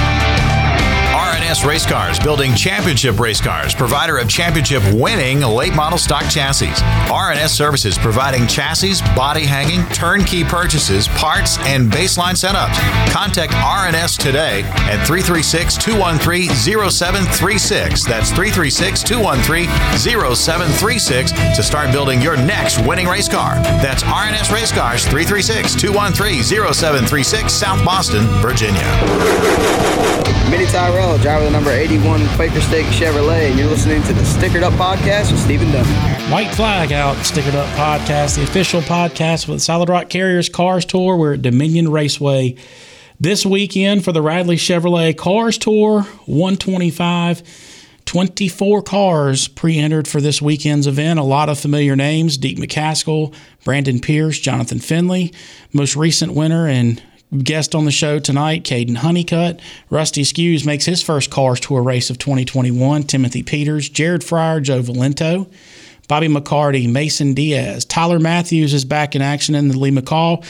RNS 1.51 1.67
Race 1.67 1.85
Cars, 1.85 2.17
building 2.17 2.55
championship 2.55 3.19
race 3.19 3.41
cars, 3.41 3.75
provider 3.75 4.17
of 4.17 4.29
championship 4.29 4.81
winning 4.93 5.41
late 5.41 5.75
model 5.75 5.97
stock 5.97 6.23
chassis. 6.29 6.71
RNS 7.11 7.49
Services 7.49 7.97
providing 7.97 8.47
chassis, 8.47 9.01
body 9.17 9.43
hanging, 9.43 9.85
turnkey 9.87 10.45
purchases, 10.45 11.09
parts, 11.09 11.57
and 11.67 11.91
baseline 11.91 12.39
setups. 12.39 12.77
Contact 13.11 13.51
RNS 13.51 14.17
today 14.17 14.61
at 14.87 15.05
336 15.05 15.75
213 15.75 16.49
0736. 16.51 18.05
That's 18.05 18.29
336 18.29 19.03
213 19.03 19.67
0736 19.97 21.31
to 21.33 21.61
start 21.61 21.91
building 21.91 22.21
your 22.21 22.37
next 22.37 22.79
winning 22.87 23.07
race 23.07 23.27
car. 23.27 23.55
That's 23.83 24.03
RNS 24.03 24.53
Race 24.53 24.71
Cars 24.71 25.03
336 25.03 25.75
213 25.75 26.43
0736, 26.43 27.51
South 27.51 27.83
Boston, 27.83 28.23
Virginia. 28.39 28.87
Mini 30.51 30.65
Tyrrell, 30.65 31.17
driver 31.19 31.40
the 31.45 31.51
number 31.51 31.71
81 31.71 32.27
Quaker 32.35 32.61
State 32.61 32.85
Chevrolet, 32.87 33.49
and 33.49 33.57
you're 33.57 33.67
listening 33.67 34.03
to 34.03 34.13
the 34.13 34.21
Stickered 34.21 34.63
Up 34.63 34.73
Podcast 34.73 35.31
with 35.31 35.39
Stephen 35.39 35.71
Dunn. 35.71 35.85
White 36.31 36.53
Flag 36.53 36.91
out, 36.91 37.15
Stickered 37.17 37.55
Up 37.55 37.67
Podcast, 37.75 38.35
the 38.35 38.43
official 38.43 38.81
podcast 38.81 39.45
for 39.45 39.53
the 39.53 39.59
Solid 39.59 39.89
Rock 39.89 40.09
Carriers 40.09 40.49
Cars 40.49 40.85
Tour. 40.85 41.17
We're 41.17 41.33
at 41.33 41.41
Dominion 41.41 41.89
Raceway 41.89 42.55
this 43.19 43.45
weekend 43.45 44.03
for 44.03 44.11
the 44.11 44.21
Radley 44.21 44.55
Chevrolet 44.55 45.17
Cars 45.17 45.57
Tour 45.57 46.01
125. 46.25 47.43
24 48.05 48.81
cars 48.81 49.47
pre 49.47 49.77
entered 49.79 50.07
for 50.07 50.19
this 50.19 50.41
weekend's 50.41 50.85
event. 50.85 51.17
A 51.19 51.23
lot 51.23 51.49
of 51.49 51.57
familiar 51.57 51.95
names 51.95 52.37
Deac 52.37 52.57
McCaskill, 52.57 53.33
Brandon 53.63 53.99
Pierce, 53.99 54.39
Jonathan 54.39 54.79
Finley, 54.79 55.33
most 55.71 55.95
recent 55.95 56.33
winner 56.33 56.67
and 56.67 57.01
guest 57.37 57.73
on 57.73 57.85
the 57.85 57.91
show 57.91 58.19
tonight, 58.19 58.63
Kaden 58.63 58.97
Honeycutt. 58.97 59.59
Rusty 59.89 60.23
Skewes 60.23 60.65
makes 60.65 60.85
his 60.85 61.01
first 61.01 61.29
Cars 61.29 61.59
Tour 61.59 61.81
race 61.81 62.09
of 62.09 62.17
2021. 62.17 63.03
Timothy 63.03 63.43
Peters, 63.43 63.89
Jared 63.89 64.21
Fryar, 64.21 64.61
Joe 64.61 64.81
Valento. 64.81 65.49
Bobby 66.07 66.27
McCarty, 66.27 66.91
Mason 66.91 67.33
Diaz. 67.33 67.85
Tyler 67.85 68.19
Matthews 68.19 68.73
is 68.73 68.83
back 68.83 69.15
in 69.15 69.21
action 69.21 69.55
in 69.55 69.69
the 69.69 69.79
Lee 69.79 69.91
McCall. 69.91 70.43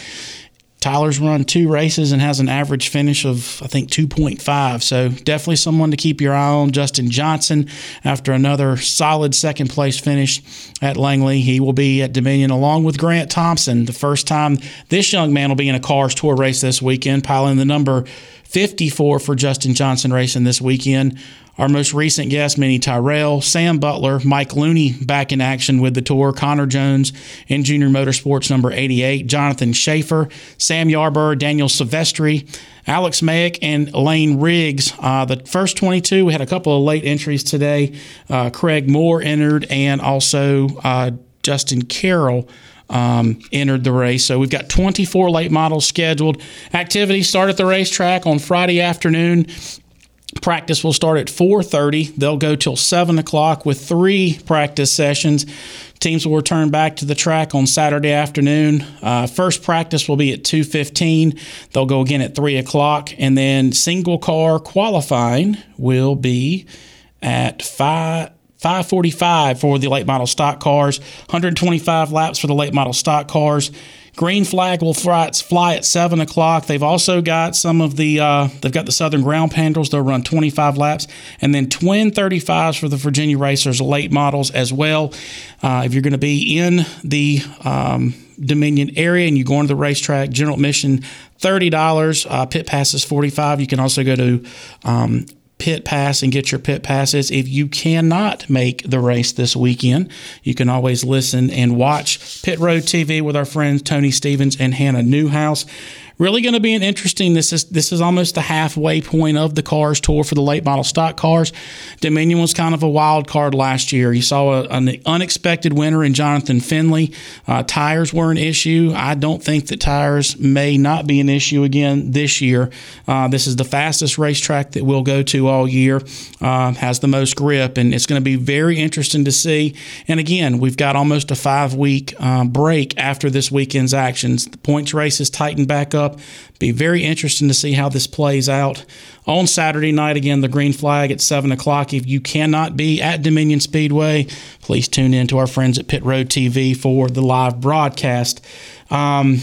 Tyler's 0.82 1.20
run 1.20 1.44
two 1.44 1.70
races 1.70 2.12
and 2.12 2.20
has 2.22 2.40
an 2.40 2.50
average 2.50 2.90
finish 2.90 3.24
of, 3.24 3.62
I 3.64 3.68
think, 3.68 3.92
2.5. 3.92 4.82
So 4.82 5.10
definitely 5.10 5.58
someone 5.58 5.92
to 5.92 5.98
keep 5.98 6.20
your 6.20 6.34
eye 6.34 6.50
on. 6.50 6.72
Justin 6.72 7.12
Johnson, 7.12 7.70
after 8.04 8.34
another 8.34 8.78
solid 8.78 9.36
second 9.36 9.70
place 9.70 10.00
finish 10.00 10.42
at 10.82 10.98
Langley, 10.98 11.42
he 11.42 11.60
will 11.60 11.72
be 11.72 12.02
at 12.02 12.14
Dominion 12.14 12.50
along 12.50 12.84
with 12.84 12.98
Grant 12.98 13.30
Thompson. 13.30 13.86
The 13.86 13.94
first 13.94 14.26
time 14.26 14.58
this 14.90 15.14
young 15.14 15.32
man 15.32 15.50
will 15.50 15.56
be 15.56 15.70
in 15.70 15.76
a 15.76 15.80
Cars 15.80 16.16
Tour 16.16 16.36
race 16.36 16.62
this 16.62 16.82
weekend, 16.82 17.24
piling 17.24 17.58
the 17.58 17.66
number 17.66 18.06
54 18.46 19.20
for 19.20 19.36
Justin 19.36 19.76
Johnson 19.76 20.12
racing 20.12 20.46
this 20.46 20.60
weekend. 20.60 21.20
Our 21.58 21.68
most 21.68 21.94
recent 21.94 22.30
guest, 22.30 22.58
Mini 22.58 22.80
Tyrrell, 22.80 23.42
Sam 23.42 23.78
Butler, 23.78 24.20
Mike 24.24 24.56
Looney 24.56 24.94
back 24.94 25.34
in 25.34 25.42
action 25.42 25.82
with 25.82 25.94
the 25.94 26.02
tour, 26.02 26.32
Connor 26.32 26.66
Jones 26.66 27.12
in 27.48 27.66
Junior 27.66 27.90
Motorsports 27.90 28.50
number 28.50 28.72
88, 28.72 29.28
Jonathan 29.28 29.74
Schaefer, 29.74 30.30
Sam 30.58 30.90
Yarborough, 30.90 31.36
Daniel 31.36 31.68
Silvestri, 31.68 32.48
Alex 32.88 33.20
Mayick, 33.20 33.60
and 33.62 33.94
Layne 33.94 34.40
Riggs. 34.40 34.94
Uh, 35.00 35.26
the 35.26 35.44
first 35.46 35.76
22, 35.76 36.26
we 36.26 36.32
had 36.32 36.42
a 36.42 36.46
couple 36.46 36.76
of 36.76 36.84
late 36.84 37.04
entries 37.04 37.44
today. 37.44 38.00
Uh, 38.30 38.50
Craig 38.50 38.90
Moore 38.90 39.22
entered, 39.22 39.66
and 39.66 40.00
also 40.00 40.70
uh, 40.84 41.12
Justin 41.44 41.84
Carroll. 41.84 42.48
Um, 42.90 43.40
entered 43.54 43.86
the 43.86 43.94
race. 43.94 44.26
So 44.26 44.38
we've 44.38 44.50
got 44.50 44.68
24 44.68 45.32
late 45.32 45.50
models 45.50 45.86
scheduled. 45.86 46.42
Activities 46.74 47.30
start 47.30 47.50
at 47.50 47.56
the 47.56 47.66
racetrack 47.66 48.28
on 48.28 48.38
Friday 48.38 48.82
afternoon 48.82 49.46
Practice 50.40 50.84
will 50.84 50.94
start 50.94 51.20
at 51.20 51.30
4:30. 51.30 52.14
They'll 52.18 52.38
go 52.38 52.56
till 52.56 52.78
7 52.78 53.20
o'clock 53.20 53.66
with 53.66 53.86
three 53.86 54.40
practice 54.46 54.92
sessions. 54.92 55.46
Teams 56.00 56.26
will 56.26 56.38
return 56.38 56.70
back 56.70 56.96
to 56.98 57.06
the 57.06 57.16
track 57.16 57.54
on 57.54 57.68
Saturday 57.68 58.12
afternoon. 58.12 58.86
Uh, 59.02 59.28
first 59.28 59.62
practice 59.62 60.08
will 60.08 60.16
be 60.16 60.32
at 60.32 60.44
2:15. 60.44 61.38
They'll 61.74 61.86
go 61.86 62.02
again 62.02 62.22
at 62.22 62.34
3 62.34 62.56
o'clock, 62.56 63.10
and 63.18 63.38
then 63.38 63.74
single 63.74 64.18
car 64.18 64.58
qualifying 64.58 65.58
will 65.78 66.16
be 66.16 66.66
at 67.22 67.62
5. 67.62 68.32
545 68.58 69.60
for 69.60 69.80
the 69.80 69.90
late 69.90 70.06
model 70.06 70.28
stock 70.28 70.60
cars, 70.60 71.00
125 71.30 72.12
laps 72.12 72.38
for 72.38 72.46
the 72.46 72.54
late 72.54 72.76
model 72.76 72.94
stock 72.94 73.28
cars. 73.28 73.72
Green 74.18 74.44
flag 74.44 74.82
will 74.82 74.94
fly, 74.94 75.32
fly 75.32 75.76
at 75.76 75.86
seven 75.86 76.20
o'clock. 76.20 76.66
They've 76.66 76.84
also 76.84 77.22
got 77.22 77.56
some 77.56 77.80
of 77.80 77.96
the 77.96 78.20
uh, 78.20 78.50
they've 78.62 78.72
got 78.72 78.86
the 78.86 78.92
Southern 78.92 79.22
Ground 79.22 79.52
Pandals. 79.52 79.90
They'll 79.90 80.02
run 80.02 80.22
25 80.24 80.78
laps, 80.78 81.08
and 81.40 81.56
then 81.56 81.70
twin 81.70 82.12
35s 82.12 82.80
for 82.80 82.90
the 82.90 82.98
Virginia 82.98 83.38
Racers 83.38 83.80
late 83.80 84.12
models 84.12 84.52
as 84.52 84.74
well. 84.74 85.14
Uh, 85.64 85.84
if 85.86 85.94
you're 85.94 86.04
going 86.04 86.12
to 86.12 86.20
be 86.20 86.58
in 86.58 86.86
the 87.04 87.40
um, 87.64 88.14
Dominion 88.40 88.92
area 88.98 89.28
and 89.28 89.38
you 89.38 89.46
go 89.46 89.56
into 89.56 89.70
the 89.70 89.76
racetrack, 89.76 90.30
general 90.30 90.56
admission 90.56 91.04
thirty 91.40 91.70
dollars. 91.70 92.26
Uh, 92.26 92.46
pit 92.46 92.68
passes 92.68 93.04
forty 93.04 93.30
five. 93.30 93.62
You 93.62 93.68
can 93.68 93.80
also 93.80 94.04
go 94.04 94.16
to 94.16 94.46
um, 94.84 95.26
pit 95.62 95.86
pass 95.86 96.24
and 96.24 96.32
get 96.32 96.52
your 96.52 96.58
pit 96.58 96.82
passes. 96.82 97.30
If 97.30 97.48
you 97.48 97.68
cannot 97.68 98.50
make 98.50 98.82
the 98.90 99.00
race 99.00 99.32
this 99.32 99.56
weekend, 99.56 100.10
you 100.42 100.56
can 100.56 100.70
always 100.70 101.04
listen 101.04 101.52
and 101.52 101.78
watch 101.78 102.42
Pit 102.42 102.58
Road 102.58 102.82
TV 102.82 103.22
with 103.22 103.36
our 103.36 103.46
friends 103.46 103.84
Tony 103.84 104.10
Stevens 104.10 104.60
and 104.60 104.74
Hannah 104.74 105.04
Newhouse 105.04 105.68
really 106.18 106.42
going 106.42 106.54
to 106.54 106.60
be 106.60 106.74
an 106.74 106.84
interesting. 106.84 107.34
This 107.34 107.52
is 107.52 107.66
this 107.66 107.92
is 107.92 108.02
almost 108.02 108.36
the 108.36 108.42
halfway 108.42 109.02
point 109.02 109.38
of 109.38 109.56
the 109.56 109.64
cars 109.64 110.00
tour 110.00 110.24
for 110.24 110.36
the 110.36 110.42
late 110.42 110.64
model 110.64 110.84
stock 110.84 111.18
cars. 111.18 111.52
Dominion 112.00 112.40
was 112.40 112.54
kind 112.54 112.74
of 112.74 112.84
a 112.84 112.90
wild 112.90 113.28
card 113.28 113.54
last 113.54 113.92
year. 113.92 114.14
You 114.14 114.22
saw 114.22 114.62
a, 114.62 114.68
an 114.68 115.02
unexpected 115.06 115.74
winner 115.74 116.04
in 116.04 116.14
Jonathan 116.14 116.60
Finley. 116.60 117.14
Uh, 117.48 117.64
tires 117.64 118.14
were 118.14 118.32
an 118.32 118.38
issue. 118.38 118.94
I 118.96 119.16
don't 119.16 119.44
think 119.44 119.68
that 119.68 119.80
tires 119.80 120.38
may 120.38 120.78
not 120.78 121.08
be 121.08 121.20
an 121.20 121.30
issue 121.30 121.64
again 121.64 122.12
this 122.12 122.42
year. 122.42 122.70
Uh, 123.08 123.28
this 123.28 123.48
is 123.48 123.56
the 123.56 123.64
fastest 123.64 124.18
racetrack 124.18 124.72
that 124.72 124.84
we'll 124.84 125.04
go 125.04 125.24
to 125.24 125.48
all 125.48 125.68
year. 125.68 126.02
Uh, 126.40 126.74
has 126.74 127.00
the 127.00 127.08
most 127.08 127.36
grip, 127.36 127.78
and 127.78 127.94
it's 127.94 128.06
going 128.06 128.20
to 128.20 128.24
be 128.24 128.36
very 128.36 128.80
interesting 128.80 129.26
to 129.26 129.32
see. 129.32 129.76
And 130.08 130.20
again, 130.20 130.60
we've 130.60 130.78
got 130.78 130.96
almost 130.96 131.32
a 131.32 131.36
five 131.36 131.74
week 131.74 132.14
uh, 132.20 132.46
break 132.46 132.98
after 132.98 133.30
this 133.30 133.52
weekend's 133.52 133.94
actions. 133.94 134.46
The 134.46 134.58
points 134.58 134.94
race 134.94 135.20
is 135.20 135.30
tightened 135.30 135.68
back 135.68 135.94
up 135.94 136.11
up. 136.12 136.20
Be 136.60 136.72
very 136.72 137.04
interesting 137.04 137.48
to 137.48 137.54
see 137.54 137.74
how 137.74 137.90
this 137.90 138.08
plays 138.08 138.48
out 138.48 138.86
on 139.26 139.48
Saturday 139.48 139.92
night. 139.92 140.18
Again, 140.18 140.42
the 140.42 140.48
green 140.48 140.74
flag 140.74 141.12
at 141.12 141.22
7 141.22 141.52
o'clock. 141.52 141.94
If 141.94 142.08
you 142.08 142.22
cannot 142.22 142.78
be 142.78 143.02
at 143.02 143.22
Dominion 143.22 143.60
Speedway, 143.60 144.28
please 144.62 144.88
tune 144.88 145.14
in 145.14 145.28
to 145.28 145.38
our 145.38 145.48
friends 145.48 145.80
at 145.80 145.88
Pit 145.88 146.04
Road 146.04 146.30
TV 146.30 146.76
for 146.76 147.08
the 147.08 147.22
live 147.22 147.60
broadcast. 147.62 148.46
Um, 148.90 149.40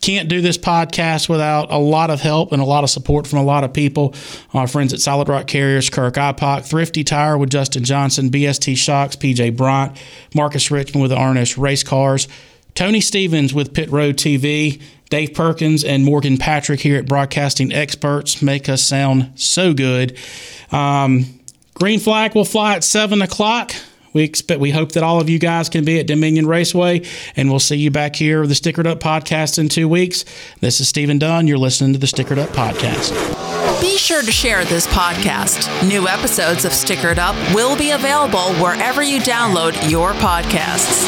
can't 0.00 0.30
do 0.30 0.40
this 0.40 0.56
podcast 0.56 1.28
without 1.28 1.70
a 1.70 1.76
lot 1.76 2.08
of 2.08 2.20
help 2.20 2.52
and 2.52 2.62
a 2.62 2.64
lot 2.64 2.84
of 2.84 2.90
support 2.90 3.26
from 3.26 3.38
a 3.38 3.42
lot 3.42 3.64
of 3.64 3.74
people. 3.74 4.14
Our 4.54 4.66
friends 4.66 4.94
at 4.94 5.00
Solid 5.00 5.28
Rock 5.28 5.46
Carriers, 5.46 5.90
Kirk 5.90 6.14
Ipock, 6.14 6.64
Thrifty 6.64 7.04
Tire 7.04 7.36
with 7.36 7.50
Justin 7.50 7.84
Johnson, 7.84 8.30
BST 8.30 8.76
Shocks, 8.78 9.14
PJ 9.14 9.56
Bryant, 9.56 10.00
Marcus 10.34 10.70
Richmond 10.70 11.02
with 11.02 11.10
the 11.10 11.18
RNS 11.18 11.58
Race 11.58 11.82
Cars, 11.82 12.28
Tony 12.74 13.00
Stevens 13.02 13.52
with 13.52 13.74
Pit 13.74 13.90
Road 13.90 14.16
TV, 14.16 14.80
Dave 15.10 15.34
Perkins 15.34 15.84
and 15.84 16.04
Morgan 16.04 16.38
Patrick 16.38 16.80
here 16.80 16.96
at 16.96 17.06
Broadcasting 17.06 17.72
Experts 17.72 18.40
make 18.40 18.68
us 18.68 18.82
sound 18.82 19.32
so 19.34 19.74
good. 19.74 20.16
Um, 20.72 21.26
green 21.74 21.98
flag 21.98 22.34
will 22.34 22.44
fly 22.44 22.76
at 22.76 22.84
seven 22.84 23.20
o'clock. 23.20 23.72
We 24.12 24.22
expect, 24.24 24.60
we 24.60 24.70
hope 24.70 24.92
that 24.92 25.04
all 25.04 25.20
of 25.20 25.28
you 25.28 25.38
guys 25.38 25.68
can 25.68 25.84
be 25.84 26.00
at 26.00 26.06
Dominion 26.06 26.46
Raceway, 26.46 27.02
and 27.36 27.48
we'll 27.48 27.60
see 27.60 27.76
you 27.76 27.92
back 27.92 28.16
here 28.16 28.40
with 28.40 28.48
the 28.50 28.56
Stickered 28.56 28.86
Up 28.86 28.98
podcast 28.98 29.58
in 29.58 29.68
two 29.68 29.88
weeks. 29.88 30.24
This 30.60 30.80
is 30.80 30.88
Stephen 30.88 31.18
Dunn. 31.18 31.46
You're 31.46 31.58
listening 31.58 31.92
to 31.92 31.98
the 31.98 32.08
Stickered 32.08 32.38
Up 32.38 32.50
podcast. 32.50 33.12
Be 33.80 33.96
sure 33.96 34.22
to 34.22 34.32
share 34.32 34.64
this 34.64 34.86
podcast. 34.88 35.88
New 35.88 36.08
episodes 36.08 36.64
of 36.64 36.72
Stickered 36.72 37.18
Up 37.18 37.36
will 37.54 37.76
be 37.76 37.90
available 37.90 38.52
wherever 38.54 39.02
you 39.02 39.20
download 39.20 39.88
your 39.88 40.12
podcasts. 40.14 41.06